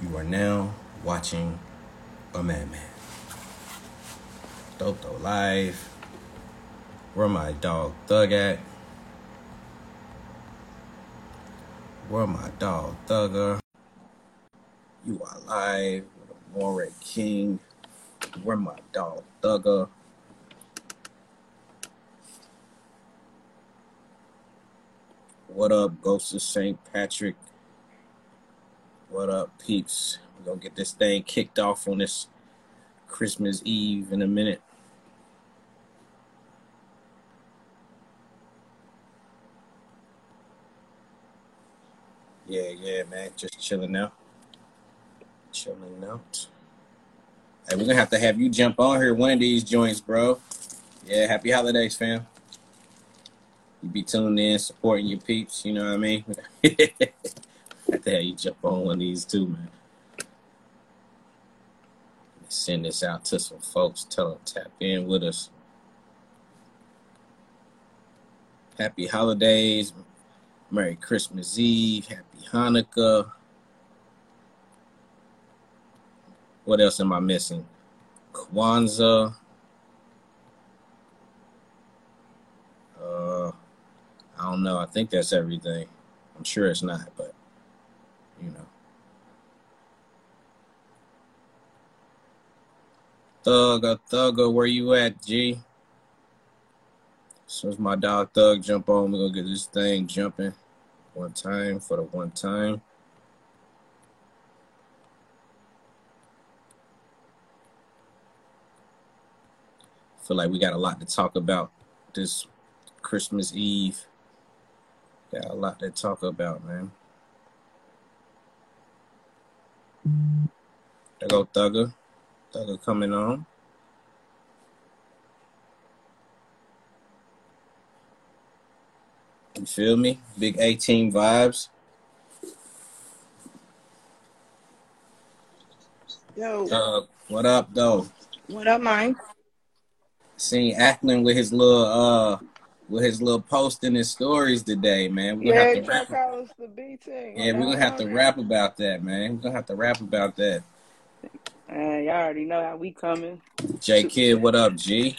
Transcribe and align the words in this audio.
You 0.00 0.16
are 0.16 0.22
now 0.22 0.74
watching 1.02 1.58
a 2.32 2.40
madman. 2.40 2.80
Dope 4.78 5.04
Live. 5.20 5.74
Where 7.14 7.26
my 7.26 7.50
dog 7.50 7.94
Thug 8.06 8.30
at? 8.30 8.60
Where 12.08 12.28
my 12.28 12.48
dog 12.60 12.94
Thugger? 13.08 13.58
You 15.04 15.20
are 15.20 15.40
live 15.48 16.04
with 16.20 16.30
a 16.30 16.58
Moray 16.58 16.90
King. 17.00 17.58
Where 18.44 18.56
my 18.56 18.78
dog 18.92 19.24
Thugger? 19.42 19.88
What 25.48 25.72
up, 25.72 26.00
Ghost 26.00 26.32
of 26.34 26.42
St. 26.42 26.78
Patrick? 26.92 27.34
What 29.10 29.30
up, 29.30 29.58
peeps? 29.58 30.18
We're 30.38 30.52
gonna 30.52 30.60
get 30.60 30.76
this 30.76 30.92
thing 30.92 31.22
kicked 31.22 31.58
off 31.58 31.88
on 31.88 31.96
this 31.96 32.26
Christmas 33.06 33.62
Eve 33.64 34.12
in 34.12 34.20
a 34.20 34.26
minute. 34.26 34.60
Yeah, 42.46 42.68
yeah, 42.78 43.04
man. 43.04 43.30
Just 43.34 43.58
chilling 43.58 43.96
out. 43.96 44.12
Chilling 45.52 46.04
out. 46.06 46.46
Hey, 47.66 47.76
we're 47.76 47.84
gonna 47.84 47.94
have 47.94 48.10
to 48.10 48.18
have 48.18 48.38
you 48.38 48.50
jump 48.50 48.78
on 48.78 49.00
here 49.00 49.14
one 49.14 49.30
of 49.30 49.40
these 49.40 49.64
joints, 49.64 50.02
bro. 50.02 50.38
Yeah, 51.06 51.28
happy 51.28 51.50
holidays, 51.50 51.96
fam. 51.96 52.26
You 53.82 53.88
be 53.88 54.02
tuning 54.02 54.52
in, 54.52 54.58
supporting 54.58 55.06
your 55.06 55.20
peeps, 55.20 55.64
you 55.64 55.72
know 55.72 55.84
what 55.86 55.94
I 55.94 55.96
mean? 55.96 56.24
to 57.90 58.22
you 58.22 58.34
jump 58.34 58.56
on 58.62 58.80
one 58.80 58.94
of 58.94 58.98
these 59.00 59.24
too, 59.24 59.48
man. 59.48 59.68
Send 62.48 62.84
this 62.84 63.02
out 63.02 63.24
to 63.26 63.38
some 63.38 63.58
folks. 63.58 64.04
Tell 64.04 64.30
them 64.30 64.38
tap 64.44 64.70
in 64.80 65.06
with 65.06 65.22
us. 65.22 65.50
Happy 68.78 69.06
holidays. 69.06 69.92
Merry 70.70 70.96
Christmas 70.96 71.58
Eve. 71.58 72.06
Happy 72.06 72.46
Hanukkah. 72.50 73.32
What 76.64 76.80
else 76.80 77.00
am 77.00 77.12
I 77.12 77.20
missing? 77.20 77.66
Kwanzaa. 78.32 79.34
Uh, 83.02 83.48
I 83.48 83.52
don't 84.42 84.62
know. 84.62 84.78
I 84.78 84.86
think 84.86 85.10
that's 85.10 85.32
everything. 85.32 85.86
I'm 86.36 86.44
sure 86.44 86.68
it's 86.68 86.82
not, 86.82 87.08
but 87.16 87.34
you 88.42 88.50
know. 88.50 88.66
Thugger, 93.44 93.98
Thugger, 94.10 94.52
where 94.52 94.66
you 94.66 94.94
at, 94.94 95.24
G? 95.24 95.60
As 97.46 97.78
my 97.78 97.96
dog 97.96 98.30
Thug 98.32 98.62
jump 98.62 98.88
on, 98.90 99.10
we're 99.10 99.18
gonna 99.18 99.32
get 99.32 99.46
this 99.46 99.64
thing 99.64 100.06
jumping 100.06 100.52
one 101.14 101.32
time 101.32 101.80
for 101.80 101.96
the 101.96 102.02
one 102.02 102.30
time. 102.30 102.82
Feel 110.22 110.36
like 110.36 110.50
we 110.50 110.58
got 110.58 110.74
a 110.74 110.78
lot 110.78 111.00
to 111.00 111.06
talk 111.06 111.36
about 111.36 111.72
this 112.12 112.46
Christmas 113.00 113.54
Eve. 113.56 114.04
Got 115.32 115.46
a 115.46 115.54
lot 115.54 115.78
to 115.78 115.90
talk 115.90 116.22
about, 116.22 116.62
man. 116.64 116.92
Go 121.28 121.44
Thugger. 121.44 121.92
Thugger 122.52 122.82
coming 122.84 123.12
on. 123.12 123.46
You 129.58 129.66
feel 129.66 129.96
me? 129.96 130.18
Big 130.38 130.56
18 130.58 131.12
vibes. 131.12 131.68
Yo. 136.36 136.68
Uh, 136.68 137.06
what 137.28 137.44
up, 137.44 137.68
though? 137.74 138.06
What 138.46 138.68
up, 138.68 138.80
Mike? 138.80 139.16
Seen 140.36 140.80
Ackland 140.80 141.24
with 141.24 141.36
his 141.36 141.52
little 141.52 141.84
uh 141.84 142.38
with 142.88 143.02
his 143.02 143.20
little 143.20 143.40
post 143.40 143.82
in 143.82 143.94
his 143.96 144.08
stories 144.08 144.62
today, 144.62 145.08
man. 145.08 145.40
We're 145.40 145.52
yeah, 145.52 145.80
Chuck 145.82 146.08
Collins 146.08 146.50
the 146.58 146.68
B 146.68 146.96
team. 147.04 147.34
Yeah, 147.36 147.52
we're 147.52 147.64
gonna 147.64 147.78
have 147.78 147.96
to 147.96 148.06
rap 148.06 148.38
about 148.38 148.76
that, 148.76 149.02
man. 149.02 149.32
We're 149.36 149.42
gonna 149.42 149.56
have 149.56 149.66
to 149.66 149.74
rap 149.74 150.00
about 150.00 150.36
that. 150.36 150.62
Man, 151.70 152.04
y'all 152.04 152.14
already 152.14 152.44
know 152.46 152.62
how 152.62 152.76
we 152.76 152.92
coming. 152.92 153.40
J 153.80 154.04
Kid, 154.04 154.40
what 154.40 154.54
up, 154.54 154.74
G? 154.74 155.18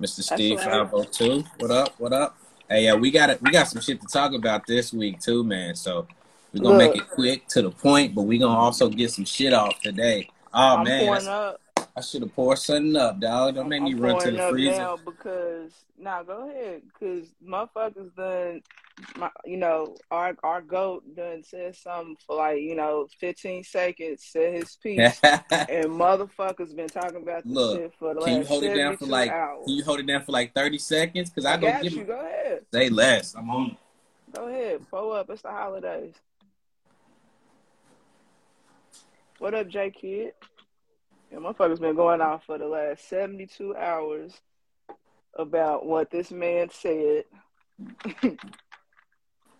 Mr. 0.00 0.22
Steve 0.22 0.60
five 0.60 0.92
oh 0.92 1.04
two. 1.04 1.42
What 1.58 1.70
up? 1.70 1.94
What 1.98 2.12
up? 2.12 2.36
Hey, 2.68 2.84
yeah, 2.84 2.94
we 2.94 3.10
got 3.10 3.30
it. 3.30 3.40
We 3.40 3.50
got 3.50 3.66
some 3.66 3.80
shit 3.80 3.98
to 4.02 4.06
talk 4.06 4.34
about 4.34 4.66
this 4.66 4.92
week 4.92 5.20
too, 5.20 5.42
man. 5.42 5.74
So 5.74 6.06
we're 6.52 6.62
gonna 6.62 6.76
Look, 6.76 6.94
make 6.94 7.02
it 7.02 7.08
quick 7.08 7.48
to 7.48 7.62
the 7.62 7.70
point, 7.70 8.14
but 8.14 8.22
we're 8.22 8.40
gonna 8.40 8.58
also 8.58 8.90
get 8.90 9.10
some 9.10 9.24
shit 9.24 9.54
off 9.54 9.80
today. 9.80 10.28
Oh 10.52 10.76
I'm 10.76 10.84
man. 10.84 11.54
I 11.96 12.00
should 12.02 12.22
have 12.22 12.34
poured 12.34 12.58
something 12.58 12.94
up, 12.94 13.18
dog. 13.18 13.54
Don't 13.54 13.68
make 13.68 13.82
me 13.82 13.92
I'm 13.92 14.00
run 14.00 14.20
to 14.20 14.30
the 14.30 14.48
freezer. 14.50 14.76
Now 14.76 14.98
because 14.98 15.72
now 15.98 16.18
nah, 16.18 16.22
go 16.24 16.50
ahead, 16.50 16.82
cause 17.00 17.24
motherfuckers 17.44 18.14
done, 18.14 18.62
my, 19.16 19.30
you 19.44 19.56
know, 19.56 19.96
our 20.10 20.36
our 20.42 20.62
goat 20.62 21.04
done 21.14 21.42
said 21.42 21.76
something 21.76 22.16
for 22.26 22.36
like 22.36 22.60
you 22.60 22.74
know 22.74 23.06
15 23.20 23.64
seconds, 23.64 24.24
said 24.24 24.54
his 24.54 24.76
piece, 24.76 25.20
and 25.22 25.86
motherfuckers 25.86 26.74
been 26.74 26.88
talking 26.88 27.22
about 27.22 27.44
this 27.44 27.52
Look, 27.52 27.78
shit 27.78 27.94
for 27.98 28.14
the 28.14 28.20
can 28.20 28.34
last 28.34 28.38
you 28.38 28.44
hold 28.46 28.64
it 28.64 28.74
down 28.74 28.96
for 28.96 29.06
like? 29.06 29.30
Hours. 29.30 29.64
Can 29.66 29.74
you 29.74 29.84
hold 29.84 30.00
it 30.00 30.06
down 30.06 30.22
for 30.24 30.32
like 30.32 30.54
30 30.54 30.78
seconds? 30.78 31.30
Cause 31.30 31.44
I, 31.44 31.54
I 31.54 31.56
got 31.56 31.82
give 31.82 31.92
you. 31.92 32.04
Go 32.04 32.20
ahead. 32.20 32.64
Say 32.72 32.88
less. 32.88 33.34
I'm 33.34 33.50
on. 33.50 33.76
Go 34.34 34.48
ahead. 34.48 34.88
Pull 34.90 35.12
up. 35.12 35.30
It's 35.30 35.42
the 35.42 35.50
holidays. 35.50 36.14
What 39.38 39.54
up, 39.54 39.68
J 39.68 39.90
Kid? 39.90 40.32
Yeah, 41.30 41.38
motherfuckers 41.38 41.80
been 41.80 41.94
going 41.94 42.20
on 42.20 42.40
for 42.40 42.58
the 42.58 42.66
last 42.66 43.08
72 43.08 43.76
hours 43.76 44.40
about 45.34 45.86
what 45.86 46.10
this 46.10 46.30
man 46.30 46.70
said. 46.70 47.24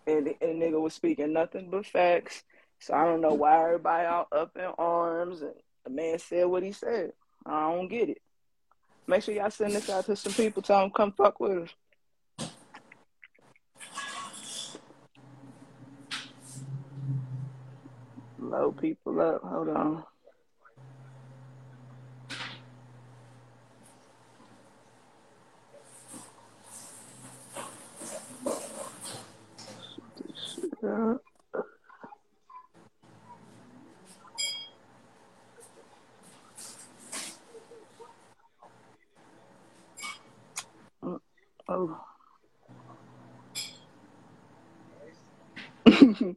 and, 0.09 0.27
and 0.41 0.61
nigga 0.61 0.79
was 0.79 0.93
speaking 0.93 1.33
nothing 1.33 1.69
but 1.69 1.85
facts. 1.85 2.43
So 2.79 2.93
I 2.93 3.05
don't 3.05 3.21
know 3.21 3.33
why 3.33 3.63
everybody 3.63 4.05
all 4.07 4.27
up 4.31 4.55
in 4.55 4.65
arms 4.77 5.41
and 5.41 5.53
the 5.83 5.89
man 5.89 6.19
said 6.19 6.45
what 6.45 6.63
he 6.63 6.71
said. 6.71 7.13
I 7.45 7.71
don't 7.71 7.87
get 7.87 8.09
it. 8.09 8.21
Make 9.07 9.23
sure 9.23 9.33
y'all 9.33 9.49
send 9.49 9.73
this 9.75 9.89
out 9.89 10.05
to 10.05 10.15
some 10.15 10.33
people, 10.33 10.61
tell 10.61 10.81
them 10.81 10.91
come 10.91 11.11
fuck 11.11 11.39
with 11.39 11.63
us. 11.63 12.49
Low 18.37 18.71
people 18.71 19.19
up. 19.19 19.41
Hold 19.43 19.69
on. 19.69 20.03
Yeah. 30.81 31.15
Oh. 41.67 42.01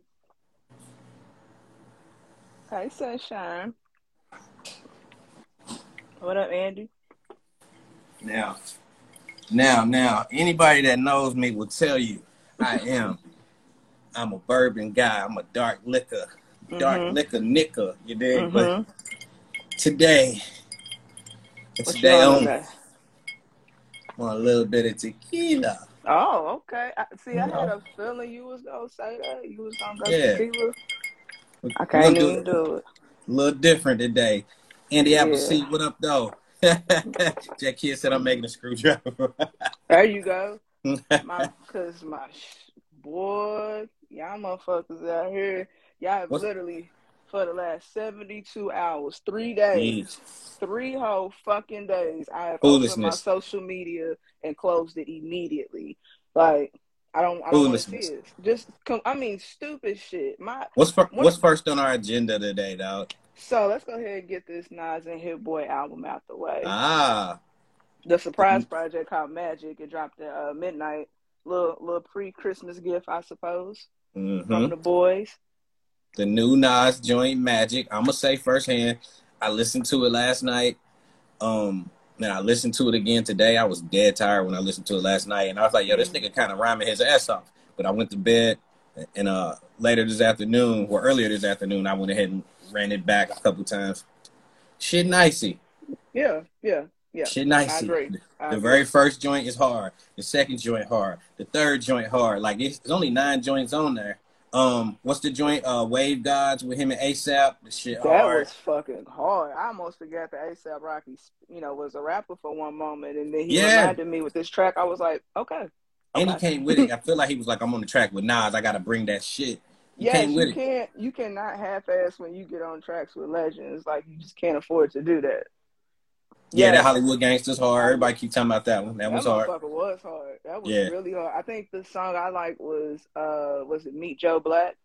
Hi, 2.70 2.88
Sunshine. 2.88 3.74
What 6.18 6.36
up, 6.36 6.50
Andy? 6.50 6.88
Now, 8.20 8.56
now, 9.50 9.84
now, 9.84 10.26
anybody 10.32 10.82
that 10.82 10.98
knows 10.98 11.36
me 11.36 11.52
will 11.52 11.66
tell 11.66 11.96
you 11.98 12.22
I 12.58 12.78
am 12.78 13.18
I'm 14.14 14.32
a 14.32 14.38
bourbon 14.38 14.92
guy. 14.92 15.24
I'm 15.24 15.36
a 15.38 15.42
dark 15.52 15.80
liquor, 15.84 16.26
dark 16.78 17.00
mm-hmm. 17.00 17.14
liquor 17.14 17.40
nicker. 17.40 17.94
You 18.06 18.14
dig? 18.14 18.44
Mm-hmm. 18.44 18.52
But 18.52 18.86
today, 19.78 20.40
today 21.76 22.22
on, 22.22 22.64
want 24.16 24.38
a 24.38 24.42
little 24.42 24.64
bit 24.64 24.86
of 24.86 24.96
tequila. 24.96 25.86
Oh, 26.06 26.62
okay. 26.68 26.90
I, 26.96 27.04
see, 27.22 27.38
I 27.38 27.46
had 27.46 27.68
a 27.68 27.82
feeling 27.96 28.30
you 28.30 28.44
was 28.44 28.62
gonna 28.62 28.88
say 28.88 29.18
that. 29.22 29.48
You 29.48 29.62
was 29.62 29.76
gonna 29.76 29.98
go 29.98 30.10
yeah. 30.10 30.36
tequila. 30.36 30.72
I 31.76 31.84
can't 31.84 32.16
even 32.16 32.44
do, 32.44 32.76
it. 32.76 32.84
A 33.28 33.30
little 33.30 33.58
different 33.58 34.00
today. 34.00 34.44
Andy 34.90 35.16
Appleseed, 35.16 35.60
yeah. 35.60 35.70
what 35.70 35.80
up, 35.80 35.96
though? 36.00 36.34
Jack 37.60 37.76
Kid 37.76 37.98
said 37.98 38.12
I'm 38.12 38.22
making 38.22 38.44
a 38.44 38.48
screwdriver. 38.48 39.32
there 39.88 40.04
you 40.04 40.22
go. 40.22 40.58
my, 41.24 41.50
cause 41.68 42.02
my 42.02 42.26
boy, 43.02 43.88
y'all 44.12 44.38
motherfuckers 44.38 45.08
out 45.08 45.32
here, 45.32 45.68
y'all 46.00 46.12
have 46.12 46.30
What's... 46.30 46.44
literally 46.44 46.90
for 47.32 47.46
the 47.46 47.54
last 47.54 47.92
72 47.94 48.70
hours, 48.70 49.22
three 49.24 49.54
days, 49.54 50.20
three 50.60 50.92
whole 50.92 51.32
fucking 51.44 51.86
days. 51.86 52.28
I 52.32 52.48
have 52.48 52.60
opened 52.62 52.96
my 52.98 53.10
social 53.10 53.62
media 53.62 54.14
and 54.44 54.56
closed 54.56 54.98
it 54.98 55.10
immediately. 55.10 55.96
Like, 56.34 56.74
I 57.14 57.22
don't, 57.22 57.42
I 57.42 57.50
don't 57.50 57.70
want 57.70 57.80
to 57.80 57.90
see 57.90 57.96
it. 57.96 58.24
Just, 58.42 58.68
come, 58.84 59.00
I 59.04 59.14
mean, 59.14 59.38
stupid 59.38 59.98
shit. 59.98 60.38
My 60.38 60.66
what's 60.74 60.90
fir- 60.90 61.08
what's 61.12 61.38
first 61.38 61.66
on 61.68 61.78
our 61.78 61.92
agenda 61.92 62.38
today, 62.38 62.76
dog? 62.76 63.12
So 63.34 63.66
let's 63.66 63.84
go 63.84 63.94
ahead 63.94 64.20
and 64.20 64.28
get 64.28 64.46
this 64.46 64.70
Nas 64.70 65.06
and 65.06 65.20
Hit 65.20 65.42
Boy 65.42 65.64
album 65.64 66.04
out 66.04 66.22
the 66.28 66.36
way. 66.36 66.62
Ah, 66.66 67.40
the 68.04 68.18
surprise 68.18 68.64
project 68.64 69.08
called 69.08 69.30
Magic. 69.30 69.80
It 69.80 69.90
dropped 69.90 70.20
at 70.20 70.32
uh, 70.32 70.52
midnight. 70.54 71.08
Little 71.44 71.76
little 71.80 72.02
pre 72.02 72.30
Christmas 72.30 72.78
gift, 72.78 73.08
I 73.08 73.22
suppose, 73.22 73.88
mm-hmm. 74.16 74.46
from 74.46 74.68
the 74.70 74.76
boys. 74.76 75.36
The 76.16 76.26
new 76.26 76.56
Nas 76.56 77.00
joint 77.00 77.40
Magic. 77.40 77.88
I'm 77.90 78.02
gonna 78.02 78.12
say 78.12 78.36
firsthand. 78.36 78.98
I 79.40 79.50
listened 79.50 79.86
to 79.86 80.04
it 80.04 80.12
last 80.12 80.42
night. 80.42 80.78
Um, 81.40 81.90
and 82.18 82.32
I 82.32 82.40
listened 82.40 82.74
to 82.74 82.88
it 82.88 82.94
again 82.94 83.24
today. 83.24 83.56
I 83.56 83.64
was 83.64 83.80
dead 83.80 84.16
tired 84.16 84.44
when 84.44 84.54
I 84.54 84.60
listened 84.60 84.86
to 84.86 84.96
it 84.96 85.02
last 85.02 85.26
night, 85.26 85.48
and 85.50 85.58
I 85.58 85.62
was 85.62 85.72
like, 85.72 85.86
"Yo, 85.86 85.96
this 85.96 86.10
mm-hmm. 86.10 86.24
nigga 86.24 86.34
kind 86.34 86.52
of 86.52 86.58
rhyming 86.58 86.88
his 86.88 87.00
ass 87.00 87.28
off." 87.28 87.50
But 87.76 87.86
I 87.86 87.90
went 87.90 88.10
to 88.10 88.16
bed, 88.16 88.58
and 89.16 89.28
uh, 89.28 89.56
later 89.78 90.04
this 90.04 90.20
afternoon, 90.20 90.86
or 90.88 91.02
earlier 91.02 91.28
this 91.28 91.44
afternoon, 91.44 91.86
I 91.86 91.94
went 91.94 92.12
ahead 92.12 92.30
and 92.30 92.42
ran 92.70 92.92
it 92.92 93.04
back 93.04 93.30
a 93.30 93.40
couple 93.40 93.64
times. 93.64 94.04
Shit, 94.78 95.06
nicey. 95.06 95.58
Yeah, 96.12 96.42
yeah. 96.62 96.84
Yeah, 97.12 97.24
shit 97.24 97.46
nice. 97.46 97.70
I 97.70 97.84
agree. 97.84 98.10
I 98.40 98.50
the 98.50 98.56
agree. 98.56 98.60
very 98.60 98.84
first 98.84 99.20
joint 99.20 99.46
is 99.46 99.56
hard. 99.56 99.92
The 100.16 100.22
second 100.22 100.58
joint 100.58 100.86
hard. 100.86 101.18
The 101.36 101.44
third 101.44 101.82
joint 101.82 102.08
hard. 102.08 102.40
Like 102.40 102.60
it's, 102.60 102.78
it's 102.78 102.90
only 102.90 103.10
nine 103.10 103.42
joints 103.42 103.72
on 103.72 103.94
there. 103.94 104.18
Um, 104.52 104.98
what's 105.02 105.20
the 105.20 105.30
joint? 105.30 105.64
Uh, 105.64 105.86
Wave 105.88 106.22
Gods 106.22 106.62
with 106.62 106.78
him 106.78 106.90
and 106.90 107.00
ASAP. 107.00 107.56
The 107.62 107.70
shit 107.70 107.98
hard. 107.98 108.12
that 108.12 108.22
hard. 108.22 108.40
was 108.40 108.52
fucking 108.52 109.06
hard. 109.06 109.52
I 109.56 109.68
almost 109.68 109.98
forgot 109.98 110.30
that 110.30 110.52
ASAP 110.52 110.80
Rocky, 110.80 111.18
you 111.48 111.60
know, 111.60 111.74
was 111.74 111.94
a 111.94 112.00
rapper 112.00 112.36
for 112.36 112.54
one 112.54 112.74
moment, 112.74 113.16
and 113.16 113.32
then 113.32 113.48
he 113.48 113.58
yeah. 113.58 113.80
reminded 113.80 114.06
me 114.06 114.20
with 114.20 114.34
this 114.34 114.48
track. 114.48 114.76
I 114.76 114.84
was 114.84 115.00
like, 115.00 115.22
okay. 115.36 115.68
And 116.14 116.30
he 116.30 116.36
came 116.36 116.64
with 116.64 116.78
it. 116.78 116.90
I 116.90 116.98
feel 117.00 117.16
like 117.16 117.30
he 117.30 117.36
was 117.36 117.46
like, 117.46 117.62
I'm 117.62 117.72
on 117.72 117.80
the 117.80 117.86
track 117.86 118.12
with 118.12 118.24
Nas. 118.24 118.54
I 118.54 118.60
got 118.60 118.72
to 118.72 118.78
bring 118.78 119.06
that 119.06 119.22
shit. 119.22 119.60
Yes, 119.96 120.28
you 120.28 120.40
it. 120.40 120.54
can't. 120.54 120.90
You 120.98 121.12
cannot 121.12 121.58
half-ass 121.58 122.18
when 122.18 122.34
you 122.34 122.44
get 122.44 122.62
on 122.62 122.80
tracks 122.80 123.14
with 123.14 123.28
legends. 123.28 123.86
Like 123.86 124.04
you 124.08 124.16
just 124.16 124.36
can't 124.36 124.56
afford 124.56 124.92
to 124.92 125.02
do 125.02 125.20
that. 125.22 125.46
Yeah, 126.52 126.66
yes. 126.66 126.76
that 126.76 126.82
Hollywood 126.82 127.20
Gangsters 127.20 127.58
hard. 127.58 127.84
Everybody 127.84 128.14
keep 128.14 128.30
talking 128.30 128.50
about 128.50 128.66
that 128.66 128.84
one. 128.84 128.98
That, 128.98 129.10
that 129.10 129.12
was 129.12 129.24
hard. 129.24 129.48
That 129.48 129.62
was 129.62 130.00
hard. 130.02 130.38
That 130.44 130.62
was 130.62 130.70
yeah. 130.70 130.88
really 130.88 131.12
hard. 131.12 131.32
I 131.34 131.42
think 131.42 131.70
the 131.70 131.82
song 131.84 132.14
I 132.14 132.28
like 132.28 132.60
was 132.60 133.00
uh 133.16 133.64
was 133.66 133.86
it 133.86 133.94
Meet 133.94 134.18
Joe 134.18 134.38
Black? 134.38 134.76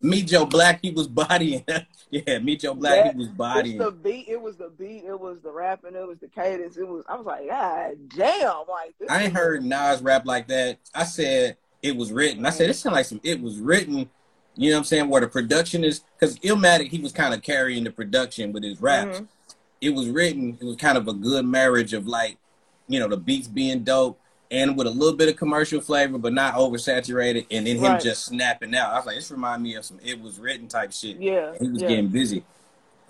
Meet 0.00 0.28
Joe 0.28 0.46
Black, 0.46 0.80
he 0.80 0.90
was 0.90 1.08
bodying. 1.08 1.64
yeah, 2.10 2.38
Meet 2.38 2.60
Joe 2.60 2.74
Black, 2.74 3.04
that, 3.04 3.14
he 3.14 3.18
was 3.18 3.28
bodying. 3.28 3.78
the 3.78 3.90
beat, 3.90 4.28
it 4.28 4.40
was 4.40 4.56
the 4.56 4.68
beat, 4.68 5.04
it 5.04 5.18
was 5.18 5.40
the 5.40 5.50
rapping, 5.50 5.96
it 5.96 6.06
was 6.06 6.18
the 6.18 6.28
cadence. 6.28 6.76
It 6.76 6.86
was. 6.86 7.04
I 7.08 7.16
was 7.16 7.26
like, 7.26 7.48
God 7.48 7.96
damn! 8.14 8.64
Like 8.68 8.94
I 9.08 9.24
ain't 9.24 9.34
heard 9.34 9.64
Nas 9.64 10.02
rap 10.02 10.24
like 10.24 10.46
that. 10.48 10.78
I 10.94 11.04
said 11.04 11.56
it 11.82 11.96
was 11.96 12.12
written. 12.12 12.46
I 12.46 12.50
said 12.50 12.70
it 12.70 12.74
sounded 12.74 12.96
like 12.96 13.06
some. 13.06 13.20
It 13.24 13.40
was 13.40 13.58
written. 13.58 14.10
You 14.56 14.70
know 14.70 14.76
what 14.76 14.78
I'm 14.80 14.84
saying? 14.84 15.08
Where 15.08 15.20
the 15.20 15.28
production 15.28 15.84
is, 15.84 16.00
because 16.18 16.36
Illmatic, 16.40 16.88
he 16.88 16.98
was 16.98 17.12
kind 17.12 17.32
of 17.32 17.42
carrying 17.42 17.84
the 17.84 17.92
production 17.92 18.52
with 18.52 18.64
his 18.64 18.80
raps. 18.82 19.18
Mm-hmm 19.18 19.24
it 19.80 19.90
was 19.90 20.08
written, 20.08 20.58
it 20.60 20.64
was 20.64 20.76
kind 20.76 20.98
of 20.98 21.08
a 21.08 21.12
good 21.12 21.44
marriage 21.44 21.92
of 21.92 22.06
like, 22.06 22.38
you 22.88 22.98
know, 22.98 23.08
the 23.08 23.16
beats 23.16 23.48
being 23.48 23.84
dope 23.84 24.20
and 24.50 24.76
with 24.76 24.86
a 24.86 24.90
little 24.90 25.16
bit 25.16 25.28
of 25.28 25.36
commercial 25.36 25.80
flavor, 25.80 26.18
but 26.18 26.32
not 26.32 26.54
oversaturated, 26.54 27.46
and 27.50 27.66
then 27.66 27.76
him 27.76 27.82
right. 27.84 28.00
just 28.00 28.26
snapping 28.26 28.74
out. 28.74 28.92
I 28.92 28.96
was 28.96 29.06
like, 29.06 29.16
this 29.16 29.30
remind 29.30 29.62
me 29.62 29.74
of 29.74 29.84
some 29.84 29.98
it 30.02 30.20
was 30.20 30.38
written 30.38 30.68
type 30.68 30.92
shit. 30.92 31.20
Yeah, 31.20 31.52
he 31.60 31.68
was 31.68 31.82
yeah. 31.82 31.88
getting 31.88 32.08
busy. 32.08 32.44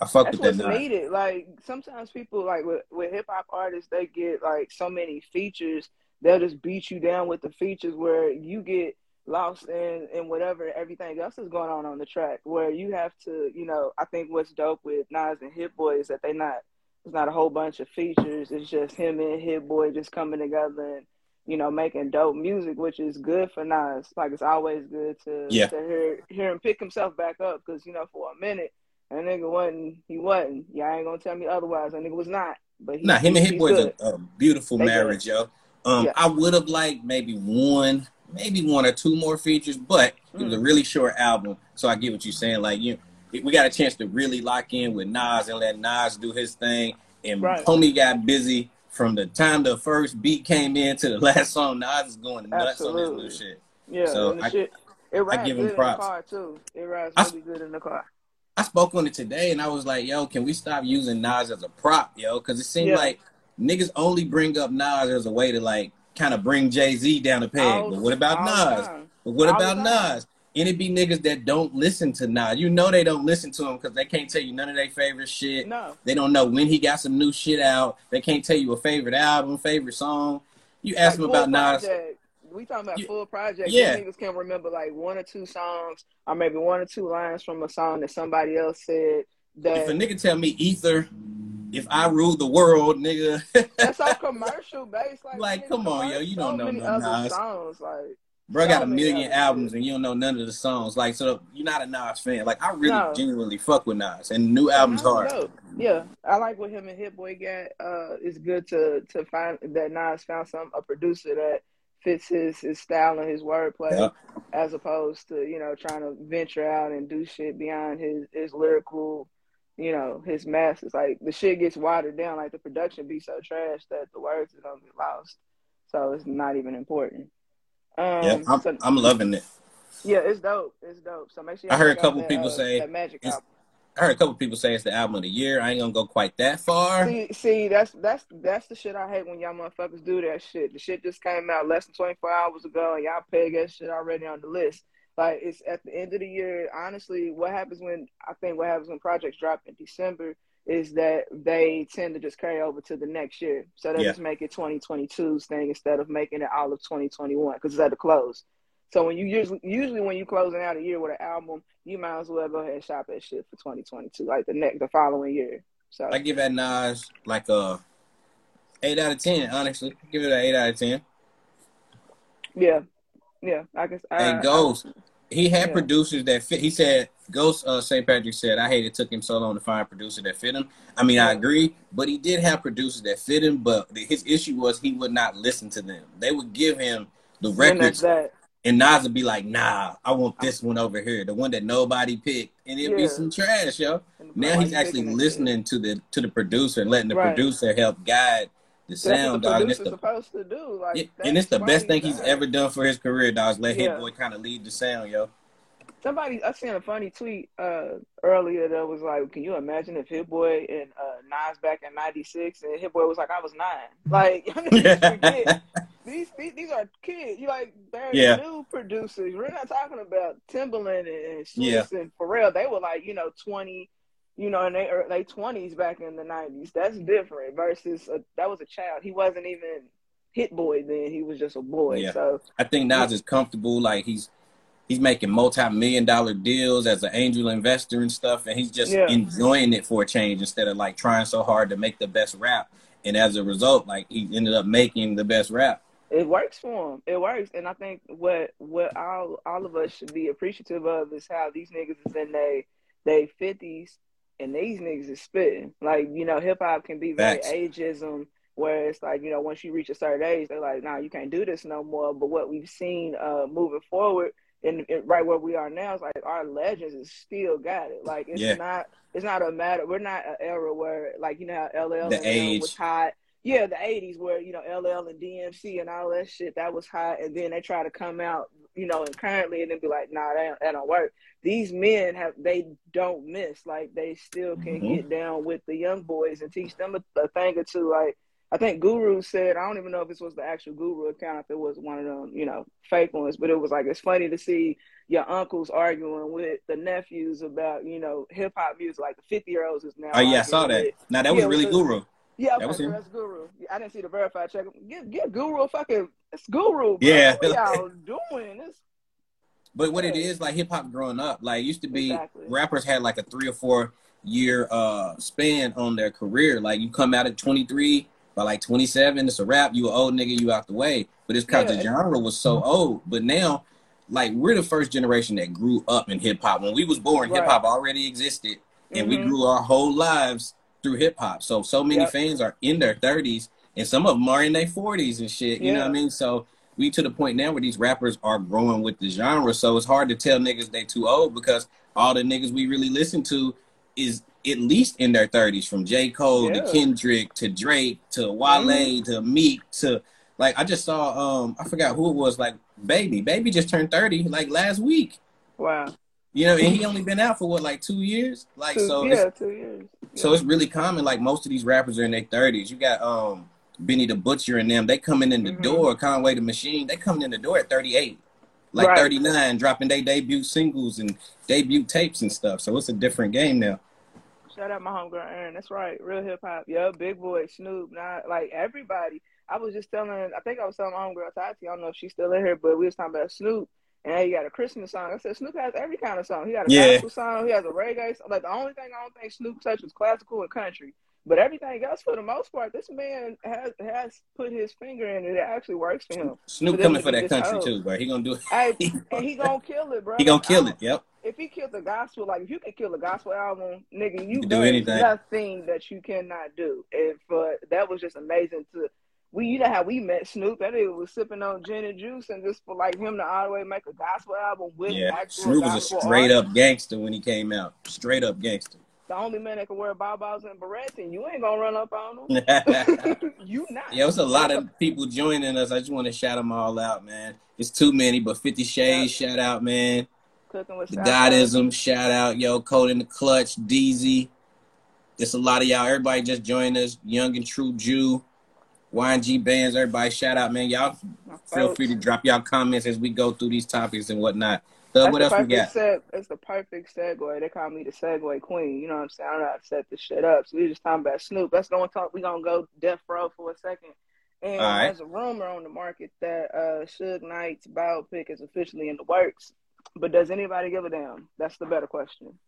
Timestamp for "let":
45.58-45.78, 203.58-203.76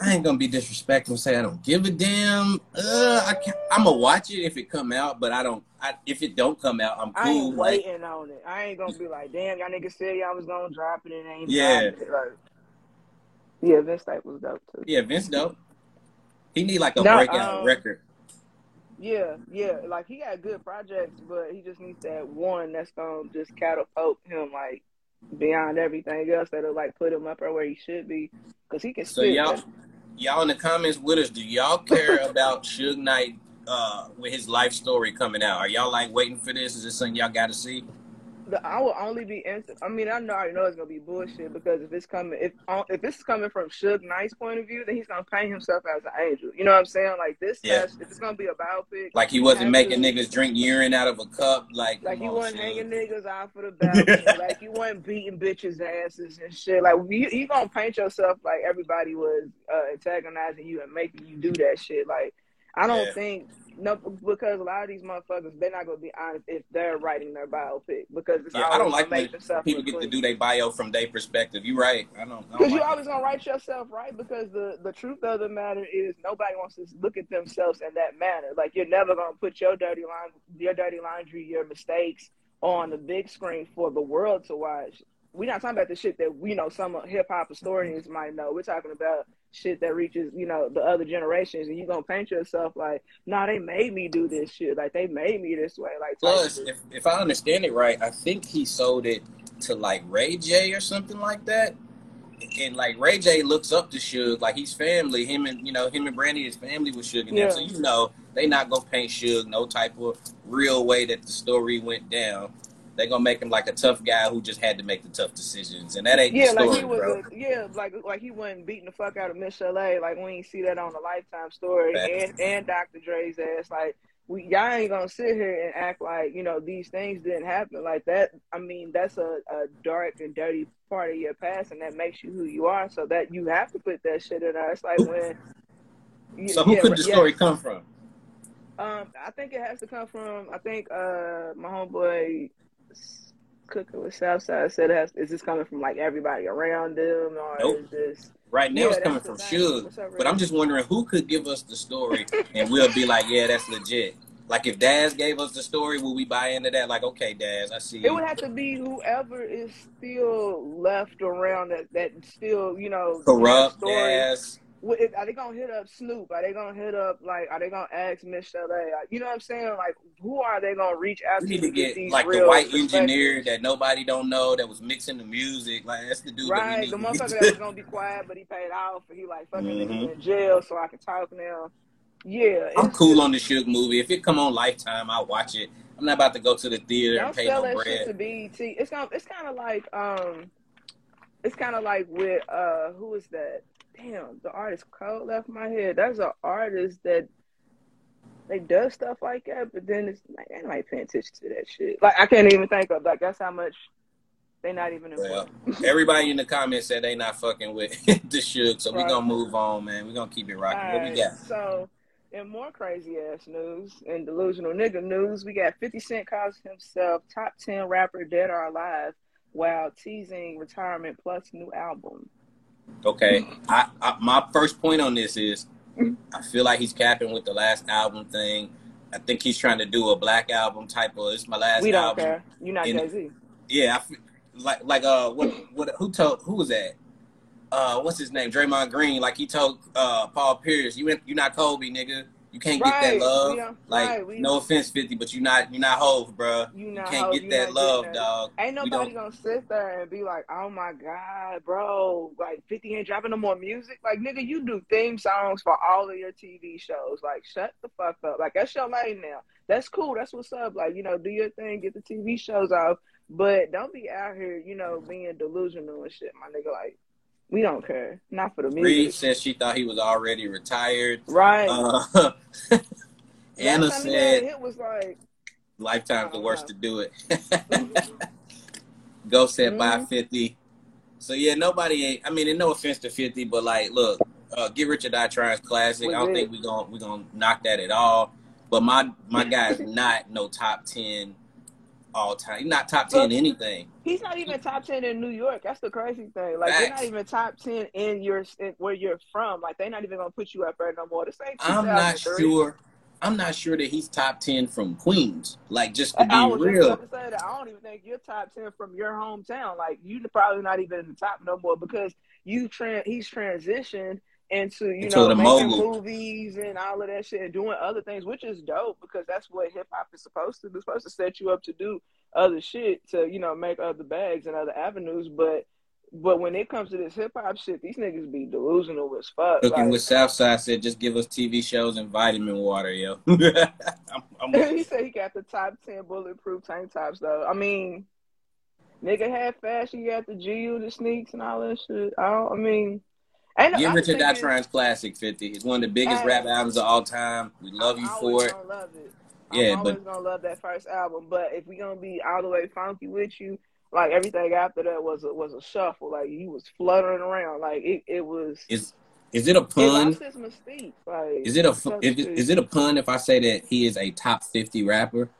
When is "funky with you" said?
352.68-353.58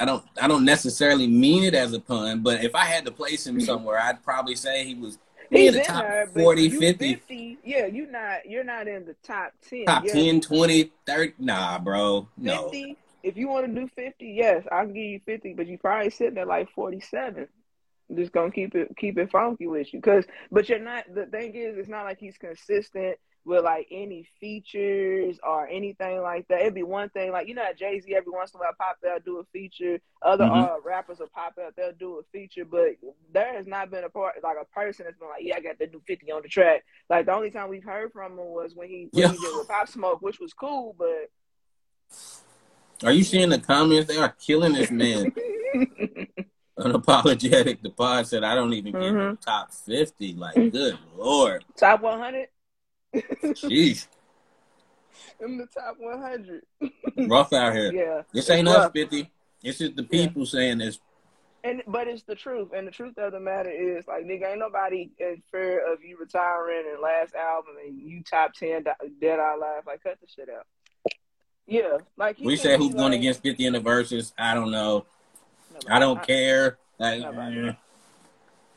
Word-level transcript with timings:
I 0.00 0.04
don't 0.04 0.24
I 0.40 0.48
don't 0.48 0.64
necessarily 0.64 1.26
mean 1.26 1.64
it 1.64 1.74
as 1.74 1.92
a 1.92 2.00
pun, 2.00 2.42
but 2.42 2.64
if 2.64 2.74
I 2.74 2.84
had 2.84 3.04
to 3.04 3.10
place 3.10 3.46
him 3.46 3.60
somewhere, 3.70 3.98
I'd 3.98 4.22
probably 4.22 4.54
say 4.54 4.84
he 4.84 4.94
was 4.94 5.18
He's 5.50 5.74
in 5.74 5.80
the 5.80 5.84
top 5.84 6.02
there, 6.02 6.26
40, 6.26 6.70
50. 6.70 7.14
50. 7.14 7.58
Yeah, 7.64 7.86
you're 7.86 8.10
not 8.10 8.46
you're 8.46 8.64
not 8.64 8.88
in 8.88 9.04
the 9.06 9.16
top 9.22 9.52
10. 9.68 9.86
Top 9.86 10.04
10, 10.04 10.40
20, 10.40 10.92
30. 11.06 11.34
Nah, 11.38 11.78
bro. 11.78 12.28
No. 12.36 12.64
50, 12.64 12.96
if 13.22 13.36
you 13.36 13.48
want 13.48 13.66
to 13.66 13.80
do 13.80 13.88
50, 13.94 14.26
yes, 14.26 14.64
I'll 14.70 14.86
give 14.86 14.96
you 14.96 15.20
50, 15.24 15.54
but 15.54 15.66
you 15.66 15.78
probably 15.78 16.10
sitting 16.10 16.38
at 16.38 16.48
like 16.48 16.70
47. 16.70 17.48
I'm 18.08 18.16
just 18.16 18.32
gonna 18.32 18.52
keep 18.52 18.74
it 18.74 18.96
keep 18.96 19.18
it 19.18 19.30
funky 19.32 19.66
with 19.66 19.92
you, 19.92 20.00
cause 20.00 20.24
but 20.52 20.68
you're 20.68 20.78
not. 20.78 21.04
The 21.12 21.26
thing 21.26 21.54
is, 21.56 21.76
it's 21.76 21.88
not 21.88 22.04
like 22.04 22.18
he's 22.18 22.38
consistent 22.38 23.16
with 23.46 23.62
like 23.64 23.86
any 23.92 24.26
features 24.40 25.38
or 25.42 25.68
anything 25.68 26.20
like 26.20 26.46
that. 26.48 26.60
It'd 26.60 26.74
be 26.74 26.82
one 26.82 27.08
thing 27.10 27.30
like 27.30 27.46
you 27.46 27.54
know 27.54 27.62
Jay 27.78 28.00
Z 28.00 28.12
every 28.14 28.32
once 28.32 28.52
in 28.52 28.58
a 28.58 28.64
while 28.64 28.72
pop 28.78 28.98
out 29.08 29.24
do 29.24 29.38
a 29.38 29.44
feature. 29.52 30.00
Other 30.20 30.44
mm-hmm. 30.44 30.64
uh, 30.64 30.80
rappers 30.84 31.20
will 31.20 31.28
pop 31.28 31.54
out 31.64 31.74
they'll 31.76 31.92
do 31.92 32.18
a 32.18 32.22
feature, 32.32 32.64
but 32.64 32.96
there 33.32 33.54
has 33.54 33.66
not 33.66 33.90
been 33.90 34.04
a 34.04 34.10
part 34.10 34.34
like 34.42 34.56
a 34.60 34.64
person 34.74 35.06
that's 35.06 35.16
been 35.18 35.28
like 35.28 35.44
yeah 35.44 35.56
I 35.56 35.60
got 35.60 35.78
to 35.78 35.86
do 35.86 36.02
fifty 36.06 36.30
on 36.32 36.42
the 36.42 36.48
track. 36.48 36.84
Like 37.08 37.26
the 37.26 37.34
only 37.34 37.50
time 37.50 37.70
we've 37.70 37.84
heard 37.84 38.12
from 38.12 38.32
him 38.32 38.38
was 38.38 38.74
when 38.74 38.88
he 38.88 39.08
when 39.12 39.22
yeah. 39.22 39.30
he 39.30 39.38
did 39.38 39.56
with 39.56 39.68
Pop 39.68 39.88
Smoke, 39.88 40.20
which 40.20 40.40
was 40.40 40.52
cool, 40.52 40.96
but 40.98 41.30
are 43.04 43.12
you 43.12 43.22
seeing 43.22 43.50
the 43.50 43.58
comments? 43.60 44.08
They 44.08 44.18
are 44.18 44.34
killing 44.44 44.72
this 44.72 44.90
man. 44.90 45.32
Unapologetic. 46.78 47.82
The 47.82 47.90
pod 47.90 48.26
said, 48.26 48.44
I 48.44 48.54
don't 48.54 48.72
even 48.72 48.92
get 48.92 49.02
mm-hmm. 49.02 49.30
the 49.30 49.36
top 49.36 49.72
50. 49.72 50.34
Like, 50.34 50.54
good 50.54 50.98
lord. 51.16 51.64
Top 51.76 52.02
100? 52.02 52.48
Jeez. 53.42 54.06
In 55.40 55.58
the 55.58 55.66
top 55.66 55.96
100. 55.98 56.62
rough 57.28 57.52
out 57.52 57.74
here. 57.74 57.92
Yeah. 57.92 58.22
This 58.32 58.48
ain't 58.50 58.68
us, 58.68 58.90
50. 58.92 59.30
This 59.62 59.80
is 59.80 59.94
the 59.94 60.02
people 60.02 60.42
yeah. 60.42 60.48
saying 60.48 60.78
this. 60.78 60.98
And 61.64 61.82
but 61.88 62.06
it's 62.06 62.22
the 62.22 62.36
truth, 62.36 62.68
and 62.72 62.86
the 62.86 62.92
truth 62.92 63.18
of 63.18 63.32
the 63.32 63.40
matter 63.40 63.70
is, 63.70 64.06
like 64.06 64.24
nigga, 64.24 64.50
ain't 64.50 64.60
nobody 64.60 65.10
in 65.18 65.42
fear 65.50 65.92
of 65.92 66.00
you 66.04 66.16
retiring 66.16 66.84
and 66.92 67.02
last 67.02 67.34
album 67.34 67.74
and 67.84 67.98
you 67.98 68.22
top 68.22 68.54
ten 68.54 68.84
dead 69.20 69.40
out 69.40 69.58
live. 69.58 69.82
Like 69.84 70.00
cut 70.00 70.16
the 70.20 70.28
shit 70.28 70.48
out. 70.48 70.64
Yeah, 71.66 71.98
like 72.16 72.38
we 72.38 72.54
said, 72.56 72.78
who's 72.78 72.94
going 72.94 73.14
against 73.14 73.42
fifty 73.42 73.66
in 73.66 73.72
the 73.72 73.80
verses? 73.80 74.32
I 74.38 74.54
don't 74.54 74.70
know. 74.70 75.06
I 75.88 75.98
don't 75.98 76.18
I, 76.18 76.24
care. 76.24 76.78
Like, 77.00 77.22
eh. 77.24 77.72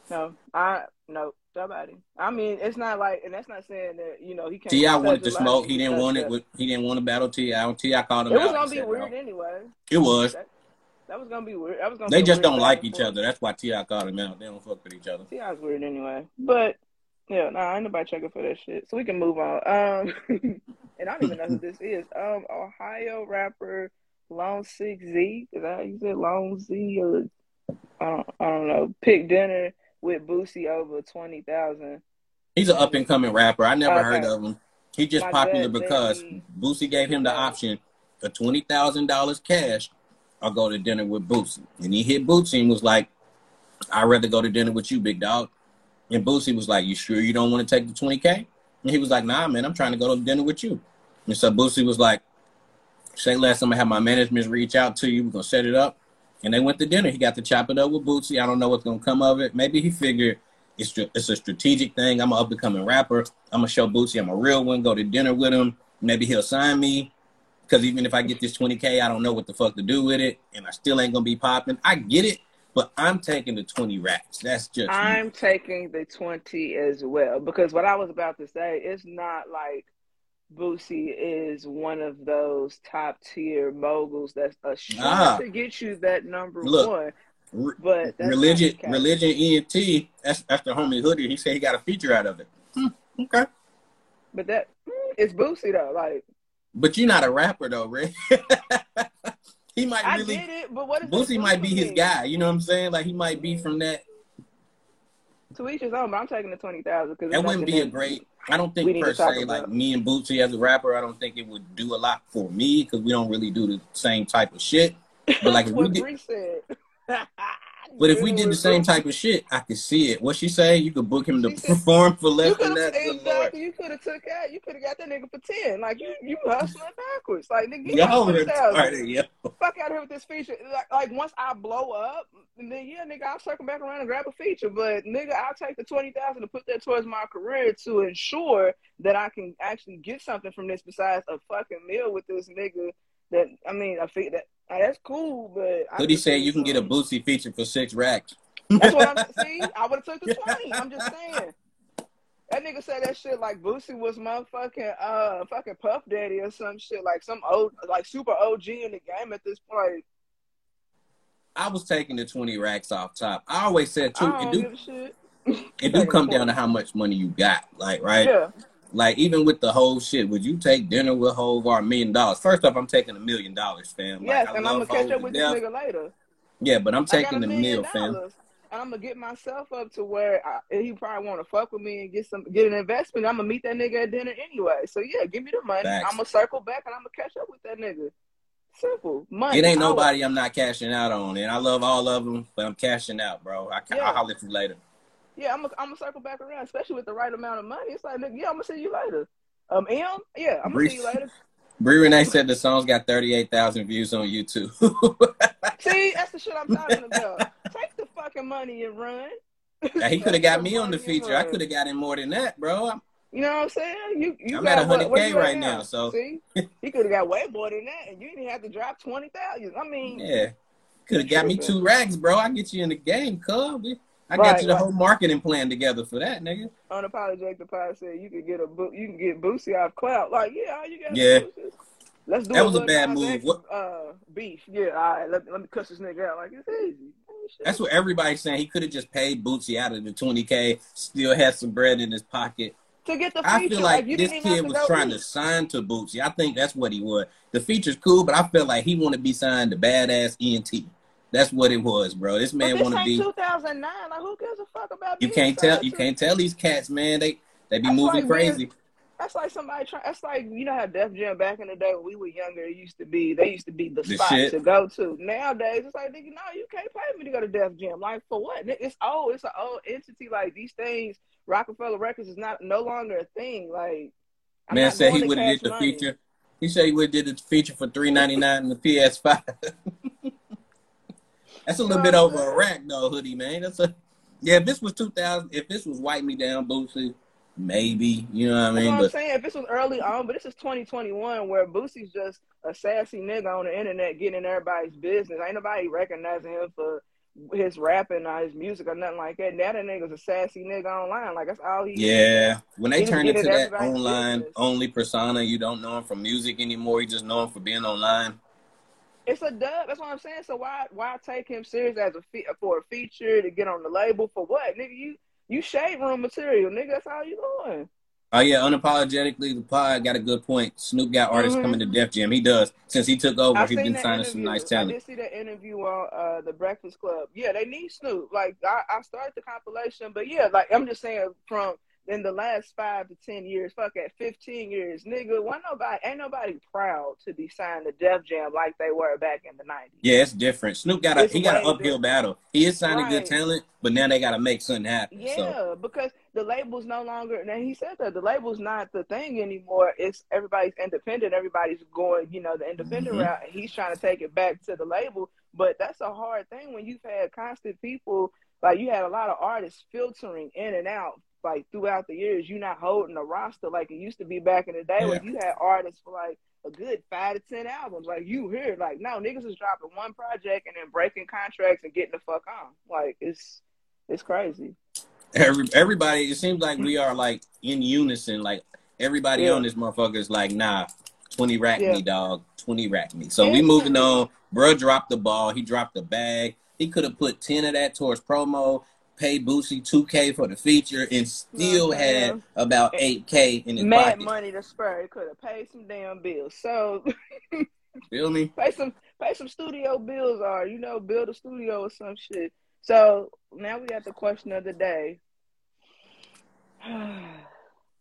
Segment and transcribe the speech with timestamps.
[0.09, 1.95] No, I no nobody.
[2.17, 4.71] I mean, it's not like, and that's not saying that you know he can't.
[4.71, 4.95] T.I.
[4.95, 5.65] wanted to smoke.
[5.65, 6.27] He didn't want it.
[6.29, 7.53] With, he didn't want to battle Ti.
[7.77, 8.01] T.I.
[8.03, 8.33] called him.
[8.33, 9.17] It was gonna be weird no.
[9.17, 9.61] anyway.
[9.91, 10.33] It was.
[10.33, 10.47] That,
[11.07, 11.79] that, was gonna be weird.
[11.79, 12.09] That was gonna.
[12.09, 13.21] They just don't like each other.
[13.21, 13.83] That's why T.I.
[13.83, 14.39] called him out.
[14.39, 15.25] They don't fuck with each other.
[15.25, 16.77] T.I.'s weird anyway, but
[17.29, 18.89] yeah, nah, ain't nobody checking for that shit.
[18.89, 19.57] So we can move on.
[19.65, 20.13] Um,
[20.99, 22.05] and I don't even know who this is.
[22.15, 23.91] Um, Ohio rapper
[24.29, 25.47] Lone Six Z.
[25.51, 27.25] Is that how you said Lone Z or
[28.01, 28.95] I don't I don't know.
[29.01, 32.01] Pick dinner with Boosie over twenty thousand.
[32.55, 33.63] He's an up and coming rapper.
[33.63, 34.03] I never okay.
[34.03, 34.59] heard of him.
[34.95, 36.43] He just My popular because baby.
[36.59, 37.79] Boosie gave him the option
[38.19, 39.89] for twenty thousand dollars cash
[40.41, 41.65] or go to dinner with Boosie.
[41.79, 43.09] And he hit Boosie and was like,
[43.91, 45.49] I'd rather go to dinner with you, big dog.
[46.11, 48.45] And Boosie was like, You sure you don't want to take the 20K?
[48.83, 50.79] And he was like, Nah, man, I'm trying to go to dinner with you.
[51.27, 52.21] And so Boosie was like,
[53.15, 55.25] Say less, I'm gonna have my management reach out to you.
[55.25, 55.97] We're gonna set it up.
[56.43, 57.09] And they went to dinner.
[57.09, 58.41] He got to chop it up with Boosie.
[58.41, 59.53] I don't know what's gonna come of it.
[59.53, 60.39] Maybe he figured
[60.77, 62.21] it's it's a strategic thing.
[62.21, 63.25] I'm an up and coming rapper.
[63.51, 64.81] I'm gonna show Boosie I'm a real one.
[64.81, 65.77] Go to dinner with him.
[66.01, 67.11] Maybe he'll sign me.
[67.63, 70.03] Because even if I get this 20K, I don't know what the fuck to do
[70.03, 71.77] with it, and I still ain't gonna be popping.
[71.83, 72.39] I get it.
[72.73, 74.39] But I'm taking the 20 racks.
[74.39, 75.31] That's just I'm me.
[75.31, 79.85] taking the 20 as well because what I was about to say, it's not like
[80.55, 86.25] Boosie is one of those top tier moguls that's a ah, to get you that
[86.25, 87.13] number look, one.
[87.79, 90.07] But religion, religion, ENT.
[90.23, 91.27] That's that's the homie hoodie.
[91.27, 92.47] He said he got a feature out of it.
[92.75, 92.87] Hmm,
[93.19, 93.45] okay.
[94.33, 96.23] But that hmm, it's Boosie though, like.
[96.75, 98.13] But you're not a rapper though, Ray.
[99.75, 100.35] he might I really.
[100.35, 102.25] It, but what is Boosie might be his guy.
[102.25, 102.91] You know what I'm saying?
[102.91, 104.03] Like he might be from that.
[105.55, 107.85] To each his own, but I'm taking the twenty thousand because that wouldn't be a
[107.87, 108.27] great.
[108.47, 110.95] I don't think per se like me and Boosie as a rapper.
[110.95, 113.67] I don't think it would do a lot for me because we don't really do
[113.67, 114.95] the same type of shit.
[115.25, 116.63] But like we did,
[117.99, 120.21] But if we did the same type of shit, I could see it.
[120.21, 120.77] What she say?
[120.77, 122.93] You could book him to perform for less than that.
[122.95, 123.61] Exactly.
[123.61, 124.51] You could have took out.
[124.51, 125.81] You could have got that nigga for ten.
[125.81, 127.49] Like you, you hustling backwards.
[127.49, 129.09] Like nigga, y'all retarded.
[129.09, 129.23] Yeah.
[129.43, 130.55] Fuck out of here with this feature.
[130.71, 134.25] Like, like once I blow up, then yeah, nigga, I'll circle back around and grab
[134.27, 134.69] a feature.
[134.69, 138.73] But nigga, I'll take the twenty thousand to put that towards my career to ensure
[138.99, 142.91] that I can actually get something from this besides a fucking meal with this nigga.
[143.31, 146.81] That I mean, I feel that that's cool, but he said you can get a
[146.81, 148.35] Boosie feature for six racks.
[148.69, 149.61] That's what I'm see.
[149.75, 150.73] I would have took the twenty.
[150.73, 151.51] I'm just saying.
[152.51, 156.79] That nigga said that shit like Boosie was motherfucking uh fucking Puff Daddy or some
[156.79, 160.03] shit like some old like super OG in the game at this point.
[161.55, 163.43] I was taking the twenty racks off top.
[163.47, 164.25] I always said too.
[164.25, 165.15] I It do give a shit.
[165.81, 167.65] it do come down to how much money you got.
[167.77, 168.27] Like right.
[168.27, 168.49] Yeah.
[168.91, 172.11] Like even with the whole shit, would you take dinner with Hove or a million
[172.11, 172.39] dollars?
[172.39, 174.23] First off, I'm taking a million dollars, fam.
[174.23, 176.11] Yes, like, and I'm gonna catch up with this nigga later.
[176.61, 178.13] Yeah, but I'm taking the meal, fam.
[178.13, 178.33] dollars,
[178.71, 181.81] and I'm gonna get myself up to where I, he probably want to fuck with
[181.81, 183.27] me and get some get an investment.
[183.27, 184.81] I'm gonna meet that nigga at dinner anyway.
[184.85, 185.83] So yeah, give me the money.
[185.83, 186.07] Facts.
[186.09, 188.09] I'm gonna circle back and I'm gonna catch up with that nigga.
[188.75, 189.59] Simple money.
[189.59, 192.65] It ain't nobody I'm not cashing out on, and I love all of them, but
[192.65, 193.69] I'm cashing out, bro.
[193.69, 194.05] I, Yeah.
[194.05, 194.75] I'll holler at you later.
[195.39, 197.91] Yeah, I'm gonna I'm gonna circle back around, especially with the right amount of money.
[197.93, 199.27] It's like yeah, I'm gonna see you later.
[199.69, 201.29] Um, M, yeah, I'm gonna see you later.
[201.79, 204.69] Bree Renee said the song's got 38,000 views on YouTube.
[205.79, 207.39] See, that's the shit I'm talking about.
[207.73, 209.29] Take the fucking money and run.
[209.95, 211.37] Now, he could have got me on the feature.
[211.37, 212.87] I could have got him more than that, bro.
[212.87, 213.97] I'm- You know what I'm saying?
[214.17, 216.41] You you I'm got at what, what 100K you at right now, so- see,
[216.81, 219.29] he could have got way more than that, and you didn't have to drop twenty
[219.29, 219.73] thousand.
[219.79, 220.47] I mean, Yeah.
[221.07, 222.35] Could have got me two racks, bro.
[222.37, 223.95] I get you in the game, cuz.
[224.29, 224.79] I Right, got you the right.
[224.83, 226.69] whole marketing plan together for that, nigga.
[226.91, 230.31] unapologetic the pod said you could get a book, you can get Boosie off clout.
[230.31, 231.15] Like, yeah, you got.
[231.15, 231.39] Yeah.
[232.27, 233.41] Let's do That a was a bad move.
[233.43, 234.61] What- Uh, beef.
[234.67, 235.29] Yeah, all right.
[235.29, 236.37] Let, let me cuss this nigga out.
[236.37, 237.07] Like it's easy.
[237.57, 237.65] Shit.
[237.65, 238.59] That's what everybody's saying.
[238.59, 242.11] He could have just paid Boosie out of the 20K, still had some bread in
[242.11, 242.75] his pocket.
[243.05, 245.13] to get the I feel like you this kid was trying eat.
[245.13, 246.21] to sign to Boosie.
[246.21, 247.25] I think that's what he was.
[247.51, 250.85] The feature's cool, but I feel like he want to be signed to Badass ENT.
[251.31, 252.39] That's what it was, bro.
[252.39, 253.17] This man want to be.
[253.17, 253.81] 2009.
[254.09, 255.21] Like, who gives a fuck about?
[255.21, 255.83] You can't tell.
[255.83, 257.19] You to- can't tell these cats, man.
[257.19, 257.39] They
[257.69, 258.71] they be That's moving like crazy.
[259.19, 260.03] That's like somebody trying.
[260.05, 262.61] That's like you know how Def Jam back in the day when we were younger,
[262.61, 263.33] it used to be.
[263.33, 264.51] They used to be the, The spot shit.
[264.51, 265.17] to go to.
[265.19, 267.99] Nowadays, it's like nigga, no, you can't pay me to go to Def Jam.
[267.99, 268.63] Like for what?
[268.65, 269.35] It's old.
[269.35, 270.29] It's an old entity.
[270.31, 273.69] Like these things, Roc-A-Fella Records is not no longer a thing.
[273.71, 274.13] Like
[274.69, 275.91] I'm Man said he would have did the money.
[275.91, 276.17] feature.
[276.61, 279.43] He said he would have did the feature for three ninety nine in the PS5.
[281.69, 283.61] That's a little bit over a rack though, hoodie man.
[283.61, 283.95] That's a
[284.41, 284.55] yeah.
[284.57, 287.13] If this was two thousand, if this was wipe me down, Boosie,
[287.55, 288.85] maybe you know what I mean.
[288.87, 289.35] what I'm But saying.
[289.35, 293.57] If this was early on, but this is 2021, where Boosie's just a sassy nigga
[293.59, 295.39] on the internet getting in everybody's business.
[295.45, 297.03] Ain't nobody recognizing him for
[297.53, 299.53] his rapping or his music or nothing like that.
[299.53, 301.35] Now that nigga's a sassy nigga online.
[301.35, 301.93] Like that's all he.
[301.93, 301.99] is.
[302.01, 304.53] yeah, when they He turn into that online business.
[304.55, 307.01] only persona, you don't know him from music anymore.
[307.01, 308.39] You just know him for being online.
[309.29, 309.87] It's a dub.
[309.87, 310.43] That's what I'm saying.
[310.45, 313.83] So why why take him serious as a fe- for a feature to get on
[313.83, 314.95] the label for what, nigga?
[314.97, 315.15] You
[315.47, 316.89] you shade room material, nigga.
[316.91, 317.89] That's how you doing.
[318.31, 320.79] Oh yeah, unapologetically, the pod got a good point.
[320.79, 321.61] Snoop got artists Mhm.
[321.63, 322.31] coming to Def Jam.
[322.31, 323.57] He does since he took over.
[323.57, 324.43] I He's been signing some interview.
[324.45, 324.91] nice I talent.
[324.91, 327.29] did see that interview on uh, the Breakfast Club.
[327.33, 328.29] Yeah, they need Snoop.
[328.31, 331.75] Like I, I started the compilation, but yeah, like I'm just saying from
[332.09, 336.17] in the last five to ten years, fuck at fifteen years, nigga, why nobody ain't
[336.17, 339.99] nobody proud to be signed to Def Jam like they were back in the nineties.
[340.01, 340.77] Yeah, it's different.
[340.77, 342.01] Snoop got a It's he got an uphill different.
[342.01, 342.39] battle.
[342.51, 343.09] He is signing Right.
[343.11, 345.19] good talent, but now they got to make something happen.
[345.21, 347.39] Yeah, So because the label's no longer.
[347.39, 349.93] and he said that the label's not the thing anymore.
[349.99, 351.33] It's everybody's independent.
[351.33, 353.21] Everybody's going, you know, the independent Mhm.
[353.21, 353.43] route.
[353.43, 356.73] And he's trying to take it back to the label, but that's a hard thing
[356.73, 358.33] when you've had constant people.
[358.63, 362.49] Like you had a lot of artists filtering in and out, like throughout the years.
[362.49, 365.23] You're not holding a roster like it used to be back in the day, when
[365.23, 368.07] you had artists for like a good five to ten albums.
[368.07, 371.93] Like you hear, like now niggas is dropping one project and then breaking contracts and
[371.93, 372.71] getting the fuck on.
[372.89, 373.61] Like it's
[374.07, 374.75] it's crazy.
[375.35, 378.41] every, everybody, it seems like we are like in unison.
[378.41, 378.63] Like
[378.99, 379.51] everybody Yeah.
[379.51, 380.87] on this motherfucker is like, nah,
[381.29, 381.93] twenty rack Yeah.
[381.93, 383.29] me, dog, twenty rack me.
[383.29, 384.29] So we moving on.
[384.53, 385.51] Bruh dropped the ball.
[385.51, 386.55] He dropped the bag.
[386.79, 388.83] He could have put ten of that towards promo.
[389.19, 392.19] Paid Boosie two K for the feature and still Okay.
[392.21, 394.21] had about eight K in his Mad pocket.
[394.23, 395.07] money to spur.
[395.11, 396.55] Could have paid some damn bills.
[396.59, 397.03] So
[398.09, 398.47] Feel me?
[398.57, 402.53] pay some pay some studio bills or you know build a studio or some shit.
[402.81, 405.19] So now we got the question of the day.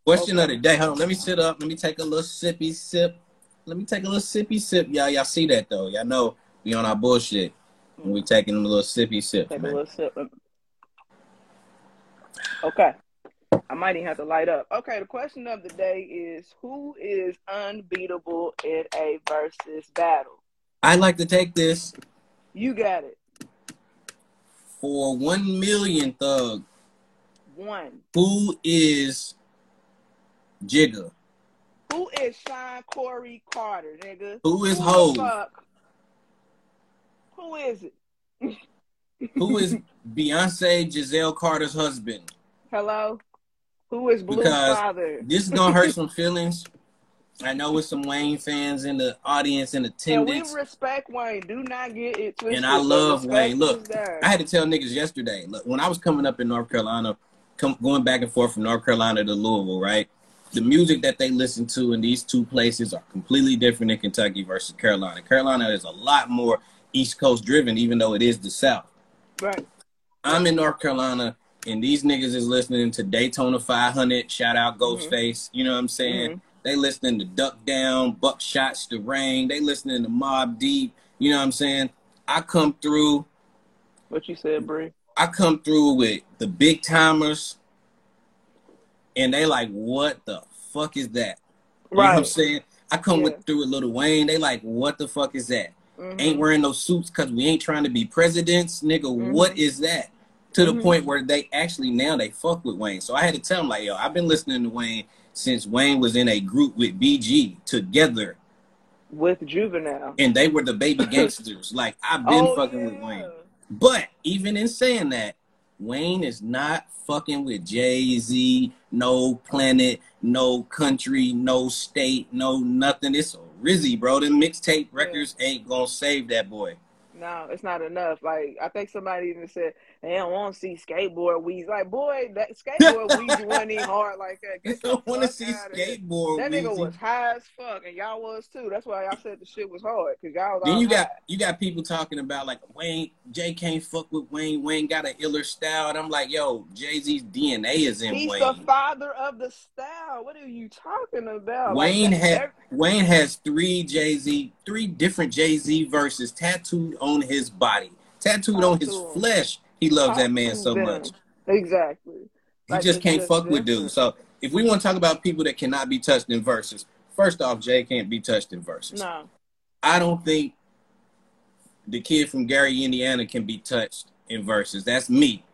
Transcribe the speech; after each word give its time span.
Question 0.06 0.38
Okay. 0.38 0.44
of 0.44 0.48
the 0.50 0.56
day. 0.56 0.76
Hold 0.76 0.92
on. 0.92 0.98
Let 0.98 1.08
me 1.08 1.14
sit 1.14 1.38
up. 1.38 1.58
Let 1.60 1.68
me 1.68 1.74
take 1.76 1.98
a 1.98 2.04
little 2.04 2.22
sippy 2.22 2.72
sip. 2.72 3.16
Let 3.66 3.76
me 3.76 3.84
take 3.84 4.04
a 4.04 4.06
little 4.06 4.20
sippy 4.20 4.58
sip. 4.60 4.86
Y'all, 4.88 5.10
y'all 5.10 5.24
see 5.24 5.46
that 5.48 5.68
though. 5.68 5.88
Y'all 5.88 6.04
know 6.04 6.36
we 6.64 6.72
on 6.74 6.86
our 6.86 6.96
bullshit. 6.96 7.52
And 8.02 8.12
we 8.12 8.22
mm. 8.22 8.26
taking 8.26 8.54
a 8.54 8.58
little 8.58 8.82
sippy 8.82 9.22
sip, 9.22 9.48
Take 9.48 9.58
a 9.58 9.62
little 9.62 9.84
sip. 9.84 10.16
Okay. 12.64 12.92
I 13.70 13.74
might 13.74 13.96
even 13.96 14.08
have 14.08 14.16
to 14.18 14.24
light 14.24 14.48
up. 14.48 14.66
Okay, 14.72 14.98
the 15.00 15.06
question 15.06 15.46
of 15.46 15.62
the 15.62 15.68
day 15.70 16.00
is 16.00 16.54
who 16.60 16.94
is 17.00 17.36
unbeatable 17.52 18.54
in 18.64 18.84
a 18.94 19.18
Verzuz 19.26 19.92
battle? 19.94 20.42
I'd 20.82 21.00
like 21.00 21.16
to 21.18 21.26
take 21.26 21.54
this 21.54 21.92
You 22.54 22.74
got 22.74 23.04
it. 23.04 23.18
for 24.80 25.16
one 25.16 25.58
million 25.60 26.12
thug. 26.12 26.62
One. 27.56 28.00
Who 28.14 28.56
is 28.62 29.34
Jigga? 30.64 31.10
Who 31.92 32.08
is 32.20 32.36
Shawn 32.46 32.82
Corey 32.84 33.42
Carter, 33.52 33.96
nigga? 34.00 34.40
Who 34.44 34.64
is 34.66 34.78
fuck? 34.78 35.64
Who 37.36 37.56
is 37.56 37.82
it? 37.82 37.94
Who 39.34 39.58
is 39.58 39.76
Beyonce 40.14 40.90
Giselle 40.90 41.32
Carter's 41.32 41.74
husband. 41.74 42.22
Hello? 42.70 43.18
Who 43.90 44.10
is 44.10 44.22
Blue's 44.22 44.38
because 44.38 44.76
father? 44.76 45.20
This 45.22 45.44
is 45.44 45.50
gonna 45.50 45.74
hurt 45.74 45.92
some 45.92 46.08
feelings. 46.20 46.64
I 47.42 47.54
know 47.54 47.72
with 47.72 47.84
some 47.84 48.02
Wayne 48.02 48.36
fans 48.36 48.84
in 48.84 48.98
the 48.98 49.16
audience 49.24 49.74
in 49.74 49.84
attendance. 49.84 50.48
And 50.48 50.54
we 50.54 50.60
respect 50.60 51.08
Wayne. 51.08 51.40
Do 51.42 51.62
not 51.62 51.94
get 51.94 52.18
it 52.18 52.36
twisted. 52.36 52.56
And 52.56 52.66
I 52.66 52.78
love 52.78 53.24
Wayne. 53.24 53.58
Look, 53.58 53.86
I 53.94 54.28
had 54.28 54.40
to 54.40 54.46
tell 54.46 54.66
niggas 54.66 54.92
yesterday. 54.92 55.44
Look, 55.46 55.64
when 55.64 55.78
I 55.78 55.88
was 55.88 55.98
coming 55.98 56.26
up 56.26 56.40
in 56.40 56.48
North 56.48 56.68
Carolina, 56.68 57.16
come, 57.56 57.76
going 57.80 58.02
back 58.02 58.22
and 58.22 58.32
forth 58.32 58.54
from 58.54 58.64
North 58.64 58.84
Carolina 58.84 59.24
to 59.24 59.32
Louisville, 59.32 59.80
right? 59.80 60.08
The 60.52 60.62
music 60.62 61.02
that 61.02 61.18
they 61.18 61.30
listen 61.30 61.66
to 61.68 61.92
in 61.92 62.00
these 62.00 62.24
two 62.24 62.44
places 62.44 62.92
are 62.92 63.02
completely 63.12 63.54
different 63.54 63.92
in 63.92 63.98
Kentucky 63.98 64.42
versus 64.42 64.74
Carolina. 64.74 65.22
Carolina 65.22 65.68
is 65.68 65.84
a 65.84 65.90
lot 65.90 66.30
more 66.30 66.58
East 66.92 67.20
Coast 67.20 67.44
driven, 67.44 67.78
even 67.78 67.98
though 67.98 68.14
it 68.14 68.22
is 68.22 68.38
the 68.38 68.50
South. 68.50 68.90
Right. 69.40 69.66
I'm 70.24 70.46
in 70.46 70.56
North 70.56 70.80
Carolina 70.80 71.36
and 71.66 71.82
these 71.82 72.02
niggas 72.02 72.34
is 72.34 72.46
listening 72.46 72.90
to 72.92 73.02
Daytona 73.02 73.58
500. 73.58 74.30
Shout 74.30 74.56
out 74.56 74.78
Ghostface. 74.78 75.10
Mm-hmm. 75.10 75.58
You 75.58 75.64
know 75.64 75.72
what 75.72 75.78
I'm 75.78 75.88
saying? 75.88 76.30
Mm-hmm. 76.30 76.38
They 76.62 76.76
listening 76.76 77.18
to 77.18 77.24
Duck 77.24 77.64
Down, 77.64 78.16
Buckshots 78.16 78.88
the 78.88 78.98
Rain. 78.98 79.48
They 79.48 79.60
listening 79.60 80.02
to 80.02 80.08
Mobb 80.08 80.58
Deep. 80.58 80.94
You 81.18 81.30
know 81.30 81.38
what 81.38 81.44
I'm 81.44 81.52
saying? 81.52 81.90
I 82.26 82.40
come 82.40 82.74
through. 82.80 83.26
What 84.08 84.28
you 84.28 84.36
said, 84.36 84.66
Bree? 84.66 84.92
I 85.16 85.26
come 85.26 85.60
through 85.60 85.94
with 85.94 86.22
the 86.38 86.46
big 86.46 86.82
timers, 86.82 87.58
and 89.16 89.34
they 89.34 89.46
like, 89.46 89.68
what 89.70 90.24
the 90.26 90.42
fuck 90.72 90.96
is 90.96 91.08
that? 91.10 91.38
You 91.90 91.98
right. 91.98 92.06
know 92.06 92.10
what 92.12 92.18
I'm 92.18 92.24
saying? 92.24 92.60
I 92.90 92.98
come 92.98 93.18
yeah. 93.18 93.24
with 93.24 93.44
through 93.44 93.58
with 93.60 93.68
Lil 93.68 93.90
Wayne. 93.90 94.26
They 94.26 94.38
like, 94.38 94.60
what 94.62 94.98
the 94.98 95.08
fuck 95.08 95.34
is 95.34 95.48
that? 95.48 95.72
Mm-hmm. 95.98 96.20
Ain't 96.20 96.38
wearing 96.38 96.60
no 96.62 96.72
suits 96.72 97.10
because 97.10 97.32
we 97.32 97.46
ain't 97.46 97.60
trying 97.60 97.84
to 97.84 97.90
be 97.90 98.04
presidents, 98.04 98.82
nigga. 98.82 99.02
Mm-hmm. 99.02 99.32
What 99.32 99.58
is 99.58 99.80
that? 99.80 100.10
to 100.58 100.64
the 100.64 100.72
mm-hmm. 100.72 100.82
point 100.82 101.04
where 101.04 101.22
they 101.22 101.48
actually 101.52 101.90
now 101.90 102.16
they 102.16 102.30
fuck 102.30 102.64
with 102.64 102.76
Wayne. 102.76 103.00
So 103.00 103.14
I 103.14 103.22
had 103.22 103.34
to 103.34 103.40
tell 103.40 103.60
him 103.60 103.68
like, 103.68 103.84
yo, 103.84 103.94
I've 103.94 104.14
been 104.14 104.26
listening 104.26 104.64
to 104.64 104.68
Wayne 104.68 105.04
since 105.32 105.66
Wayne 105.66 106.00
was 106.00 106.16
in 106.16 106.28
a 106.28 106.40
group 106.40 106.76
with 106.76 106.98
BG 106.98 107.62
together. 107.64 108.36
With 109.10 109.44
Juvenile. 109.46 110.14
And 110.18 110.34
they 110.34 110.48
were 110.48 110.64
the 110.64 110.74
baby 110.74 111.06
gangsters. 111.10 111.72
like 111.72 111.96
I've 112.02 112.26
been 112.26 112.46
oh, 112.46 112.56
fucking 112.56 112.78
yeah. 112.78 112.86
with 112.86 113.00
Wayne. 113.00 113.30
But 113.70 114.08
even 114.24 114.56
in 114.56 114.68
saying 114.68 115.10
that, 115.10 115.36
Wayne 115.78 116.24
is 116.24 116.42
not 116.42 116.86
fucking 117.06 117.44
with 117.44 117.64
Jay 117.64 118.18
Z, 118.18 118.72
no 118.90 119.36
planet, 119.36 120.00
no 120.20 120.64
country, 120.64 121.32
no 121.32 121.68
state, 121.68 122.26
no 122.32 122.58
nothing. 122.58 123.14
It's 123.14 123.36
Rizzy, 123.62 123.98
bro. 123.98 124.20
The 124.20 124.26
mixtape 124.26 124.88
records 124.92 125.36
yeah. 125.38 125.46
ain't 125.46 125.68
gonna 125.68 125.86
save 125.86 126.28
that 126.28 126.48
boy. 126.48 126.76
No, 127.18 127.48
it's 127.50 127.62
not 127.62 127.82
enough. 127.82 128.22
Like 128.22 128.56
I 128.62 128.68
think 128.68 128.90
somebody 128.90 129.28
even 129.28 129.48
said 129.48 129.74
they 130.00 130.14
don't 130.14 130.30
want 130.30 130.54
to 130.54 130.60
see 130.60 130.76
skateboard 130.76 131.42
weeds. 131.42 131.68
Like 131.68 131.90
boy, 131.90 132.30
that 132.36 132.50
skateboard 132.56 133.18
weeds 133.18 133.42
wasn't 133.44 133.72
even 133.72 133.84
hard 133.84 134.18
like 134.18 134.40
that. 134.42 134.62
Get 134.62 134.80
don't 134.80 135.04
want 135.06 135.22
to 135.22 135.28
see 135.28 135.46
skateboard. 135.46 136.38
That 136.38 136.52
nigga 136.52 136.76
was 136.76 136.94
high 136.94 137.34
as 137.34 137.42
fuck, 137.56 137.84
and 137.84 137.96
y'all 137.96 138.22
was 138.22 138.46
too. 138.46 138.68
That's 138.70 138.86
why 138.86 139.04
y'all 139.04 139.18
said 139.20 139.40
the 139.40 139.46
shit 139.46 139.68
was 139.68 139.82
hard 139.82 140.14
because 140.20 140.36
y'all. 140.36 140.60
then 140.64 140.78
you 140.78 140.86
high. 140.86 140.94
got 140.94 141.10
you 141.26 141.36
got 141.36 141.58
people 141.58 141.82
talking 141.82 142.20
about 142.20 142.46
like 142.46 142.60
Wayne 142.74 143.10
Jay 143.32 143.52
can't 143.52 143.82
fuck 143.82 144.06
with 144.12 144.30
Wayne. 144.30 144.62
Wayne 144.62 144.86
got 144.86 145.04
an 145.04 145.14
iller 145.18 145.42
style, 145.42 145.88
and 145.88 145.98
I'm 145.98 146.08
like, 146.08 146.30
yo, 146.30 146.64
Jay 146.74 147.00
Z's 147.00 147.24
DNA 147.24 147.86
is 147.86 148.00
in 148.00 148.14
He's 148.14 148.30
Wayne. 148.30 148.40
He's 148.40 148.56
the 148.56 148.64
father 148.64 149.10
of 149.14 149.38
the 149.38 149.50
style. 149.50 150.24
What 150.24 150.36
are 150.36 150.46
you 150.46 150.68
talking 150.68 151.26
about? 151.26 151.74
Wayne 151.74 152.12
like, 152.12 152.20
had 152.20 152.50
Wayne 152.70 153.04
has 153.04 153.34
three 153.36 153.82
Jay 153.82 154.16
Z, 154.16 154.52
three 154.64 154.86
different 154.86 155.32
Jay 155.32 155.56
Z 155.56 155.86
verses 155.86 156.30
tattooed 156.30 156.96
on 157.00 157.20
his 157.20 157.50
body, 157.50 157.90
tattooed 158.20 158.62
on 158.62 158.78
his 158.78 158.96
flesh 159.12 159.58
he 159.80 159.90
loves 159.90 160.18
that 160.18 160.30
man 160.30 160.54
so 160.56 160.74
much. 160.74 161.08
Exactly. 161.46 162.28
He 162.66 162.74
like 162.74 162.82
just 162.82 163.00
can't 163.00 163.22
fuck 163.22 163.46
with 163.46 163.64
dudes. 163.64 163.92
So 163.92 164.14
if 164.42 164.52
we 164.52 164.64
want 164.64 164.80
to 164.82 164.86
talk 164.86 164.96
about 164.96 165.22
people 165.22 165.44
that 165.44 165.56
cannot 165.56 165.88
be 165.88 165.98
touched 165.98 166.30
in 166.30 166.42
verses, 166.42 166.84
first 167.16 167.40
off, 167.40 167.60
Jay 167.60 167.84
can't 167.84 168.08
be 168.08 168.20
touched 168.20 168.52
in 168.52 168.60
verses. 168.60 169.00
No. 169.00 169.28
I 169.82 169.98
don't 169.98 170.24
think 170.24 170.54
the 171.86 172.00
kid 172.00 172.28
from 172.28 172.46
Gary, 172.46 172.84
Indiana 172.84 173.26
can 173.26 173.44
be 173.44 173.58
touched 173.58 174.08
in 174.28 174.44
verses. 174.44 174.84
That's 174.84 175.08
me. 175.08 175.44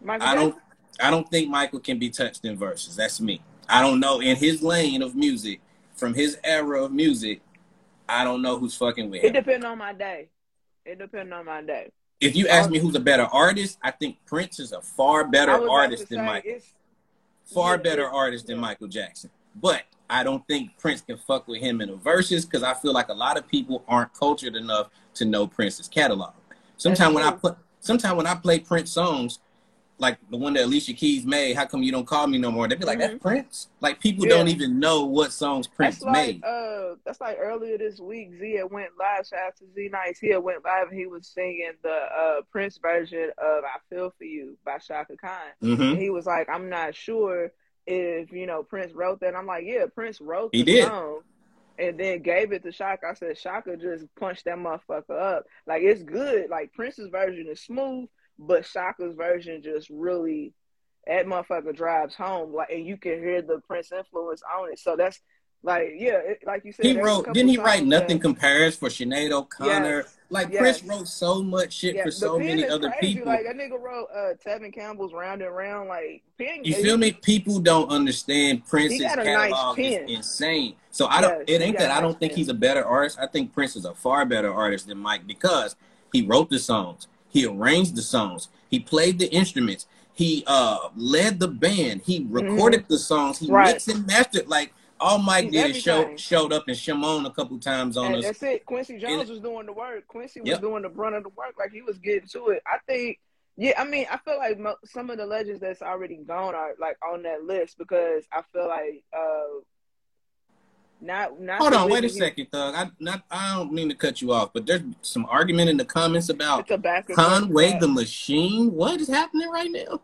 Michael 0.00 0.26
I 0.26 0.34
don't 0.34 0.56
I 1.00 1.10
don't 1.10 1.28
think 1.28 1.48
Michael 1.48 1.80
can 1.80 1.98
be 1.98 2.10
touched 2.10 2.44
in 2.44 2.56
verses. 2.56 2.96
That's 2.96 3.20
me. 3.20 3.42
I 3.68 3.82
don't 3.82 4.00
know 4.00 4.20
in 4.20 4.36
his 4.36 4.62
lane 4.62 5.02
of 5.02 5.14
music, 5.14 5.60
from 5.94 6.14
his 6.14 6.38
era 6.44 6.84
of 6.84 6.92
music, 6.92 7.40
I 8.08 8.24
don't 8.24 8.42
know 8.42 8.58
who's 8.58 8.74
fucking 8.74 9.10
with 9.10 9.22
him. 9.22 9.30
It 9.30 9.32
depends 9.32 9.64
on 9.64 9.78
my 9.78 9.92
day. 9.92 10.28
It 10.84 10.98
depends 10.98 11.32
on 11.32 11.44
my 11.44 11.62
day 11.62 11.90
if 12.22 12.36
you 12.36 12.46
ask 12.46 12.70
me 12.70 12.78
who's 12.78 12.94
a 12.94 13.00
better 13.00 13.24
artist, 13.24 13.78
I 13.82 13.90
think 13.90 14.16
Prince 14.26 14.60
is 14.60 14.70
a 14.70 14.80
far 14.80 15.26
better 15.26 15.68
artist 15.68 16.08
than 16.08 16.24
Michael. 16.24 16.58
Far 17.44 17.72
yeah, 17.76 17.82
better 17.82 18.08
artist 18.08 18.44
yeah. 18.48 18.54
than 18.54 18.60
Michael 18.60 18.86
Jackson. 18.86 19.28
But 19.60 19.82
I 20.08 20.22
don't 20.22 20.46
think 20.46 20.78
Prince 20.78 21.00
can 21.00 21.18
fuck 21.18 21.48
with 21.48 21.60
him 21.60 21.80
in 21.80 21.90
the 21.90 21.96
verses 21.96 22.46
because 22.46 22.62
I 22.62 22.74
feel 22.74 22.92
like 22.92 23.08
a 23.08 23.14
lot 23.14 23.36
of 23.36 23.48
people 23.48 23.82
aren't 23.88 24.14
cultured 24.14 24.54
enough 24.54 24.88
to 25.14 25.24
know 25.24 25.48
Prince's 25.48 25.88
catalog. 25.88 26.32
Sometimes 26.76 27.12
when 27.12 27.24
I 27.24 27.32
put 27.32 27.56
sometimes 27.80 28.16
when 28.16 28.26
I 28.28 28.36
play 28.36 28.60
Prince 28.60 28.92
songs, 28.92 29.40
like 30.02 30.18
the 30.30 30.36
one 30.36 30.52
that 30.54 30.64
Alicia 30.64 30.92
Keys 30.92 31.24
made, 31.24 31.56
"How 31.56 31.64
Come 31.64 31.82
You 31.82 31.92
Don't 31.92 32.06
Call 32.06 32.26
Me 32.26 32.36
No 32.36 32.50
More?" 32.50 32.68
They'd 32.68 32.78
be 32.78 32.84
like, 32.84 32.98
mm-hmm. 32.98 33.12
"That's 33.12 33.22
Prince." 33.22 33.68
Like 33.80 34.00
people 34.00 34.26
yeah. 34.26 34.34
don't 34.34 34.48
even 34.48 34.78
know 34.78 35.06
what 35.06 35.32
songs 35.32 35.66
Prince 35.66 36.00
that's 36.00 36.04
like, 36.04 36.12
made. 36.12 36.44
Uh, 36.44 36.96
that's 37.06 37.20
like 37.20 37.38
earlier 37.40 37.78
this 37.78 38.00
week. 38.00 38.32
Zia 38.38 38.66
went 38.66 38.90
live. 38.98 39.26
Shout 39.26 39.38
out 39.46 39.56
to 39.58 39.64
Z 39.74 39.88
Nice. 39.90 40.18
He 40.18 40.36
went 40.36 40.64
live 40.64 40.88
and 40.88 40.98
he 40.98 41.06
was 41.06 41.26
singing 41.26 41.72
the 41.82 41.88
uh, 41.90 42.40
Prince 42.50 42.78
version 42.78 43.30
of 43.38 43.64
"I 43.64 43.78
Feel 43.88 44.12
for 44.18 44.24
You" 44.24 44.58
by 44.64 44.78
Chaka 44.78 45.16
Khan. 45.16 45.38
Mm-hmm. 45.62 46.00
he 46.00 46.10
was 46.10 46.26
like, 46.26 46.48
"I'm 46.50 46.68
not 46.68 46.94
sure 46.94 47.52
if 47.86 48.32
you 48.32 48.46
know 48.46 48.62
Prince 48.62 48.92
wrote 48.92 49.20
that." 49.20 49.36
I'm 49.36 49.46
like, 49.46 49.64
"Yeah, 49.64 49.86
Prince 49.94 50.20
wrote 50.20 50.52
the 50.52 50.58
he 50.58 50.64
did. 50.64 50.86
song." 50.86 51.20
and 51.78 51.98
then 51.98 52.20
gave 52.20 52.52
it 52.52 52.62
to 52.62 52.70
Chaka. 52.70 53.06
I 53.08 53.14
said 53.14 53.38
Shaka 53.38 53.76
just 53.76 54.04
punched 54.16 54.44
that 54.44 54.58
motherfucker 54.58 55.18
up. 55.18 55.46
Like 55.66 55.82
it's 55.82 56.02
good. 56.02 56.50
Like 56.50 56.72
Prince's 56.74 57.08
version 57.08 57.46
is 57.48 57.60
smooth, 57.60 58.08
but 58.46 58.64
Chaka's 58.64 59.14
version 59.14 59.62
just 59.62 59.88
really 59.90 60.52
that 61.06 61.26
motherfucker 61.26 61.74
drives 61.74 62.14
home, 62.14 62.54
like, 62.54 62.70
and 62.70 62.86
you 62.86 62.96
can 62.96 63.18
hear 63.18 63.42
the 63.42 63.60
Prince 63.66 63.90
influence 63.90 64.42
on 64.56 64.70
it. 64.70 64.78
So 64.78 64.94
that's 64.96 65.20
like, 65.64 65.92
yeah, 65.96 66.18
it, 66.18 66.40
like 66.44 66.64
you 66.64 66.72
said, 66.72 66.84
he 66.84 67.00
wrote. 67.00 67.32
Didn't 67.32 67.50
he 67.50 67.58
write 67.58 67.84
"Nothing 67.84 68.18
that, 68.18 68.22
Compares" 68.22 68.76
for 68.76 68.88
Sinead 68.88 69.30
O'Connor? 69.30 69.98
Yes, 69.98 70.18
like 70.28 70.48
yes. 70.50 70.60
Prince 70.60 70.82
wrote 70.82 71.08
so 71.08 71.40
much 71.40 71.72
shit 71.72 71.94
yes. 71.94 72.04
for 72.04 72.10
so 72.10 72.38
many 72.38 72.66
other 72.66 72.90
crazy. 72.90 73.14
people. 73.14 73.32
Like 73.32 73.44
that 73.44 73.56
nigga 73.56 73.80
wrote 73.80 74.08
uh, 74.12 74.34
Tevin 74.44 74.74
Campbell's 74.74 75.12
"Round 75.12 75.40
and 75.40 75.54
Round." 75.54 75.88
Like, 75.88 76.22
pen, 76.36 76.64
you 76.64 76.74
feel 76.74 76.96
me? 76.96 77.12
People 77.12 77.60
don't 77.60 77.88
understand 77.90 78.66
Prince's 78.66 79.02
catalog 79.02 79.78
nice 79.78 80.00
is 80.02 80.10
insane. 80.10 80.74
So 80.90 81.06
I 81.06 81.20
don't. 81.20 81.48
it 81.48 81.60
ain't 81.60 81.78
that 81.78 81.92
I 81.92 82.00
don't 82.00 82.18
think 82.18 82.32
he's 82.32 82.48
a 82.48 82.54
better 82.54 82.84
artist. 82.84 83.18
I 83.20 83.28
think 83.28 83.54
Prince 83.54 83.76
is 83.76 83.84
a 83.84 83.94
far 83.94 84.24
better 84.24 84.52
artist 84.52 84.88
than 84.88 84.98
Mike 84.98 85.28
because 85.28 85.76
he 86.12 86.22
wrote 86.22 86.50
the 86.50 86.58
songs. 86.58 87.06
He 87.32 87.46
arranged 87.46 87.96
the 87.96 88.02
songs. 88.02 88.48
He 88.70 88.78
played 88.78 89.18
the 89.18 89.32
instruments. 89.32 89.86
He 90.12 90.44
uh 90.46 90.90
led 90.94 91.40
the 91.40 91.48
band. 91.48 92.02
He 92.04 92.26
recorded 92.28 92.84
mm. 92.84 92.88
the 92.88 92.98
songs. 92.98 93.38
He 93.38 93.50
right. 93.50 93.72
mixed 93.72 93.88
and 93.88 94.06
mastered. 94.06 94.48
Like 94.48 94.74
all 95.00 95.18
Mike 95.18 95.46
He's 95.46 95.52
did 95.52 95.76
is 95.76 95.82
show, 95.82 96.16
showed 96.16 96.52
up 96.52 96.68
and 96.68 96.76
Shimon 96.76 97.26
a 97.26 97.30
couple 97.30 97.58
times 97.58 97.96
on 97.96 98.06
and 98.06 98.16
us. 98.16 98.24
That's 98.24 98.42
it. 98.42 98.66
Quincy 98.66 98.98
Jones 98.98 99.22
and, 99.22 99.30
was 99.30 99.40
doing 99.40 99.66
the 99.66 99.72
work. 99.72 100.06
Quincy 100.06 100.40
was 100.40 100.50
yep. 100.50 100.60
doing 100.60 100.82
the 100.82 100.90
brunt 100.90 101.16
of 101.16 101.22
the 101.22 101.30
work. 101.30 101.54
Like 101.58 101.72
he 101.72 101.82
was 101.82 101.98
getting 101.98 102.28
to 102.28 102.48
it. 102.48 102.62
I 102.66 102.78
think. 102.86 103.18
Yeah, 103.56 103.72
I 103.76 103.84
mean, 103.84 104.06
I 104.10 104.16
feel 104.16 104.38
like 104.38 104.58
mo- 104.58 104.76
some 104.84 105.10
of 105.10 105.18
the 105.18 105.26
legends 105.26 105.60
that's 105.60 105.82
already 105.82 106.16
gone 106.16 106.54
are 106.54 106.72
like 106.80 106.96
on 107.06 107.22
that 107.24 107.44
list 107.44 107.76
because 107.76 108.24
I 108.32 108.42
feel 108.52 108.68
like 108.68 109.04
uh 109.14 109.60
not, 111.02 111.40
not 111.40 111.58
Hold 111.58 111.74
on, 111.74 111.90
wait 111.90 112.04
a 112.04 112.08
second, 112.08 112.46
Thug. 112.52 112.74
I 112.74 112.88
not 113.00 113.24
I 113.28 113.56
don't 113.56 113.72
mean 113.72 113.88
to 113.88 113.94
cut 113.94 114.22
you 114.22 114.32
off, 114.32 114.52
but 114.52 114.66
there's 114.66 114.82
some 115.02 115.26
argument 115.28 115.68
in 115.68 115.76
the 115.76 115.84
comments 115.84 116.28
about 116.28 116.68
Conway 117.14 117.76
the 117.80 117.88
Machine. 117.88 118.72
What 118.72 119.00
is 119.00 119.08
happening 119.08 119.50
right 119.50 119.70
now? 119.70 120.00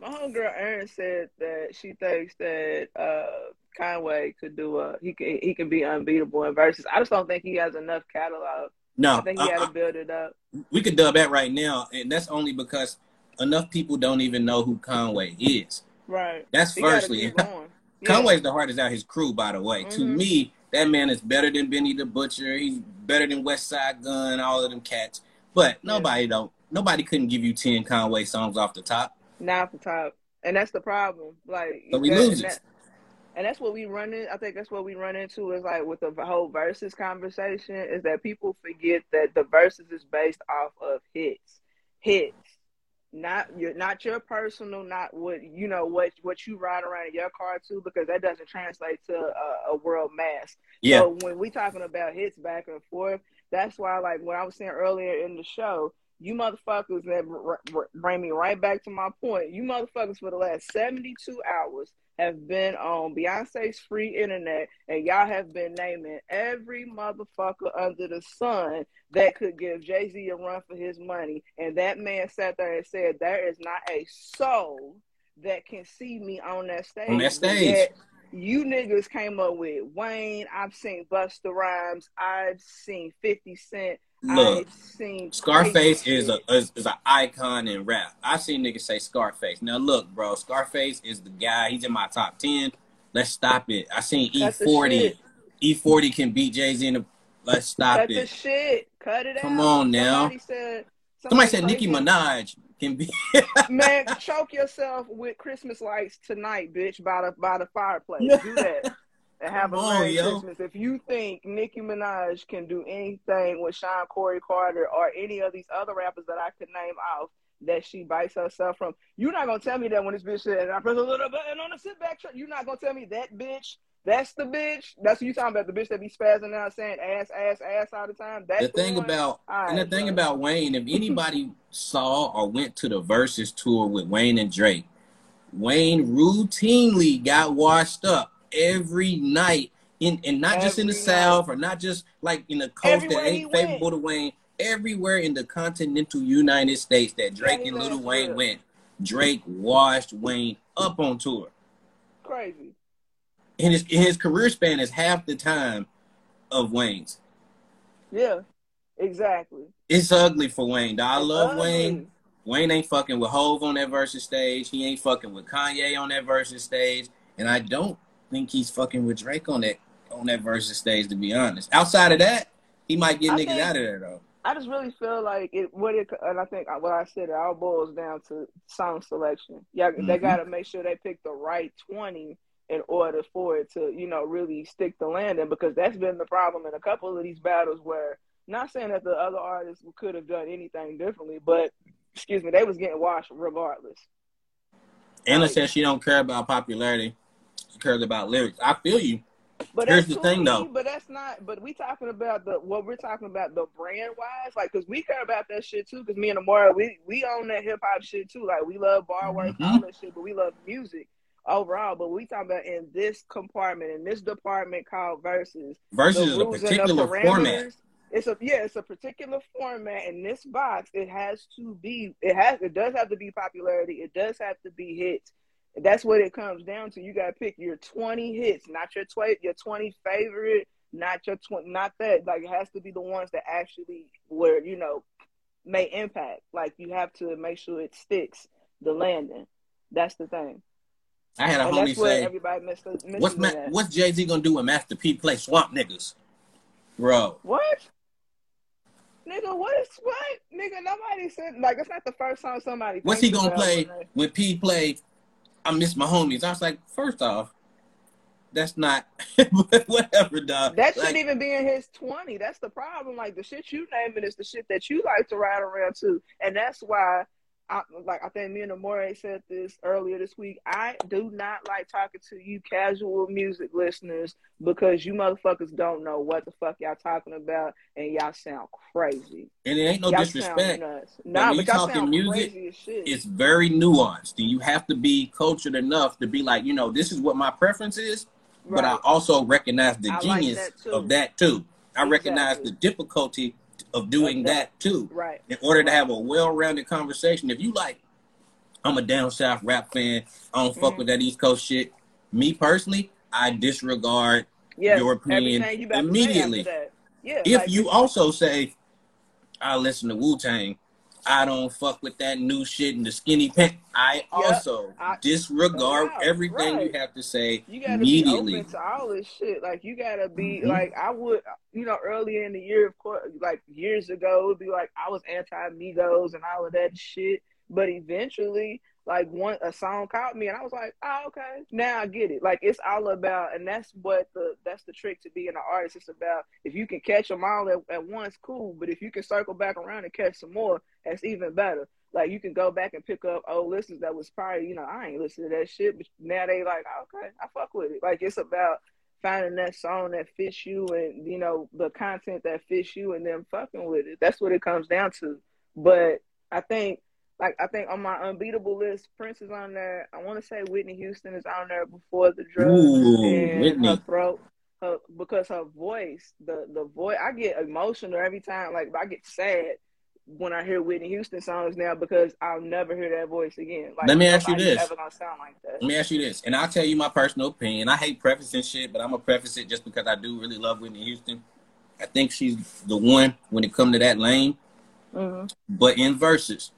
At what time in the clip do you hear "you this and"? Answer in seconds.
376.10-376.56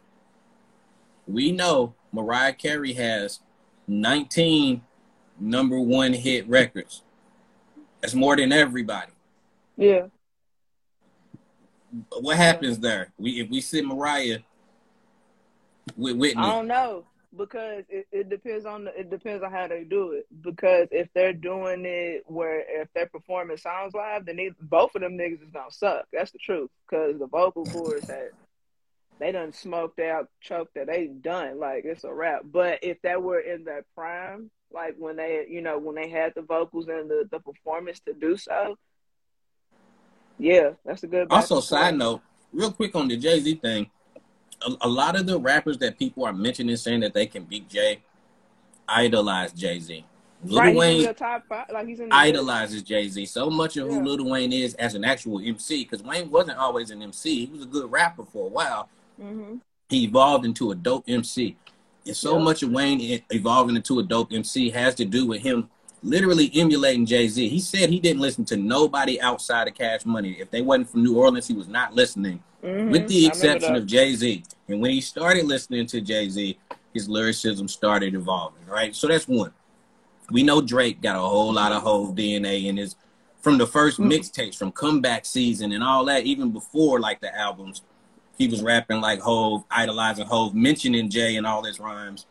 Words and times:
we 1.26 1.52
know 1.52 1.94
Mariah 2.12 2.52
Carey 2.52 2.92
has 2.94 3.40
19 3.86 4.82
number 5.38 5.80
one 5.80 6.12
hit 6.12 6.48
records. 6.48 7.02
That's 8.00 8.14
more 8.14 8.36
than 8.36 8.52
everybody. 8.52 9.12
Yeah. 9.76 10.06
What 12.20 12.36
happens 12.36 12.78
there? 12.78 13.12
We 13.18 13.40
if 13.40 13.50
we 13.50 13.60
sit 13.60 13.84
Mariah 13.84 14.40
with 15.96 16.16
Whitney, 16.16 16.42
I 16.42 16.50
don't 16.50 16.66
know 16.66 17.04
because 17.36 17.84
it, 17.88 18.06
it 18.12 18.28
depends 18.28 18.66
on 18.66 18.84
the, 18.84 18.98
it 18.98 19.10
depends 19.10 19.42
on 19.42 19.50
how 19.50 19.66
they 19.68 19.84
do 19.84 20.12
it. 20.12 20.26
Because 20.42 20.88
if 20.90 21.08
they're 21.14 21.32
doing 21.32 21.84
it 21.84 22.24
where 22.26 22.60
if 22.60 22.88
they're 22.94 23.06
performing 23.06 23.56
songs 23.56 23.94
live, 23.94 24.26
then 24.26 24.36
they, 24.36 24.50
both 24.60 24.94
of 24.94 25.02
them 25.02 25.18
niggas 25.18 25.42
is 25.42 25.50
gonna 25.50 25.70
suck. 25.70 26.06
That's 26.12 26.30
the 26.30 26.38
truth. 26.38 26.70
Because 26.88 27.18
the 27.18 27.26
vocal 27.26 27.64
cords 27.66 28.06
that 28.06 28.30
they 29.18 29.32
done 29.32 29.52
smoked 29.52 30.00
out, 30.00 30.28
choked 30.40 30.74
that 30.74 30.86
they 30.86 31.06
done 31.06 31.58
like 31.58 31.84
it's 31.84 32.04
a 32.04 32.12
wrap. 32.12 32.42
But 32.44 32.80
if 32.82 33.00
that 33.02 33.22
were 33.22 33.40
in 33.40 33.64
their 33.64 33.84
prime, 33.94 34.50
like 34.72 34.96
when 34.98 35.16
they 35.16 35.46
you 35.48 35.62
know 35.62 35.78
when 35.78 35.94
they 35.94 36.08
had 36.08 36.34
the 36.34 36.42
vocals 36.42 36.88
and 36.88 37.10
the 37.10 37.28
the 37.30 37.40
performance 37.40 38.00
to 38.00 38.12
do 38.12 38.36
so, 38.36 38.76
yeah, 40.38 40.70
that's 40.84 41.02
a 41.02 41.06
good. 41.06 41.28
Also, 41.30 41.60
side 41.60 41.96
note, 41.96 42.20
real 42.52 42.72
quick 42.72 42.94
on 42.94 43.08
the 43.08 43.16
Jay 43.16 43.40
Z 43.40 43.54
thing, 43.56 43.90
a, 44.66 44.72
a 44.82 44.88
lot 44.88 45.18
of 45.18 45.26
the 45.26 45.38
rappers 45.38 45.78
that 45.78 45.98
people 45.98 46.24
are 46.24 46.32
mentioning 46.32 46.76
saying 46.76 47.00
that 47.00 47.14
they 47.14 47.26
can 47.26 47.44
beat 47.44 47.68
Jay 47.68 48.02
idolize 48.88 49.52
Jay 49.52 49.78
Z. 49.78 50.04
Lil 50.44 50.60
right, 50.60 50.76
Wayne 50.76 51.14
top 51.14 51.44
five. 51.48 51.66
Like 51.72 51.88
he's 51.88 52.00
in 52.00 52.08
the 52.08 52.14
idolizes 52.14 52.82
Jay 52.82 53.08
Z 53.08 53.26
so 53.26 53.50
much 53.50 53.76
of 53.76 53.88
who 53.88 53.96
Yeah. 53.96 54.02
Lil 54.02 54.28
Wayne 54.30 54.52
is 54.52 54.74
as 54.74 54.94
an 54.94 55.04
actual 55.04 55.40
MC 55.40 55.84
because 55.84 56.02
Wayne 56.02 56.30
wasn't 56.30 56.58
always 56.58 56.90
an 56.90 57.02
MC. 57.02 57.46
He 57.46 57.52
was 57.52 57.62
a 57.62 57.66
good 57.68 57.90
rapper 57.90 58.24
for 58.24 58.46
a 58.46 58.50
while. 58.50 58.88
hmm 59.20 59.56
He 59.88 60.04
evolved 60.04 60.44
into 60.44 60.70
a 60.70 60.74
dope 60.74 61.04
MC. 61.08 61.56
And 62.04 62.16
so 62.16 62.36
Yeah. 62.36 62.44
much 62.44 62.62
of 62.62 62.70
Wayne 62.70 63.22
evolving 63.32 63.76
into 63.76 63.98
a 63.98 64.02
dope 64.02 64.32
MC 64.32 64.70
has 64.70 64.94
to 64.96 65.04
do 65.04 65.26
with 65.26 65.42
him 65.42 65.70
literally 66.02 66.50
emulating 66.54 67.06
Jay 67.06 67.28
Z. 67.28 67.48
He 67.48 67.60
said 67.60 67.90
he 67.90 68.00
didn't 68.00 68.20
listen 68.20 68.44
to 68.46 68.56
nobody 68.56 69.20
outside 69.20 69.68
of 69.68 69.74
Cash 69.74 70.04
Money. 70.04 70.36
If 70.38 70.50
they 70.50 70.62
wasn't 70.62 70.90
from 70.90 71.02
New 71.04 71.16
Orleans, 71.18 71.46
he 71.46 71.54
was 71.54 71.68
not 71.68 71.94
listening, 71.94 72.42
hmm 72.62 72.90
with 72.90 73.08
the 73.08 73.26
exception 73.26 73.74
of 73.76 73.86
Jay 73.86 74.14
Z. 74.14 74.44
And 74.68 74.80
when 74.80 74.92
he 74.92 75.00
started 75.00 75.44
listening 75.46 75.86
to 75.86 76.00
Jay 76.00 76.28
Z, 76.28 76.58
his 76.94 77.08
lyricism 77.08 77.68
started 77.68 78.14
evolving, 78.14 78.64
right? 78.66 78.94
So 78.94 79.08
that's 79.08 79.28
one. 79.28 79.52
We 80.30 80.42
know 80.42 80.60
Drake 80.60 81.00
got 81.00 81.16
a 81.16 81.20
whole 81.20 81.52
lot 81.52 81.72
of 81.72 81.82
Hove 81.82 82.14
DNA 82.14 82.66
in 82.66 82.76
his 82.76 82.96
from 83.40 83.58
the 83.58 83.66
first 83.66 84.00
Mhm. 84.00 84.10
mixtapes, 84.10 84.56
from 84.56 84.72
comeback 84.72 85.24
season 85.24 85.70
and 85.70 85.84
all 85.84 86.04
that, 86.06 86.24
even 86.24 86.50
before 86.50 86.98
like 86.98 87.20
the 87.20 87.36
albums. 87.38 87.82
He 88.36 88.48
was 88.48 88.60
rapping 88.60 89.00
like 89.00 89.20
Hove, 89.20 89.62
idolizing 89.70 90.26
Hove, 90.26 90.52
mentioning 90.54 91.08
Jay 91.08 91.36
and 91.36 91.46
all 91.46 91.62
his 91.62 91.78
rhymes. 91.78 92.26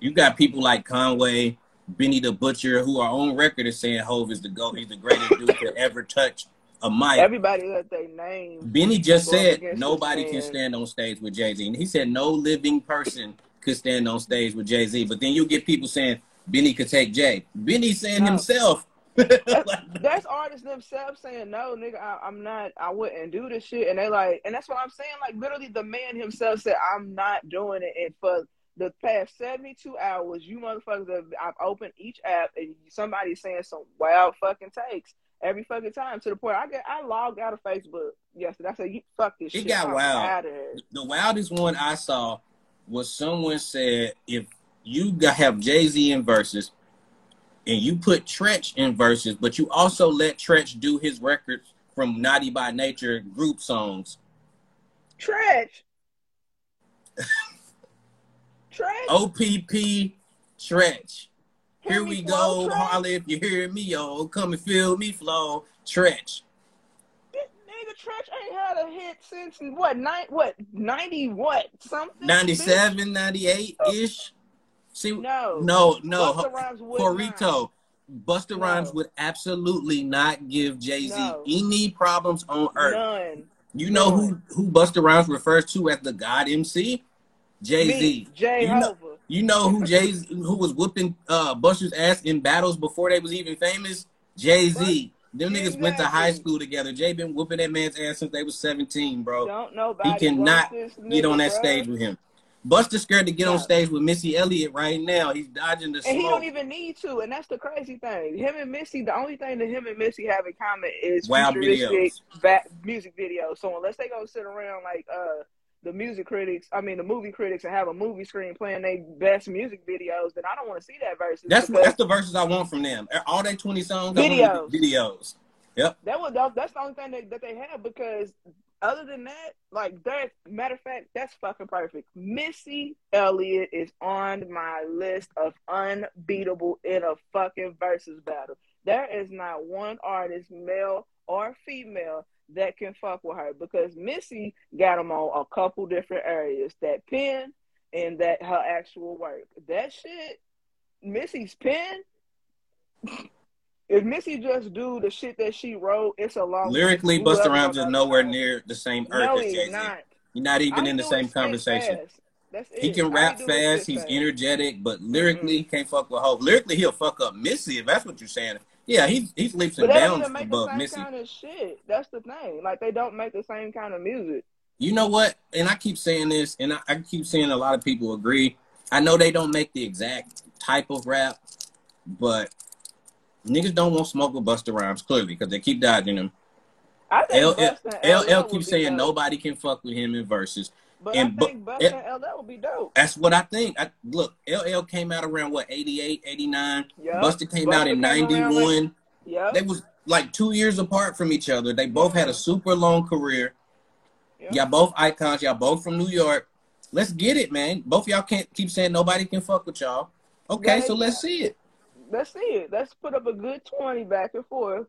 You 0.00 0.10
got 0.10 0.36
people 0.36 0.60
like 0.60 0.84
Conway, 0.84 1.56
Benny 1.96 2.20
the 2.20 2.32
Butcher, 2.32 2.82
who 2.82 3.00
are 3.00 3.10
on 3.10 3.36
record 3.36 3.66
as 3.66 3.78
saying 3.78 4.00
Hove 4.00 4.30
is 4.30 4.40
the 4.40 4.48
GOAT. 4.48 4.78
He's 4.78 4.88
the 4.88 4.96
greatest 4.96 5.38
dude 5.38 5.58
to 5.58 5.76
ever 5.76 6.02
touch 6.02 6.46
a 6.82 6.90
mic. 6.90 7.18
Everybody 7.18 7.68
that 7.68 7.90
they 7.90 8.06
name. 8.06 8.60
Benny 8.62 8.98
just 8.98 9.28
said 9.28 9.62
nobody 9.76 10.24
can 10.24 10.42
stand 10.42 10.74
on 10.74 10.86
stage 10.86 11.20
with 11.20 11.34
Jay 11.34 11.54
Z. 11.54 11.66
And 11.66 11.76
he 11.76 11.86
said 11.86 12.08
no 12.08 12.30
living 12.30 12.80
person 12.80 13.34
could 13.60 13.76
stand 13.76 14.08
on 14.08 14.20
stage 14.20 14.54
with 14.54 14.66
Jay 14.66 14.86
Z. 14.86 15.04
But 15.04 15.20
then 15.20 15.32
you 15.32 15.46
get 15.46 15.66
people 15.66 15.88
saying 15.88 16.20
Benny 16.46 16.72
could 16.74 16.88
take 16.88 17.12
Jay. 17.12 17.44
Benny 17.54 17.92
saying 17.92 18.24
No. 18.24 18.30
himself. 18.30 18.86
Like, 19.16 19.80
That's 20.00 20.24
artists 20.24 20.64
themselves 20.64 21.20
saying, 21.20 21.50
"No, 21.50 21.74
nigga, 21.76 22.00
I, 22.00 22.20
I'm 22.22 22.42
not. 22.42 22.70
I 22.80 22.90
wouldn't 22.90 23.32
do 23.32 23.48
this 23.50 23.64
shit." 23.64 23.88
And 23.88 23.98
they 23.98 24.08
like, 24.08 24.40
and 24.44 24.54
that's 24.54 24.68
what 24.68 24.78
I'm 24.78 24.88
saying. 24.88 25.10
Like 25.20 25.34
literally, 25.36 25.68
the 25.68 25.82
man 25.82 26.16
himself 26.16 26.60
said, 26.60 26.76
"I'm 26.94 27.14
not 27.14 27.46
doing 27.48 27.82
it." 27.82 27.92
And 28.00 28.14
for 28.20 28.46
the 28.80 28.92
past 29.04 29.36
72 29.36 29.98
hours, 29.98 30.46
you 30.46 30.58
motherfuckers 30.58 31.14
have 31.14 31.26
I've 31.40 31.54
opened 31.62 31.92
each 31.98 32.18
app 32.24 32.50
and 32.56 32.74
somebody's 32.88 33.40
saying 33.42 33.62
some 33.62 33.84
wild 33.98 34.34
fucking 34.40 34.70
takes 34.90 35.14
every 35.42 35.64
fucking 35.64 35.92
time 35.92 36.18
to 36.20 36.30
the 36.30 36.36
point 36.36 36.56
I 36.56 36.66
get 36.66 36.82
I 36.88 37.02
logged 37.02 37.38
out 37.38 37.52
of 37.52 37.62
Facebook 37.62 38.12
yesterday. 38.34 38.70
I 38.70 38.74
said, 38.74 38.90
"You 38.94 39.02
fuck 39.18 39.38
this 39.38 39.54
It 39.54 39.58
shit." 39.58 39.68
got 39.68 39.88
I'm 39.88 39.92
wild. 39.92 40.24
outta 40.30 40.48
here." 40.48 40.74
the 40.92 41.04
wildest 41.04 41.52
one 41.52 41.76
I 41.76 41.94
saw 41.94 42.38
was 42.88 43.12
someone 43.12 43.58
said 43.58 44.14
if 44.26 44.46
you 44.82 45.14
have 45.28 45.60
Jay 45.60 45.86
Z 45.86 46.10
in 46.10 46.22
verses 46.22 46.72
and 47.66 47.76
you 47.82 47.96
put 47.96 48.24
Treach 48.24 48.72
in 48.76 48.96
verses, 48.96 49.34
but 49.34 49.58
you 49.58 49.68
also 49.68 50.10
let 50.10 50.38
Treach 50.38 50.80
do 50.80 50.96
his 50.96 51.20
records 51.20 51.74
from 51.94 52.22
Naughty 52.22 52.48
by 52.48 52.70
Nature 52.70 53.20
group 53.20 53.60
songs. 53.60 54.16
Trash. 55.18 55.84
Trash. 58.70 59.06
OPP 59.08 60.12
Treach. 60.58 61.26
Here 61.80 62.04
we 62.04 62.22
go. 62.22 62.68
Harley. 62.72 63.14
If 63.14 63.26
you 63.26 63.38
hear 63.38 63.68
me, 63.70 63.80
yo, 63.82 64.26
come 64.28 64.52
and 64.52 64.60
feel 64.60 64.96
me 64.96 65.12
flow. 65.12 65.64
Treach. 65.86 66.42
This 67.32 67.48
nigga 67.66 67.94
Treach 67.96 68.28
ain't 68.44 68.54
had 68.54 68.76
a 68.86 68.90
hit 68.90 69.16
since 69.28 69.56
what 69.60 69.96
nine 69.96 70.26
what 70.28 70.54
ninety 70.72 71.28
what 71.28 71.68
something 71.80 72.26
97, 72.26 73.12
98 73.12 73.76
ish. 73.92 74.32
See, 74.92 75.12
No. 75.12 75.60
no, 75.62 75.98
no. 76.02 76.34
Busta 76.34 76.52
Rhymes 76.52 76.80
would 76.82 77.00
Corito. 77.00 77.70
Busta 78.26 78.50
No. 78.50 78.58
Rhymes 78.58 78.92
would 78.92 79.08
absolutely 79.16 80.02
not 80.04 80.48
give 80.48 80.78
Jay 80.78 81.08
Z 81.08 81.16
No. 81.16 81.42
any 81.48 81.90
problems 81.90 82.44
on 82.48 82.68
earth. 82.76 82.94
None. 82.94 83.44
You 83.72 83.90
know 83.90 84.10
who 84.10 84.40
who 84.48 84.68
Busta 84.70 85.02
Rhymes 85.02 85.28
refers 85.28 85.64
to 85.72 85.88
as 85.90 86.00
the 86.00 86.12
God 86.12 86.48
MC? 86.48 87.02
Jay 87.62 87.88
Z. 87.98 88.28
Jay 88.34 88.62
You 88.62 88.68
know- 88.68 88.96
You 89.28 89.42
know 89.44 89.68
who 89.68 89.84
Jay 89.84 90.10
Z, 90.12 90.26
who 90.34 90.56
was 90.56 90.72
whooping 90.74 91.14
uh 91.28 91.54
Busta's 91.54 91.92
ass 91.92 92.22
in 92.22 92.40
battles 92.40 92.76
before 92.76 93.10
they 93.10 93.20
was 93.20 93.32
even 93.32 93.56
famous? 93.56 94.06
Jay 94.36 94.68
Z. 94.70 95.12
Them 95.32 95.54
niggas 95.54 95.78
went 95.80 95.96
to 95.98 96.04
high 96.06 96.32
school 96.32 96.58
together. 96.58 96.92
Jay 96.92 97.12
been 97.12 97.34
whooping 97.34 97.58
that 97.58 97.70
man's 97.70 97.96
ass 97.98 98.18
since 98.18 98.32
they 98.32 98.42
was 98.42 98.58
17, 98.58 99.22
bro. 99.22 99.46
Don't 99.46 99.76
nobody 99.76 100.10
He 100.10 100.18
cannot 100.18 100.72
Get 100.72 101.24
on 101.24 101.38
that 101.38 101.52
bruh. 101.52 101.58
stage 101.58 101.86
with 101.86 102.00
him. 102.00 102.18
Busta's 102.64 103.02
scared 103.02 103.24
to 103.26 103.32
get 103.32 103.46
on 103.48 103.58
stage 103.58 103.88
with 103.88 104.02
Missy 104.02 104.36
Elliott 104.36 104.72
right 104.74 105.00
now. 105.00 105.32
He's 105.32 105.46
dodging 105.48 105.92
the 105.92 106.02
And 106.06 106.16
he 106.16 106.24
don't 106.24 106.44
even 106.44 106.68
need 106.68 106.96
to, 106.98 107.20
and 107.20 107.30
that's 107.32 107.46
the 107.46 107.56
crazy 107.56 107.96
thing. 107.96 108.36
Him 108.36 108.54
and 108.58 108.70
Missy, 108.70 109.02
the 109.02 109.14
only 109.16 109.36
thing 109.36 109.58
that 109.58 109.68
him 109.68 109.86
and 109.86 109.96
Missy 109.96 110.26
have 110.26 110.44
in 110.46 110.52
common 110.60 110.90
is 111.02 111.26
Wild 111.28 111.54
futuristic 111.54 112.12
videos. 112.42 112.60
music 112.84 113.16
videos. 113.16 113.58
So 113.58 113.74
unless 113.76 113.96
they 113.96 114.08
go 114.08 114.26
sit 114.26 114.44
around 114.44 114.82
like 114.82 115.06
uh 115.10 115.44
the 115.82 115.92
music 115.92 116.26
critics, 116.26 116.68
I 116.72 116.80
mean 116.80 116.98
the 116.98 117.02
movie 117.02 117.32
critics, 117.32 117.64
and 117.64 117.72
have 117.72 117.88
a 117.88 117.94
movie 117.94 118.24
screen 118.24 118.54
playing 118.54 118.82
their 118.82 118.98
best 119.18 119.48
music 119.48 119.86
videos, 119.86 120.34
then 120.34 120.44
I 120.50 120.54
don't 120.54 120.68
want 120.68 120.80
to 120.80 120.84
see 120.84 120.96
that 121.00 121.18
versus. 121.18 121.46
That's 121.48 121.68
that's 121.68 121.96
the 121.96 122.06
verses 122.06 122.34
I 122.34 122.44
want 122.44 122.68
from 122.68 122.82
them. 122.82 123.08
All 123.26 123.42
they 123.42 123.56
20 123.56 123.82
songs, 123.82 124.18
Videos. 124.18 124.70
videos. 124.70 125.34
Yep. 125.76 125.98
that 126.04 126.20
was 126.20 126.52
that's 126.54 126.72
the 126.72 126.80
only 126.80 126.94
thing 126.94 127.12
that, 127.12 127.30
that 127.30 127.40
they 127.40 127.56
have 127.56 127.82
because 127.82 128.32
other 128.82 129.04
than 129.04 129.24
that, 129.24 129.54
like 129.72 130.02
that 130.04 130.30
matter 130.48 130.74
of 130.74 130.80
fact, 130.80 131.08
that's 131.14 131.34
fucking 131.34 131.66
perfect. 131.66 132.08
Missy 132.14 132.96
Elliott 133.12 133.70
is 133.72 133.92
on 134.00 134.50
my 134.50 134.84
list 134.90 135.30
of 135.36 135.54
unbeatable 135.68 136.78
in 136.84 137.02
a 137.02 137.14
fucking 137.32 137.76
versus 137.78 138.20
battle. 138.24 138.56
There 138.84 139.06
is 139.06 139.30
not 139.30 139.64
one 139.66 139.98
artist, 140.02 140.50
male 140.50 141.06
or 141.26 141.54
female, 141.66 142.26
that 142.54 142.76
can 142.76 142.94
fuck 142.94 143.20
with 143.22 143.36
her 143.36 143.52
because 143.58 143.96
Missy 143.96 144.54
got 144.76 144.96
them 144.96 145.10
on 145.10 145.40
a 145.40 145.54
couple 145.54 145.86
different 145.86 146.24
areas. 146.26 146.72
That 146.82 147.06
pen 147.06 147.52
and 147.92 148.18
that 148.20 148.42
her 148.42 148.62
actual 148.66 149.16
work. 149.16 149.44
That 149.68 149.92
shit, 149.92 150.40
Missy's 151.02 151.54
pen. 151.54 152.02
If 153.88 154.04
Missy 154.04 154.38
just 154.38 154.72
do 154.72 155.00
the 155.00 155.10
shit 155.10 155.36
that 155.38 155.54
she 155.54 155.74
wrote, 155.74 156.14
it's 156.16 156.36
a 156.36 156.44
long 156.44 156.70
Lyrically, 156.70 157.18
Busta 157.18 157.46
Rhymes 157.46 157.76
is 157.76 157.86
nowhere 157.86 158.22
side. 158.22 158.30
near 158.30 158.62
the 158.66 158.74
same 158.74 159.06
earth 159.10 159.26
No, 159.26 159.38
as 159.38 159.52
Jay 159.52 159.66
Z. 159.66 159.72
not. 159.72 159.98
You're 160.32 160.44
not 160.44 160.60
even 160.62 160.86
I 160.86 160.90
in 160.90 160.96
the 160.96 161.02
same 161.02 161.28
conversation. 161.28 161.96
fast. 161.96 162.20
That's 162.52 162.70
it. 162.70 162.82
He 162.82 162.92
can 162.92 163.10
rap 163.10 163.40
fast. 163.40 163.86
He's 163.86 164.02
fast. 164.02 164.10
energetic, 164.12 164.82
but 164.82 164.98
mm-hmm. 165.00 165.12
lyrically, 165.12 165.56
he 165.56 165.62
can't 165.64 165.88
fuck 165.88 166.08
with 166.08 166.22
Hove. 166.22 166.40
Lyrically, 166.40 166.76
he'll 166.76 166.92
fuck 166.92 167.20
up 167.20 167.34
Missy 167.34 167.78
if 167.78 167.86
that's 167.86 168.04
what 168.04 168.20
you're 168.20 168.28
saying. 168.28 168.58
Yeah, 168.90 169.06
he 169.06 169.28
he 169.36 169.48
leaps 169.50 169.78
and 169.78 169.86
bounds 169.86 170.18
even 170.18 170.32
make 170.32 170.50
the 170.50 170.56
above 170.56 170.76
Missy. 170.76 170.96
kind 170.96 171.14
of 171.14 171.28
shit. 171.28 171.78
That's 171.86 172.08
the 172.08 172.20
thing. 172.22 172.60
Like 172.64 172.80
they 172.80 172.90
don't 172.90 173.14
make 173.14 173.32
the 173.32 173.44
same 173.44 173.70
kind 173.70 173.94
of 173.94 174.00
music. 174.00 174.44
You 174.78 174.92
know 174.92 175.06
what? 175.06 175.36
And 175.52 175.68
I 175.68 175.76
keep 175.76 175.96
saying 175.96 176.30
this, 176.30 176.56
and 176.58 176.72
I, 176.72 176.80
I 176.88 176.96
keep 176.96 177.24
seeing 177.24 177.52
a 177.52 177.56
lot 177.56 177.76
of 177.76 177.84
people 177.84 178.14
agree. 178.14 178.56
I 178.90 178.98
know 178.98 179.16
they 179.16 179.30
don't 179.30 179.52
make 179.52 179.72
the 179.74 179.84
exact 179.84 180.42
type 180.58 180.90
of 180.90 181.06
rap, 181.06 181.38
but 182.04 182.52
niggas 183.46 183.76
don't 183.76 183.92
want 183.92 184.08
smoke 184.08 184.34
with 184.34 184.44
Busta 184.44 184.76
Rhymes 184.76 185.02
clearly 185.02 185.28
because 185.28 185.50
they 185.50 185.60
keep 185.60 185.80
dodging 185.80 186.16
him. 186.16 186.32
I 187.08 187.26
think 187.26 187.44
L- 187.44 187.54
Busta 187.54 187.96
and 188.02 188.28
LL 188.28 188.42
keeps 188.42 188.66
saying 188.66 188.96
nobody 188.96 189.36
can 189.36 189.54
fuck 189.54 189.84
with 189.84 189.94
him 189.94 190.16
in 190.16 190.24
verses. 190.24 190.72
But 191.02 191.16
and 191.16 191.38
I 191.40 191.44
think 191.46 191.66
it- 191.80 191.92
and 191.92 192.22
LL 192.22 192.36
would 192.38 192.46
be 192.46 192.58
dope. 192.58 192.94
That's 192.94 193.16
what 193.16 193.32
I 193.32 193.40
think. 193.42 193.78
I, 193.80 193.90
look, 194.04 194.34
LL 194.46 194.82
came 194.82 195.10
out 195.12 195.24
around 195.24 195.50
what 195.52 195.66
88, 195.70 196.22
89. 196.24 196.84
Yup. 197.02 197.22
Busta 197.22 197.50
came 197.50 197.66
Busta 197.68 197.74
out 197.74 197.86
in 197.88 198.04
around 198.04 198.28
91. 198.30 198.94
Yep. 199.24 199.54
They 199.54 199.62
was 199.62 199.82
like 200.06 200.32
two 200.32 200.52
years 200.52 200.78
apart 200.78 201.16
from 201.16 201.32
each 201.32 201.48
other. 201.48 201.72
They 201.72 201.86
both 201.86 202.12
had 202.12 202.28
a 202.28 202.34
super 202.34 202.74
long 202.74 203.06
career. 203.08 203.54
Yep. 204.40 204.54
Y'all 204.54 204.66
both 204.66 204.92
icons. 204.96 205.42
Y'all 205.42 205.54
both 205.54 205.82
from 205.82 205.96
New 205.96 206.08
York. 206.08 206.48
Let's 206.92 207.12
get 207.12 207.36
it, 207.36 207.52
man. 207.52 207.82
Both 207.86 208.08
y'all 208.08 208.22
can't 208.22 208.52
keep 208.52 208.70
saying 208.70 208.92
nobody 208.92 209.24
can 209.24 209.40
fuck 209.40 209.64
with 209.64 209.80
y'all. 209.80 210.10
Okay, 210.48 210.78
Yeah, 210.78 210.84
so 210.84 210.94
yeah. 210.94 210.98
let's 211.00 211.20
see 211.20 211.42
it. 211.44 211.56
Let's 212.10 212.32
see 212.32 212.38
it. 212.40 212.72
Let's 212.72 212.92
put 212.94 213.14
up 213.14 213.26
a 213.26 213.32
good 213.32 213.64
twenty 213.64 214.02
back 214.04 214.34
and 214.34 214.44
forth, 214.46 214.88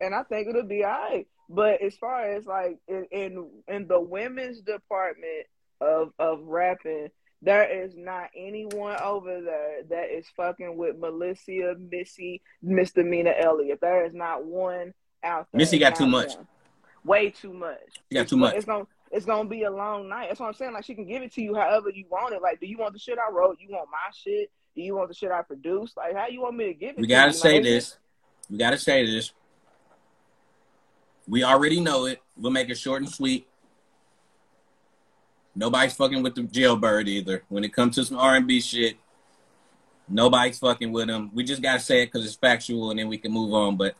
and 0.00 0.14
I 0.14 0.22
think 0.22 0.48
it'll 0.48 0.62
be 0.62 0.84
all 0.84 0.90
right. 0.90 1.26
But 1.48 1.80
as 1.80 1.96
far 1.96 2.22
as 2.22 2.44
like 2.46 2.78
in 2.88 3.06
in, 3.10 3.50
in 3.68 3.86
the 3.86 4.00
women's 4.00 4.60
department 4.60 5.46
of 5.80 6.12
of 6.18 6.40
rapping, 6.42 7.08
there 7.42 7.84
is 7.84 7.94
not 7.96 8.30
anyone 8.36 8.96
over 9.02 9.40
there 9.40 9.82
that 9.90 10.10
is 10.10 10.26
fucking 10.36 10.76
with 10.76 10.98
Melissa, 10.98 11.76
Missy, 11.78 12.42
Misdemeanor 12.62 13.34
Elliott. 13.38 13.80
There 13.80 14.04
is 14.04 14.14
not 14.14 14.44
one 14.44 14.92
out 15.22 15.46
there. 15.52 15.58
Missy 15.58 15.78
got 15.78 15.94
too 15.94 16.06
much. 16.06 16.36
Way 17.04 17.30
too 17.30 17.52
much. 17.52 17.78
She 18.10 18.14
got 18.16 18.22
It's 18.22 18.30
too 18.30 18.36
much. 18.36 18.54
It's 18.54 18.64
gonna 18.64 18.86
it's 19.12 19.26
gonna 19.26 19.48
be 19.48 19.62
a 19.62 19.70
long 19.70 20.08
night. 20.08 20.28
That's 20.28 20.40
what 20.40 20.48
I'm 20.48 20.54
saying. 20.54 20.72
Like 20.72 20.84
she 20.84 20.94
can 20.94 21.06
give 21.06 21.22
it 21.22 21.32
to 21.34 21.42
you 21.42 21.54
however 21.54 21.90
you 21.90 22.04
want 22.10 22.34
it. 22.34 22.42
Like, 22.42 22.58
do 22.58 22.66
you 22.66 22.78
want 22.78 22.92
the 22.92 22.98
shit 22.98 23.18
I 23.18 23.30
wrote? 23.30 23.58
You 23.60 23.68
want 23.70 23.88
my 23.90 24.10
shit? 24.12 24.50
Do 24.74 24.82
you 24.82 24.96
want 24.96 25.08
the 25.08 25.14
shit 25.14 25.30
I 25.30 25.42
produced? 25.42 25.96
Like, 25.96 26.14
how 26.14 26.26
you 26.26 26.42
want 26.42 26.56
me 26.56 26.66
to 26.66 26.74
give 26.74 26.90
it? 26.90 26.96
We 26.96 27.02
to 27.02 27.08
gotta 27.08 27.30
you? 27.30 27.38
say 27.38 27.54
Like, 27.54 27.62
this. 27.62 27.98
We 28.50 28.58
gotta 28.58 28.78
say 28.78 29.06
this. 29.06 29.32
We 31.28 31.42
already 31.44 31.80
know 31.80 32.06
it. 32.06 32.20
We'll 32.36 32.52
make 32.52 32.68
it 32.70 32.78
short 32.78 33.02
and 33.02 33.10
sweet. 33.10 33.46
Nobody's 35.54 35.94
fucking 35.94 36.22
with 36.22 36.34
the 36.34 36.42
jailbird 36.42 37.08
either. 37.08 37.42
When 37.48 37.64
it 37.64 37.72
comes 37.72 37.94
to 37.96 38.04
some 38.04 38.18
R 38.18 38.36
and 38.36 38.46
B 38.46 38.60
shit, 38.60 38.96
nobody's 40.08 40.58
fucking 40.58 40.92
with 40.92 41.08
him. 41.08 41.30
We 41.34 41.44
just 41.44 41.62
gotta 41.62 41.80
say 41.80 42.02
it 42.02 42.06
because 42.06 42.26
it's 42.26 42.34
factual, 42.36 42.90
and 42.90 42.98
then 42.98 43.08
we 43.08 43.16
can 43.18 43.32
move 43.32 43.54
on. 43.54 43.76
But 43.76 43.96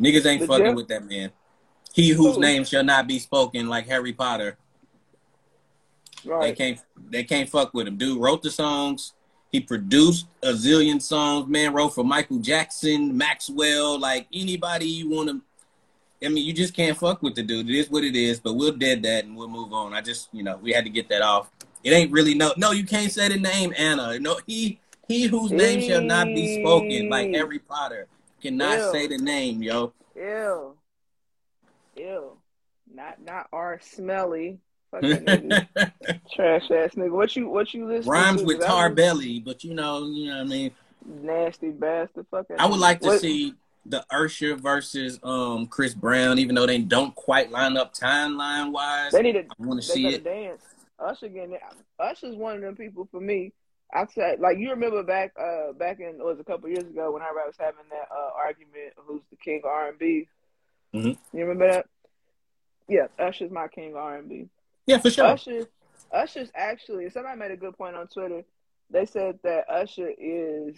niggas 0.00 0.24
ain't 0.26 0.40
The 0.40 0.46
fucking 0.46 0.64
jail- 0.66 0.74
with 0.74 0.88
that 0.88 1.04
man. 1.08 1.30
He 1.92 2.08
whose 2.08 2.36
Who? 2.36 2.40
name 2.40 2.64
shall 2.64 2.82
not 2.84 3.06
be 3.06 3.18
spoken, 3.18 3.68
like 3.68 3.86
Harry 3.86 4.14
Potter. 4.14 4.56
Right. 6.24 6.40
They 6.40 6.52
can't 6.54 6.80
they 7.10 7.24
can't 7.24 7.48
fuck 7.50 7.74
with 7.74 7.86
him. 7.86 7.98
Dude 7.98 8.18
wrote 8.20 8.42
the 8.42 8.50
songs. 8.50 9.12
He 9.50 9.60
produced 9.60 10.26
a 10.42 10.52
zillion 10.52 11.02
songs. 11.02 11.46
Man 11.48 11.74
wrote 11.74 11.90
for 11.90 12.02
Michael 12.04 12.38
Jackson, 12.38 13.14
Maxwell, 13.14 13.98
like 14.00 14.26
anybody 14.32 14.86
you 14.86 15.10
want 15.10 15.28
to. 15.28 15.42
I 16.24 16.28
mean, 16.28 16.44
you 16.46 16.52
just 16.52 16.74
can't 16.74 16.96
fuck 16.96 17.22
with 17.22 17.34
the 17.34 17.42
dude. 17.42 17.68
It 17.68 17.74
is 17.76 17.90
what 17.90 18.04
it 18.04 18.14
is. 18.16 18.40
But 18.40 18.54
we'll 18.54 18.72
dead 18.72 19.02
that 19.02 19.24
and 19.24 19.36
we'll 19.36 19.48
move 19.48 19.72
on. 19.72 19.92
I 19.92 20.00
just, 20.00 20.28
you 20.32 20.42
know, 20.42 20.56
we 20.56 20.72
had 20.72 20.84
to 20.84 20.90
get 20.90 21.08
that 21.08 21.22
off. 21.22 21.50
It 21.84 21.90
ain't 21.92 22.12
really 22.12 22.34
no. 22.34 22.52
No, 22.56 22.70
you 22.70 22.84
can't 22.84 23.10
say 23.10 23.28
the 23.28 23.38
name 23.38 23.74
Anna. 23.76 24.18
No, 24.18 24.38
he 24.46 24.78
he 25.08 25.26
whose 25.26 25.50
name 25.50 25.80
shall 25.88 26.00
not 26.02 26.26
be 26.26 26.60
spoken, 26.62 27.08
like 27.08 27.30
Harry 27.34 27.58
Potter, 27.58 28.06
cannot 28.40 28.78
Ew. 28.78 28.92
say 28.92 29.06
the 29.08 29.18
name, 29.18 29.62
yo. 29.62 29.92
Ew. 30.14 30.74
Ew. 31.96 32.32
Not 32.94 33.20
not 33.22 33.48
our 33.52 33.80
smelly. 33.82 34.58
Fucking. 34.92 35.24
Trash 36.34 36.70
ass 36.70 36.94
nigga. 36.94 37.10
What 37.10 37.34
you 37.34 37.48
what 37.48 37.72
you 37.74 37.86
listen 37.86 38.04
to. 38.04 38.10
Rhymes 38.10 38.42
to? 38.42 38.46
with 38.46 38.60
tar 38.64 38.90
belly, 38.90 39.40
but 39.40 39.64
you 39.64 39.74
know, 39.74 40.06
you 40.06 40.26
know 40.26 40.36
what 40.36 40.40
I 40.42 40.48
mean. 40.48 40.70
Nasty 41.04 41.70
bastard. 41.70 42.26
Fucking. 42.30 42.56
I 42.58 42.66
would 42.66 42.78
like 42.78 43.00
to 43.00 43.08
What- 43.08 43.20
see 43.20 43.54
the 43.84 44.04
Usher 44.10 44.54
versus 44.56 45.18
um 45.22 45.66
Chris 45.66 45.94
Brown, 45.94 46.38
even 46.38 46.54
though 46.54 46.66
they 46.66 46.78
don't 46.78 47.14
quite 47.14 47.50
line 47.50 47.76
up 47.76 47.94
timeline 47.94 48.72
wise. 48.72 49.12
They 49.12 49.22
need 49.22 49.32
to. 49.32 49.40
I 49.40 49.54
want 49.58 49.82
to 49.82 49.86
see 49.86 50.06
it. 50.08 50.24
dance. 50.24 50.62
Usher 50.98 51.28
getting 51.28 51.54
it. 51.54 51.60
Usher's 51.98 52.36
one 52.36 52.56
of 52.56 52.60
them 52.62 52.76
people 52.76 53.08
for 53.10 53.20
me. 53.20 53.52
I 53.94 54.06
said, 54.06 54.40
like 54.40 54.56
you 54.58 54.70
remember 54.70 55.02
back, 55.02 55.32
uh, 55.38 55.72
back 55.72 56.00
in 56.00 56.06
it 56.06 56.18
was 56.18 56.38
a 56.40 56.44
couple 56.44 56.68
years 56.70 56.84
ago 56.86 57.12
when 57.12 57.22
I 57.22 57.30
was 57.32 57.54
having 57.58 57.84
that 57.90 58.08
uh, 58.10 58.30
argument 58.36 58.94
who's 58.96 59.20
the 59.30 59.36
king 59.36 59.60
of 59.64 59.70
R 59.70 59.88
and 59.88 59.98
B. 59.98 60.28
Mhm. 60.94 61.18
You 61.32 61.40
remember 61.44 61.68
that? 61.72 61.86
Yeah, 62.88 63.06
Usher's 63.18 63.50
my 63.50 63.68
king 63.68 63.90
of 63.90 63.96
R 63.96 64.16
and 64.16 64.28
B. 64.28 64.48
Yeah, 64.86 64.98
for 64.98 65.10
sure. 65.10 65.26
Usher, 65.26 65.66
Usher's 66.12 66.50
actually. 66.54 67.10
Somebody 67.10 67.38
made 67.38 67.50
a 67.50 67.56
good 67.56 67.76
point 67.76 67.96
on 67.96 68.06
Twitter. 68.08 68.42
They 68.90 69.06
said 69.06 69.38
that 69.42 69.68
Usher 69.70 70.10
is 70.18 70.76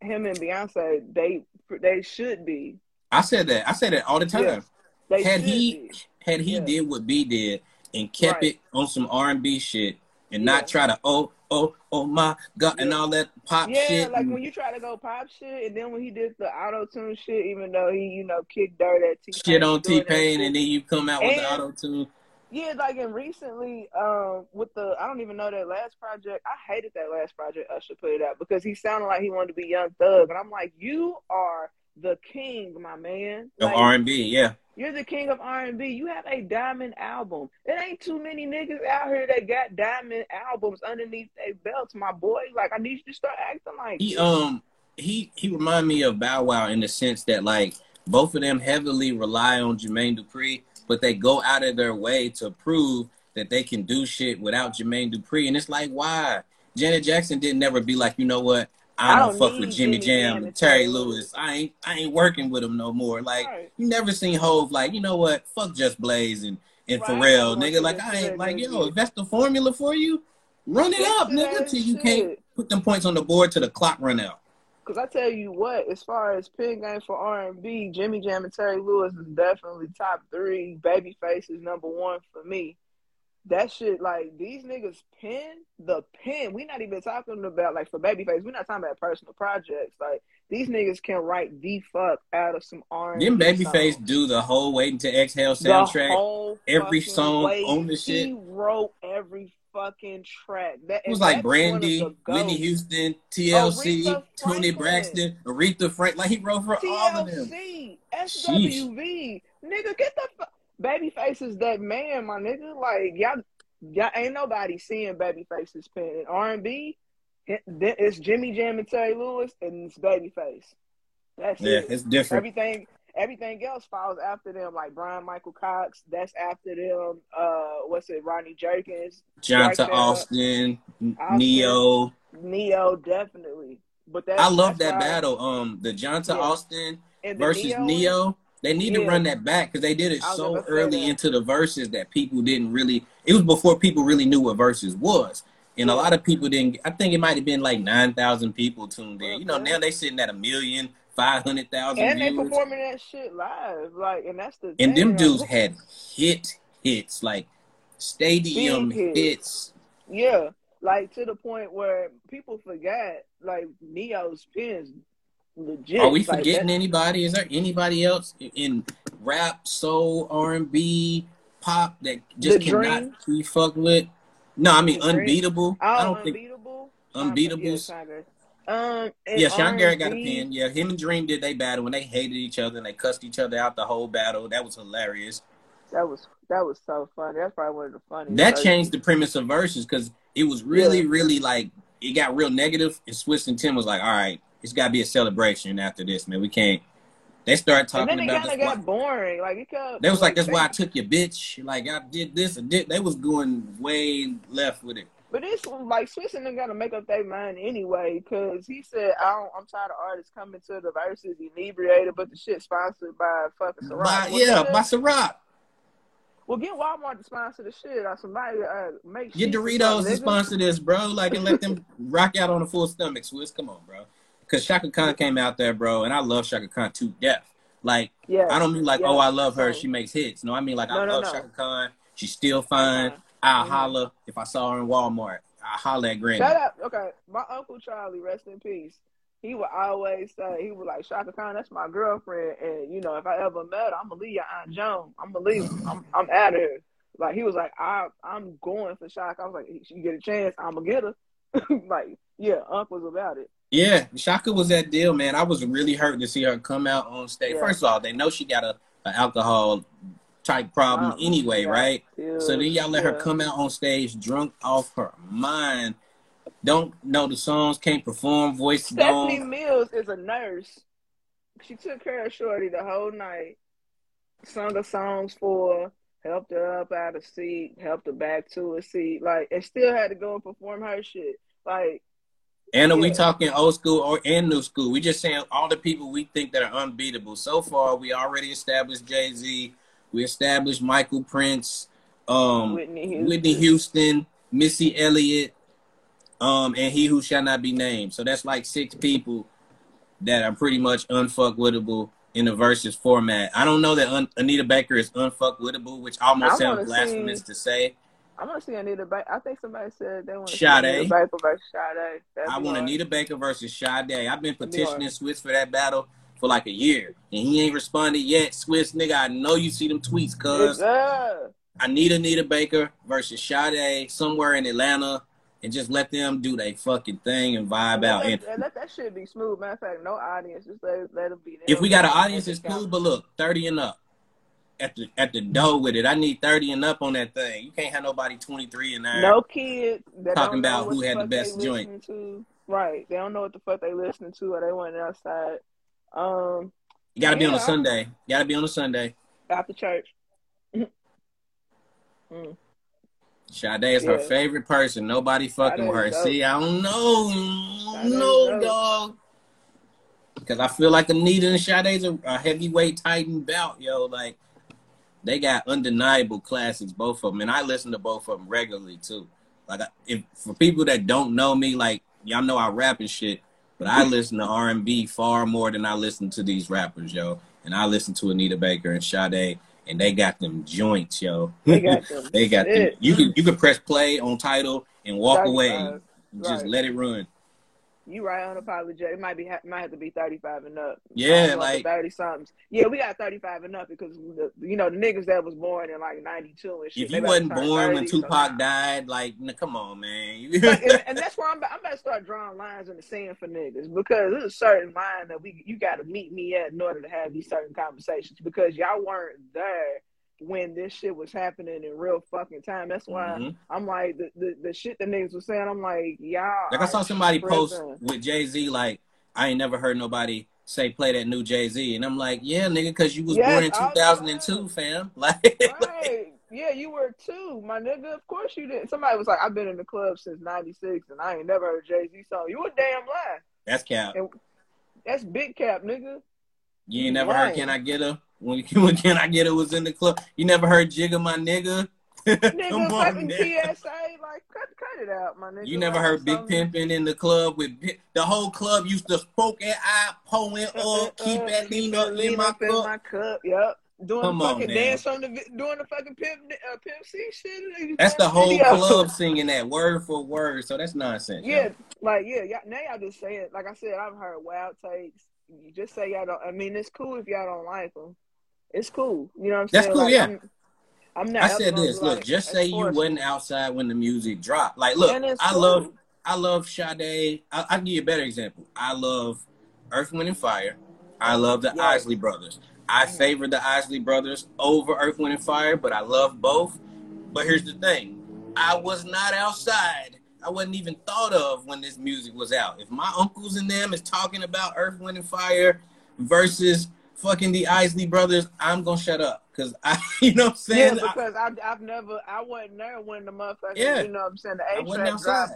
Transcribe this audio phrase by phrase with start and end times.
[0.00, 1.02] him and Beyonce.
[1.12, 1.42] They
[1.80, 2.76] they should be.
[3.10, 3.68] I said that.
[3.68, 4.62] I said that all the time.
[5.10, 5.18] Yeah.
[5.22, 5.90] Had he be.
[6.20, 6.60] had he Yeah.
[6.60, 7.62] did what B did
[7.94, 8.54] and kept Right.
[8.54, 9.96] it on some R and B shit
[10.30, 10.52] and Yeah.
[10.52, 13.76] not try to oh oh oh my god and all that pop shit.
[13.78, 14.12] Yeah, shit.
[14.12, 16.84] like when you try to go pop shit, and then when he did the auto
[16.84, 20.42] tune shit, even though he, you know, kicked dirt at T shit on T Pain
[20.42, 22.06] and then you come out with the auto tune.
[22.50, 26.44] Yeah, like and recently, um, with the I don't even know that last project.
[26.46, 29.48] I hated that last project Usher put it out because he sounded like he wanted
[29.48, 31.70] to be Young Thug, and I'm like, you are
[32.00, 33.50] the king, my man.
[33.60, 34.52] Of Like, R and B, yeah.
[34.76, 35.88] You're the king of R and B.
[35.88, 37.50] You have a diamond album.
[37.64, 42.12] It ain't too many niggas out here that got diamond albums underneath their belts, my
[42.12, 42.42] boy.
[42.54, 44.62] Like I need you to start acting like He um
[44.96, 47.74] he he remind me of Bow Wow in the sense that like
[48.06, 52.28] both of them heavily rely on Jermaine Dupri, but they go out of their way
[52.30, 55.46] to prove that they can do shit without Jermaine Dupri.
[55.46, 56.40] And it's like, why?
[56.76, 58.68] Janet Jackson didn't never be like, you know what?
[58.96, 61.06] I I don't, don't fuck with Jimmy Jimmy Jam and Terry Lewis.
[61.06, 61.34] Lewis.
[61.36, 63.22] I ain't I ain't working with them no more.
[63.22, 63.70] Like Right.
[63.76, 65.46] you never seen Hove like, you know what?
[65.46, 66.56] Fuck Just Blaze and,
[66.88, 67.80] and Right, Pharrell, nigga.
[67.80, 70.22] Like I ain't like, yo, if that's the formula for you,
[70.66, 73.70] run it up, nigga, till you can't put them points on the board till the
[73.70, 74.40] clock run out.
[74.88, 78.22] Cause I tell you what, as far as pin game for R and B, Jimmy
[78.22, 80.78] Jam and Terry Lewis is definitely top three.
[80.80, 82.78] Babyface is number one for me.
[83.44, 86.54] That shit, like these niggas pin the pin.
[86.54, 88.42] We not even talking about like for Babyface.
[88.42, 89.94] We're not talking about personal projects.
[90.00, 93.28] Like these niggas can write the fuck out of some R and B.
[93.28, 96.56] Them Babyface do the whole Waiting to Exhale soundtrack.
[96.66, 98.28] every song on the shit.
[98.28, 100.78] He wrote every fucking track.
[100.88, 102.56] That It was like that's one of Brandy, Whitney.
[102.56, 106.16] Houston, TLC, Aretha Tony Braxton, Aretha Frank.
[106.16, 107.46] Like he wrote for all of them.
[107.48, 110.52] TLC, SWV, nigga, get the fuck.
[110.82, 112.78] Babyface is that man, my nigga.
[112.80, 113.42] Like y'all,
[113.80, 116.96] y'all ain't nobody seeing Babyface's pen in R and B.
[117.46, 120.64] It's Jimmy Jam and Terry Lewis, and it's Babyface.
[121.38, 121.86] That's Yeah, it.
[121.88, 122.46] it's different.
[122.46, 122.86] Everything,
[123.18, 126.02] everything else falls after them, like Bryan-Michael Cox.
[126.10, 127.20] That's after them.
[127.36, 128.24] Uh, what's it?
[128.24, 133.78] Rodney Jerkins, Johntá Austin, Austin, Ne-Yo, Ne-Yo, definitely.
[134.10, 135.40] But that I love that why, battle.
[135.40, 136.40] Um, the Johntá yeah.
[136.40, 136.98] Austin
[137.36, 137.84] versus Ne-Yo.
[137.84, 138.36] Ne-Yo.
[138.60, 139.00] They need yeah.
[139.00, 142.42] to run that back because they did it so early into the verses that people
[142.42, 143.06] didn't really.
[143.24, 145.44] It was before people really knew what verses was,
[145.76, 146.78] and a lot of people didn't.
[146.84, 149.38] I think it might have been like nine thousand people tuned in.
[149.38, 150.88] You know, now they sitting at a million,
[151.18, 152.04] five hundred thousand.
[152.04, 152.36] And viewers.
[152.36, 154.68] they performing that shit live, like, and that's the.
[154.68, 155.74] And thing, them dudes had
[156.14, 157.46] hit hits, like
[157.98, 159.18] stadium hits.
[159.18, 159.72] hits.
[160.10, 160.50] Yeah,
[160.80, 164.90] like to the point where people forgot, like Ne-Yo's pins.
[165.56, 166.00] Legit.
[166.00, 167.24] Are we forgetting like anybody?
[167.24, 168.84] Is there anybody else in
[169.20, 171.26] rap, soul, R and B,
[171.60, 173.16] pop that just cannot dream?
[173.26, 174.06] be fucked with?
[174.56, 175.76] No, I mean unbeatable.
[175.80, 176.90] Oh, I don't unbeatable?
[177.12, 177.90] think unbeatables.
[178.68, 180.52] Um, yeah, Sean Garrett got a pin.
[180.52, 183.24] Yeah, him and Dream did they battle when they hated each other and they cussed
[183.24, 184.46] each other out the whole battle.
[184.46, 185.40] That was hilarious.
[185.90, 187.38] That was that was so funny.
[187.38, 188.36] That's probably one of the funniest.
[188.36, 191.08] That changed the premise of verses because it was really, yeah.
[191.08, 191.70] really like
[192.02, 194.92] it got real negative, and Swizz and Tim was like, "All right, it's got to
[194.92, 196.42] be a celebration after this, man.
[196.42, 196.82] We can't."
[197.46, 198.52] They started talking and then it about.
[198.52, 199.40] It got boring.
[199.40, 200.02] Like it kept.
[200.02, 202.90] They was like, "That's why I took your bitch." Like I did this and did.
[202.90, 205.06] They was going way left with it.
[205.30, 208.82] But it's like Swizz and them got to make up their mind anyway, because he
[208.82, 212.62] said, I don't, I'm tired of artists coming to the verses inebriated, but the shit
[212.62, 214.04] sponsored by fucking Ciroc.
[214.04, 215.34] By, yeah, by Ciroc.
[216.46, 220.56] Well, get Walmart to sponsor the shit or somebody uh, make Get Doritos to sponsor
[220.56, 221.08] this, bro.
[221.08, 223.54] Like, and let them rock out on a full stomach, Swizz.
[223.54, 224.04] Come on, bro.
[224.40, 227.52] Because Chaka Khan came out there, bro, and I love Chaka Khan to death.
[227.82, 228.50] Like, yes.
[228.50, 229.74] I don't mean like, oh, I love her.
[229.74, 230.42] She makes hits.
[230.42, 231.32] No, I mean like, no, I no, love no.
[231.32, 231.90] Chaka Khan.
[232.14, 233.08] She's still fine.
[233.08, 233.20] Uh-huh.
[233.42, 233.72] I'll mm-hmm.
[233.72, 235.38] holler if I saw her in Walmart.
[235.62, 236.38] I'll holler at Granny.
[236.38, 236.76] Shut up.
[236.84, 237.10] Okay.
[237.30, 238.98] My Uncle Charlie, rest in peace.
[239.40, 242.56] He would always say, he was like, Chaka Khan, that's my girlfriend.
[242.60, 245.14] And, you know, if I ever met her, I'm going to leave your Aunt Joan.
[245.18, 246.80] I'm going to leave I'm, I'm out of here.
[247.18, 249.42] Like, he was like, I, I'm going for Chaka.
[249.42, 251.80] I was like, you get a chance, I'm going to get her.
[251.88, 253.48] like, yeah, Uncle was about it.
[253.70, 255.34] Yeah, Chaka was that deal, man.
[255.34, 257.54] I was really hurt to see her come out on stage.
[257.54, 257.60] Yeah.
[257.60, 259.84] First of all, they know she got a, a alcohol
[260.48, 262.04] type problem um, anyway, yeah, right?
[262.16, 263.12] Yeah, so then y'all let yeah.
[263.12, 265.94] her come out on stage drunk off her mind.
[266.64, 269.50] Don't know the songs, can't perform, voice Stephanie gone.
[269.50, 270.80] Mills is a nurse.
[271.62, 273.58] She took care of Shorty the whole night,
[274.44, 275.92] sung her songs for
[276.24, 279.94] helped her up out of seat, helped her back to a seat, like, and still
[279.94, 281.36] had to go and perform her shit.
[281.64, 282.02] Like,
[282.74, 283.02] and are yeah.
[283.02, 284.90] we talking old school or and new school?
[284.90, 287.36] We just saying all the people we think that are unbeatable.
[287.36, 289.74] So far, we already established Jay Z,
[290.12, 291.88] we established Michael Prince,
[292.26, 295.54] um, Whitney Houston, Whitney Houston Missy Elliott,
[296.40, 298.14] um, and he who shall not be named.
[298.14, 299.46] So that's like six people
[300.20, 303.50] that are pretty much unfuckwittable in the versus format.
[303.54, 307.54] I don't know that Un- Anita Baker is unfuckwittable, which almost sounds blasphemous see, to
[307.54, 307.94] say.
[308.38, 309.30] I want to see Anita Baker.
[309.30, 312.46] I think somebody said they want to see Anita Baker versus Sade.
[312.48, 314.12] I want Anita Baker versus Sade.
[314.12, 318.20] I've been petitioning Swizz for that battle for like a year, and he ain't responded
[318.20, 318.52] yet.
[318.52, 320.80] Swizz nigga, I know you see them tweets, cuz.
[321.80, 325.22] I need Anita Baker versus Sade somewhere in Atlanta
[325.62, 328.26] and just let them do their fucking thing and vibe out.
[328.26, 329.58] and, and let that shit be smooth.
[329.58, 331.52] Matter of fact, no audience, just let, let them be.
[331.52, 331.76] There.
[331.76, 332.86] If we got an audience, it's cool.
[332.86, 333.98] But look, thirty and up
[334.80, 336.06] at the at the door with it.
[336.06, 337.64] I need thirty and up on that thing.
[337.64, 339.20] You can't have nobody twenty three and there.
[339.20, 342.04] No kids talking about who had the best joint.
[342.04, 342.44] To.
[342.66, 345.58] Right, they don't know what the fuck they listening to, or they went outside.
[346.12, 346.72] Um,
[347.14, 348.08] you got to yeah, be on a Sunday.
[348.26, 349.14] You got to be on a Sunday
[349.50, 350.08] after church.
[350.76, 352.56] mm.
[353.50, 354.10] Sade is yeah.
[354.10, 355.06] her favorite person.
[355.06, 356.12] Nobody fucking with her.
[356.12, 358.02] See, I don't know.
[358.04, 359.16] No, dog.
[360.34, 364.04] Because I feel like Anita and Sade's a, a heavyweight Titan belt, yo.
[364.06, 364.36] Like,
[365.24, 367.40] they got undeniable classics, both of them.
[367.40, 369.26] And I listen to both of them regularly, too.
[369.68, 373.40] Like, if for people that don't know me, like, y'all know I rap and shit,
[373.78, 377.40] but I listen to R&B far more than I listen to these rappers, yo.
[377.64, 379.58] And I listen to Anita Baker and Sade
[379.88, 381.52] and they got them joints, yo.
[381.64, 382.28] They got them.
[382.32, 382.90] they got them.
[383.00, 385.98] You can you can press play on title and walk away.
[386.42, 387.26] Just let it run.
[388.08, 389.12] You right unapologetic.
[389.12, 391.00] It might be might have to be thirty five and up.
[391.14, 392.52] Yeah, like thirty somethings.
[392.70, 395.54] Yeah, we got thirty five and up because the, you know the niggas that was
[395.54, 397.04] born in like ninety two and shit.
[397.04, 400.50] If you wasn't born when Tupac died, like come on, man.
[400.54, 403.46] and, and, that's where I'm I'm about to start drawing lines in the sand for
[403.46, 406.80] niggas because there's a certain line that we you got to meet me at in
[406.80, 410.00] order to have these certain conversations because y'all weren't there
[410.40, 412.88] when this shit was happening in real fucking time.
[412.88, 413.50] That's why mm-hmm.
[413.70, 415.66] I'm like the, the, the shit the niggas was saying.
[415.68, 416.68] I'm like y'all.
[416.70, 419.00] Like I saw somebody post with Jay Z like
[419.34, 422.66] I ain't never heard nobody say play that new Jay Z, and I'm like, yeah,
[422.66, 425.10] nigga, because you was yes, born in 2002, fam.
[425.16, 426.32] Like, right.
[426.50, 428.14] yeah, you were too, my nigga.
[428.14, 428.90] Of course you didn't.
[428.90, 431.86] Somebody was like, I've been in the club since '96, and I ain't never heard
[431.86, 432.46] Jay Z song.
[432.48, 433.38] You a damn lie.
[433.66, 434.14] That's cap.
[434.16, 434.28] And
[435.04, 436.20] that's big cap, nigga.
[436.86, 438.18] You ain't never heard Can I Get Her?
[438.40, 440.20] When, when Can I Get It was in the club.
[440.36, 441.88] You never heard Jigga My Nigga?
[442.26, 443.88] nigga, Come on, fucking TSA,
[444.20, 445.66] like cut, cut it out, my nigga.
[445.66, 447.70] You never heard Big Pimpin' in the club with
[448.12, 452.36] the whole club used to spoke and I, pulling up, keep that lean up in
[452.36, 452.60] my cup.
[452.60, 453.40] In my cup.
[453.44, 453.78] Yep.
[454.04, 456.40] Doing Come the fucking on, dance on the doing the fucking pimp
[456.72, 457.98] uh, pimp C shit.
[457.98, 460.64] That's the whole club singing that word for word.
[460.66, 461.44] So that's nonsense.
[461.44, 461.74] Yeah, yo.
[462.00, 463.50] like yeah, y'all, now y'all just say it.
[463.52, 465.24] Like I said, I've heard wild takes.
[465.48, 466.40] You just say y'all don't.
[466.46, 468.14] I mean, it's cool if y'all don't like them.
[468.72, 469.30] It's cool.
[469.36, 469.84] You know what I'm saying?
[469.84, 470.04] That's cool.
[470.04, 470.24] Like, yeah.
[470.24, 470.50] I'm,
[471.16, 471.42] I'm not.
[471.42, 472.00] I said this.
[472.00, 474.78] Look, like, just say you wasn't outside when the music dropped.
[474.78, 475.60] Like, look, I cool.
[475.60, 475.92] love,
[476.24, 477.42] I love Sade.
[477.50, 478.66] I, will give you a better example.
[478.76, 479.44] I love
[479.90, 480.76] Earth, Wind, and Fire.
[481.20, 482.02] I love the yes.
[482.02, 482.60] Isley Brothers.
[482.88, 483.18] I mm.
[483.18, 486.78] favor the Isley Brothers over Earth, Wind, and Fire, but I love both.
[487.32, 488.22] But here's the thing:
[488.56, 490.18] I was not outside.
[490.44, 492.80] I wasn't even thought of when this music was out.
[492.80, 495.80] If my uncles and them is talking about Earth, Wind, and Fire
[496.18, 496.88] versus
[497.18, 499.44] fucking the Isley Brothers, I'm gonna shut up.
[499.54, 500.96] Cause I, you know what I'm saying?
[500.96, 504.02] Yeah, because I, have never, I wasn't there when the motherfuckers, yeah.
[504.02, 505.50] you know what I'm saying, the A track.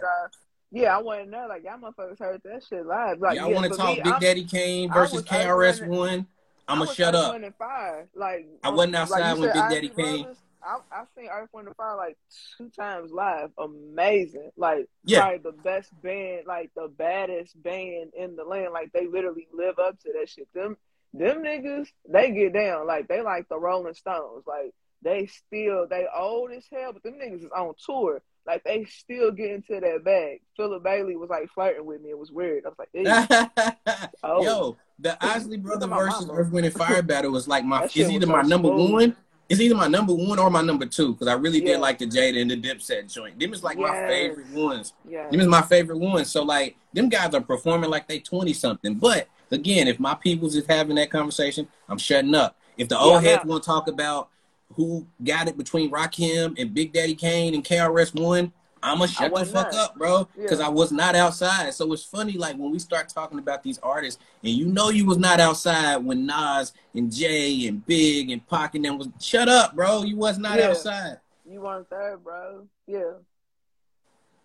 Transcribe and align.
Yeah, 0.71 0.97
I 0.97 1.01
wasn't 1.01 1.31
there. 1.31 1.47
Like 1.47 1.63
y'all 1.63 1.77
motherfuckers 1.77 2.19
heard 2.19 2.41
that 2.45 2.63
shit 2.67 2.85
live. 2.85 3.19
Like 3.19 3.37
y'all 3.37 3.49
yeah, 3.49 3.55
want 3.55 3.71
to 3.71 3.77
talk 3.77 3.95
me, 3.95 4.03
Big 4.03 4.13
I'm, 4.13 4.19
Daddy 4.19 4.43
Kane 4.43 4.91
versus 4.91 5.21
KRS 5.21 5.87
One? 5.87 6.25
I'm 6.67 6.79
gonna 6.79 6.93
shut 6.93 7.13
up. 7.13 7.35
Fire. 7.59 8.07
Like 8.15 8.47
I 8.63 8.69
wasn't 8.69 8.95
outside 8.95 9.33
like 9.33 9.39
when 9.39 9.53
Big 9.53 9.69
Daddy 9.69 9.89
Kane. 9.89 10.27
I 10.63 10.79
I 10.91 11.03
seen 11.15 11.29
Earth 11.29 11.49
Wind 11.53 11.67
and 11.67 11.75
Fire 11.75 11.95
like 11.95 12.17
two 12.57 12.69
times 12.69 13.11
live. 13.11 13.51
Amazing. 13.57 14.51
Like 14.57 14.87
yeah. 15.05 15.21
probably 15.21 15.37
the 15.39 15.57
best 15.63 15.91
band, 16.01 16.47
like 16.47 16.71
the 16.75 16.87
baddest 16.87 17.61
band 17.61 18.11
in 18.17 18.35
the 18.35 18.43
land. 18.43 18.73
Like 18.73 18.91
they 18.93 19.05
literally 19.07 19.47
live 19.53 19.77
up 19.77 19.99
to 20.01 20.13
that 20.19 20.29
shit. 20.29 20.47
Them 20.53 20.77
them 21.13 21.43
niggas, 21.43 21.87
they 22.09 22.31
get 22.31 22.53
down 22.53 22.87
like 22.87 23.07
they 23.07 23.21
like 23.21 23.47
the 23.49 23.59
Rolling 23.59 23.93
Stones. 23.93 24.43
Like 24.47 24.73
they 25.03 25.27
still 25.27 25.87
they 25.87 26.07
old 26.15 26.51
as 26.51 26.65
hell, 26.71 26.93
but 26.93 27.03
them 27.03 27.13
niggas 27.13 27.45
is 27.45 27.51
on 27.55 27.73
tour. 27.85 28.21
Like 28.45 28.63
they 28.63 28.85
still 28.85 29.31
get 29.31 29.51
into 29.51 29.79
that 29.79 30.03
bag. 30.03 30.41
Philip 30.57 30.83
Bailey 30.83 31.15
was 31.15 31.29
like 31.29 31.49
flirting 31.53 31.85
with 31.85 32.01
me. 32.01 32.09
It 32.09 32.17
was 32.17 32.31
weird. 32.31 32.65
I 32.65 32.69
was 32.69 32.77
like, 32.77 34.09
oh. 34.23 34.43
Yo, 34.43 34.77
the 34.99 35.17
Isley 35.23 35.57
Brother 35.57 35.87
versus 35.87 36.29
Earth, 36.31 36.51
Wind 36.51 36.65
and 36.65 36.75
Fire 36.75 37.01
battle 37.01 37.31
was 37.31 37.47
like 37.47 37.63
my 37.63 37.85
is 37.85 37.97
either 37.97 38.27
my 38.27 38.41
number 38.41 38.69
smooth. 38.69 38.91
one. 38.91 39.15
It's 39.49 39.59
either 39.59 39.75
my 39.75 39.87
number 39.87 40.13
one 40.13 40.39
or 40.39 40.49
my 40.49 40.61
number 40.61 40.85
two 40.85 41.13
because 41.13 41.27
I 41.27 41.33
really 41.33 41.59
yeah. 41.59 41.73
did 41.73 41.79
like 41.79 41.99
the 41.99 42.07
Jada 42.07 42.41
and 42.41 42.49
the 42.49 42.59
Dipset 42.59 43.13
joint. 43.13 43.39
Them 43.39 43.53
is 43.53 43.63
like 43.63 43.77
yes. 43.77 43.87
my 43.87 44.07
favorite 44.07 44.49
ones. 44.49 44.93
Yeah. 45.07 45.29
Them 45.29 45.39
is 45.39 45.47
my 45.47 45.61
favorite 45.61 45.99
ones. 45.99 46.31
So 46.31 46.43
like 46.43 46.75
them 46.93 47.07
guys 47.07 47.33
are 47.33 47.41
performing 47.41 47.89
like 47.89 48.07
they 48.07 48.19
twenty 48.19 48.53
something, 48.53 48.95
but 48.95 49.27
Again, 49.53 49.87
if 49.87 49.99
my 49.99 50.15
peoples 50.15 50.55
is 50.55 50.65
having 50.65 50.95
that 50.95 51.11
conversation, 51.11 51.67
I'm 51.87 51.97
shutting 51.97 52.35
up. 52.35 52.57
If 52.77 52.89
the 52.89 52.97
old 52.97 53.23
yeah, 53.23 53.31
heads 53.31 53.45
want 53.45 53.63
to 53.63 53.67
talk 53.67 53.87
about 53.87 54.29
who 54.73 55.05
got 55.23 55.47
it 55.47 55.57
between 55.57 55.91
Rakim 55.91 56.59
and 56.59 56.73
Big 56.73 56.91
Daddy 56.93 57.13
Kane 57.13 57.53
and 57.53 57.63
KRS 57.63 58.19
One, 58.19 58.51
I'ma 58.81 59.05
shut 59.05 59.33
the 59.33 59.45
fuck 59.45 59.73
up, 59.73 59.95
bro, 59.95 60.27
because 60.35 60.59
yeah. 60.59 60.65
I 60.65 60.69
was 60.69 60.91
not 60.91 61.15
outside. 61.15 61.73
So 61.73 61.91
it's 61.93 62.03
funny, 62.03 62.33
like 62.33 62.57
when 62.57 62.69
we 62.69 62.79
start 62.79 63.07
talking 63.07 63.39
about 63.39 63.63
these 63.63 63.79
artists, 63.79 64.21
and 64.43 64.51
you 64.51 64.65
know 64.65 64.89
you 64.89 65.05
was 65.05 65.17
not 65.17 65.39
outside 65.39 65.97
when 65.97 66.25
Nas 66.25 66.73
and 66.93 67.11
Jay 67.11 67.67
and 67.67 67.85
Big 67.85 68.29
and 68.29 68.45
Pac 68.45 68.75
and 68.75 68.83
them 68.83 68.97
was 68.97 69.07
shut 69.21 69.47
up, 69.47 69.73
bro. 69.73 70.03
You 70.03 70.17
was 70.17 70.37
not 70.37 70.57
yeah. 70.57 70.69
outside. 70.69 71.19
You 71.49 71.61
weren't 71.61 71.89
there, 71.89 72.17
bro. 72.17 72.67
Yeah. 72.85 73.13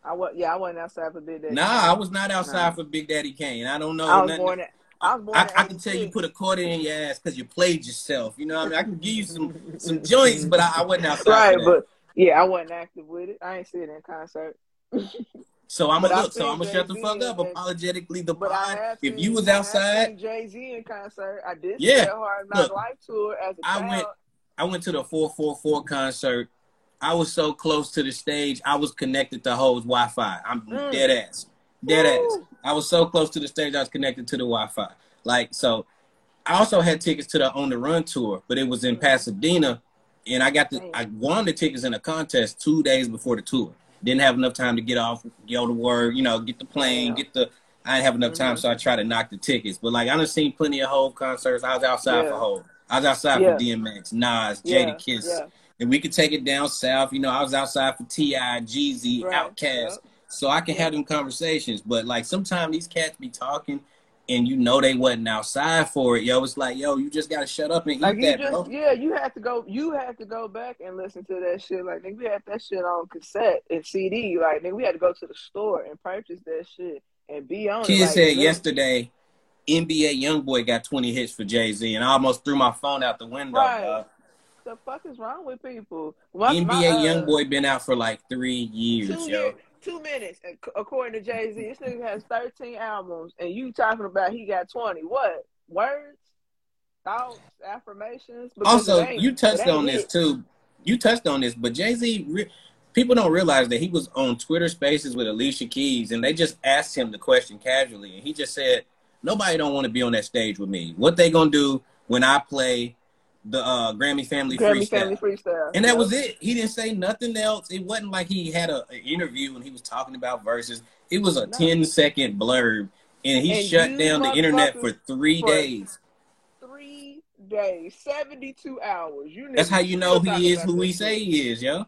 I 0.05 0.13
was 0.13 0.33
yeah, 0.37 0.55
I 0.55 0.57
wasn't 0.57 0.79
outside 0.79 1.13
for 1.13 1.21
Big 1.21 1.43
Daddy. 1.43 1.55
Nah, 1.55 1.67
Kane. 1.67 1.91
I 1.91 1.93
was 1.95 2.11
not 2.11 2.31
outside 2.31 2.69
nah. 2.69 2.71
for 2.71 2.85
Big 2.85 3.09
Daddy 3.09 3.33
Kane. 3.33 3.67
I 3.67 3.79
don't 3.79 3.97
know. 3.97 4.09
I 4.09 4.23
was 4.23 4.37
born 4.37 4.61
at 4.61 4.71
I, 5.01 5.19
I, 5.33 5.43
I, 5.57 5.65
can 5.65 5.79
tell 5.79 5.95
you 5.95 6.11
put 6.11 6.25
a 6.25 6.29
quarter 6.29 6.63
in 6.63 6.81
your 6.81 6.93
ass 6.93 7.21
because 7.21 7.39
you 7.39 7.45
played 7.45 7.87
yourself. 7.87 8.35
You 8.37 8.47
know 8.47 8.57
what 8.57 8.67
I 8.67 8.69
mean? 8.71 8.79
I 8.79 8.83
can 8.83 8.97
give 8.97 9.15
you 9.15 9.25
some 9.25 9.55
some 9.79 10.03
joints, 10.05 10.45
but 10.45 10.59
I, 10.61 10.73
I 10.79 10.85
wasn't 10.85 11.07
outside. 11.07 11.57
Right, 11.57 11.65
but 11.65 11.89
yeah, 12.17 12.41
I 12.41 12.45
wasn't 12.45 12.73
active 12.73 13.07
with 13.07 13.29
it. 13.29 13.39
I 13.41 13.59
ain't 13.59 13.69
seen 13.69 13.83
it 13.83 13.91
in 13.91 14.03
concert. 14.03 14.57
So 15.71 15.91
I'm 15.91 16.01
gonna 16.01 16.23
look. 16.23 16.33
So 16.33 16.49
I'm 16.51 16.59
gonna 16.59 16.73
shut 16.73 16.89
the 16.89 16.95
fuck 16.95 17.23
up. 17.23 17.39
And, 17.39 17.49
apologetically, 17.49 18.23
the 18.23 18.35
pod. 18.35 18.97
If 19.03 19.19
you 19.19 19.33
was 19.33 19.49
outside, 19.49 20.19
Jay 20.19 20.49
Z 20.49 20.75
in 20.77 20.83
concert. 20.83 21.43
I 21.47 21.55
did. 21.55 21.77
Yeah. 21.79 22.07
Hard 22.07 22.49
Knock 22.53 22.75
Life 22.75 22.95
tour 23.05 23.37
as 23.39 23.55
a 23.59 23.61
I 23.63 23.87
went. 23.87 24.07
I 24.57 24.65
went 24.65 24.83
to 24.85 24.93
the 24.93 25.05
444 25.05 25.85
concert. 25.85 26.49
I 27.01 27.15
was 27.15 27.33
so 27.33 27.53
close 27.53 27.93
to 27.93 28.03
the 28.03 28.11
stage. 28.11 28.61
I 28.65 28.77
was 28.77 28.93
connected 28.93 29.45
to 29.45 29.55
Hove's 29.55 29.85
Wi-Fi. 29.85 30.41
I'm 30.45 30.63
mm. 30.63 30.91
dead 30.91 31.11
ass. 31.11 31.47
Dead 31.85 32.07
ass. 32.07 32.39
I 32.65 32.73
was 32.73 32.89
so 32.89 33.07
close 33.07 33.31
to 33.31 33.41
the 33.41 33.49
stage, 33.49 33.75
I 33.75 33.81
was 33.81 33.89
connected 33.89 34.27
to 34.29 34.37
the 34.37 34.45
Wi-Fi. 34.45 34.93
Like 35.25 35.49
so, 35.53 35.87
I 36.45 36.55
also 36.59 36.81
had 36.81 37.01
tickets 37.01 37.27
to 37.29 37.39
the 37.39 37.53
On 37.53 37.69
the 37.69 37.79
Run 37.79 38.05
tour, 38.05 38.43
but 38.49 38.59
it 38.59 38.67
was 38.67 38.85
in 38.85 38.97
Pasadena, 38.97 39.83
and 40.27 40.43
I 40.43 40.51
got 40.51 40.71
the 40.71 40.91
I 40.95 41.05
won 41.05 41.45
the 41.45 41.53
tickets 41.53 41.85
in 41.85 41.95
a 41.95 42.01
contest 42.01 42.61
two 42.61 42.83
days 42.83 43.09
before 43.09 43.37
the 43.37 43.43
tour. 43.43 43.73
Didn't 44.03 44.21
have 44.21 44.37
enough 44.37 44.55
time 44.55 44.77
to 44.77 44.83
get 44.83 44.97
off, 44.97 45.25
go 45.51 45.67
to 45.67 45.73
work, 45.73 46.15
you 46.15 46.23
know, 46.23 46.39
get 46.41 46.59
the 46.59 46.65
plane, 46.65 47.15
get 47.15 47.33
the. 47.33 47.51
I 47.85 47.95
didn't 47.95 48.05
have 48.05 48.15
enough 48.17 48.35
time, 48.35 48.55
mm-hmm. 48.55 48.61
so 48.61 48.71
I 48.71 48.75
tried 48.75 48.97
to 48.97 49.05
knock 49.05 49.31
the 49.31 49.37
tickets. 49.37 49.79
But 49.79 49.93
like 49.93 50.09
I 50.09 50.17
done 50.17 50.27
seen 50.27 50.53
plenty 50.53 50.81
of 50.81 50.89
Hove 50.89 51.15
concerts. 51.15 51.65
I 51.65 51.75
was 51.75 51.85
outside 51.85 52.23
yeah. 52.23 52.31
for 52.31 52.37
Hove. 52.37 52.65
I 52.91 52.97
was 52.97 53.05
outside 53.05 53.41
yeah. 53.41 53.57
for 53.57 53.63
DMX, 53.63 54.13
Nas, 54.13 54.63
yeah. 54.65 54.87
Jadakiss. 54.87 55.27
Yeah. 55.27 55.47
And 55.81 55.91
we 55.91 56.01
could 56.01 56.13
take 56.13 56.33
it 56.33 56.45
down 56.45 56.69
south. 56.69 57.13
You 57.13 57.21
know, 57.21 57.31
I 57.31 57.43
was 57.43 57.55
outside 57.55 57.97
for 57.97 58.05
T.I., 58.05 58.61
Jeezy, 58.63 59.23
right. 59.23 59.55
Outkast. 59.55 59.99
So 60.29 60.49
I 60.49 60.61
can 60.61 60.77
have 60.77 60.93
them 60.93 61.05
conversations. 61.05 61.81
But 61.81 62.05
like 62.05 62.25
sometimes 62.25 62.73
these 62.73 62.87
cats 62.87 63.17
be 63.19 63.29
talking 63.29 63.81
and 64.29 64.47
you 64.47 64.57
know 64.57 64.81
they 64.81 64.95
wasn't 64.95 65.27
outside 65.27 65.89
for 65.89 66.17
it, 66.17 66.25
yo. 66.25 66.43
It's 66.45 66.57
like, 66.57 66.77
yo, 66.77 66.97
you 66.97 67.11
just 67.11 67.31
gotta 67.31 67.47
shut 67.47 67.71
up 67.71 67.87
and 67.87 68.01
like 68.01 68.19
eat 68.19 68.23
that, 68.23 68.39
just, 68.41 68.53
bro. 68.53 68.67
Yeah, 68.69 68.93
you 68.93 69.15
have 69.15 69.33
to 69.35 69.41
go. 69.41 69.65
You 69.67 69.93
have 69.93 70.17
to 70.19 70.27
go 70.27 70.49
back 70.49 70.77
and 70.85 70.97
listen 70.97 71.25
to 71.25 71.41
that 71.41 71.63
shit. 71.63 71.85
Like, 71.85 72.03
nigga, 72.03 72.19
we 72.19 72.25
had 72.27 72.43
that 72.47 72.63
shit 72.63 72.85
on 72.85 73.07
cassette 73.09 73.63
and 73.71 73.85
CD. 73.85 74.39
Like, 74.39 74.63
nigga, 74.63 74.75
we 74.75 74.85
had 74.85 74.93
to 74.93 74.99
go 74.99 75.13
to 75.13 75.27
the 75.27 75.35
store 75.35 75.83
and 75.83 76.01
purchase 76.03 76.41
that 76.45 76.67
shit 76.77 77.03
and 77.29 77.49
be 77.49 77.69
on. 77.69 77.85
Kid 77.85 78.03
like, 78.03 78.11
said 78.11 78.37
yesterday, 78.37 79.11
NBA 79.67 80.23
YoungBoy 80.23 80.67
got 80.67 80.85
twenty 80.85 81.13
hits 81.15 81.33
for 81.33 81.45
Jay 81.45 81.73
Z, 81.73 81.95
and 81.95 82.05
I 82.05 82.09
almost 82.09 82.45
threw 82.45 82.57
my 82.57 82.73
phone 82.73 83.03
out 83.03 83.19
the 83.19 83.27
window. 83.27 83.59
Right. 83.59 84.05
The 84.65 84.77
fuck 84.85 85.01
is 85.07 85.19
wrong 85.19 85.47
with 85.47 85.63
people? 85.63 86.15
NBA 86.35 86.67
my, 86.67 86.87
uh, 86.87 86.99
YoungBoy 86.99 87.49
been 87.49 87.65
out 87.65 87.87
for 87.87 87.97
like 87.97 88.21
three 88.29 88.53
years, 88.53 89.27
yo. 89.27 89.45
Years 89.45 89.55
two 89.81 90.01
minutes, 90.01 90.41
according 90.77 91.13
to 91.15 91.21
Jay 91.21 91.53
Z. 91.53 91.61
This 91.61 91.79
nigga 91.79 92.03
has 92.03 92.23
13 92.25 92.77
albums, 92.77 93.35
and 93.39 93.51
you 93.51 93.73
talking 93.73 94.05
about 94.05 94.33
he 94.33 94.47
got 94.47 94.71
20. 94.71 95.03
What? 95.03 95.45
Words? 95.69 96.19
Thoughts? 97.05 97.41
Affirmations? 97.67 98.53
Because 98.57 98.89
also, 98.89 99.09
you 99.09 99.35
touched 99.35 99.67
on 99.67 99.89
it. 99.89 99.93
this 99.93 100.07
too. 100.07 100.45
You 100.85 100.99
touched 100.99 101.27
on 101.27 101.41
this, 101.41 101.55
but 101.55 101.73
Jay 101.73 101.95
Z, 101.95 102.27
re- 102.29 102.51
people 102.93 103.15
don't 103.15 103.33
realize 103.33 103.69
that 103.69 103.81
he 103.81 103.89
was 103.89 104.09
on 104.15 104.37
Twitter 104.37 104.69
Spaces 104.69 105.17
with 105.17 105.27
Alicia 105.27 105.67
Keys, 105.67 106.13
and 106.13 106.23
they 106.23 106.33
just 106.33 106.57
asked 106.65 106.97
him 106.97 107.11
the 107.11 107.19
question 107.19 107.59
casually, 107.59 108.15
and 108.17 108.23
he 108.23 108.33
just 108.33 108.55
said, 108.55 108.85
"Nobody 109.23 109.57
don't 109.57 109.75
want 109.75 109.85
to 109.85 109.91
be 109.91 110.03
on 110.03 110.13
that 110.13 110.25
stage 110.25 110.59
with 110.59 110.69
me. 110.69 110.95
What 110.97 111.17
they 111.17 111.31
gonna 111.31 111.51
do 111.51 111.83
when 112.07 112.25
I 112.25 112.39
play 112.39 112.97
the 113.51 113.65
uh, 113.65 113.93
Grammy 113.93 114.27
Family 114.27 114.57
Grammy 114.57 114.81
Freestyle. 114.81 114.89
Family 114.89 115.17
Freestyle. 115.17 115.71
And 115.75 115.85
that 115.85 115.91
yep. 115.91 115.99
was 115.99 116.13
it. 116.13 116.37
He 116.41 116.55
didn't 116.55 116.71
say 116.71 116.93
nothing 116.93 117.37
else. 117.37 117.71
It 117.71 117.85
wasn't 117.85 118.11
like 118.11 118.29
he 118.29 118.51
had 118.53 118.71
a, 118.71 118.87
an 118.91 119.01
interview 119.05 119.55
and 119.55 119.65
he 119.65 119.71
was 119.71 119.81
talking 119.81 120.15
about 120.15 120.45
verses. 120.45 120.83
It 121.11 121.23
was 121.23 121.37
a 121.37 121.47
no. 121.47 121.59
10 121.59 121.85
second 121.85 122.39
blurb 122.39 122.89
and 123.25 123.45
he 123.45 123.53
and 123.53 123.67
shut 123.67 123.99
down 123.99 124.23
the 124.23 124.33
internet 124.33 124.75
for 124.81 124.93
three 124.93 125.41
for 125.41 125.49
days. 125.49 125.99
Three 126.61 127.23
days, 127.49 127.95
72 127.95 128.81
hours. 128.81 129.31
You 129.31 129.51
That's 129.55 129.69
how 129.69 129.81
you 129.81 129.97
know 129.97 130.21
he 130.21 130.53
is 130.53 130.63
who 130.63 130.81
he 130.81 130.93
say 130.93 131.19
he 131.19 131.51
is, 131.51 131.63
yo. 131.63 131.87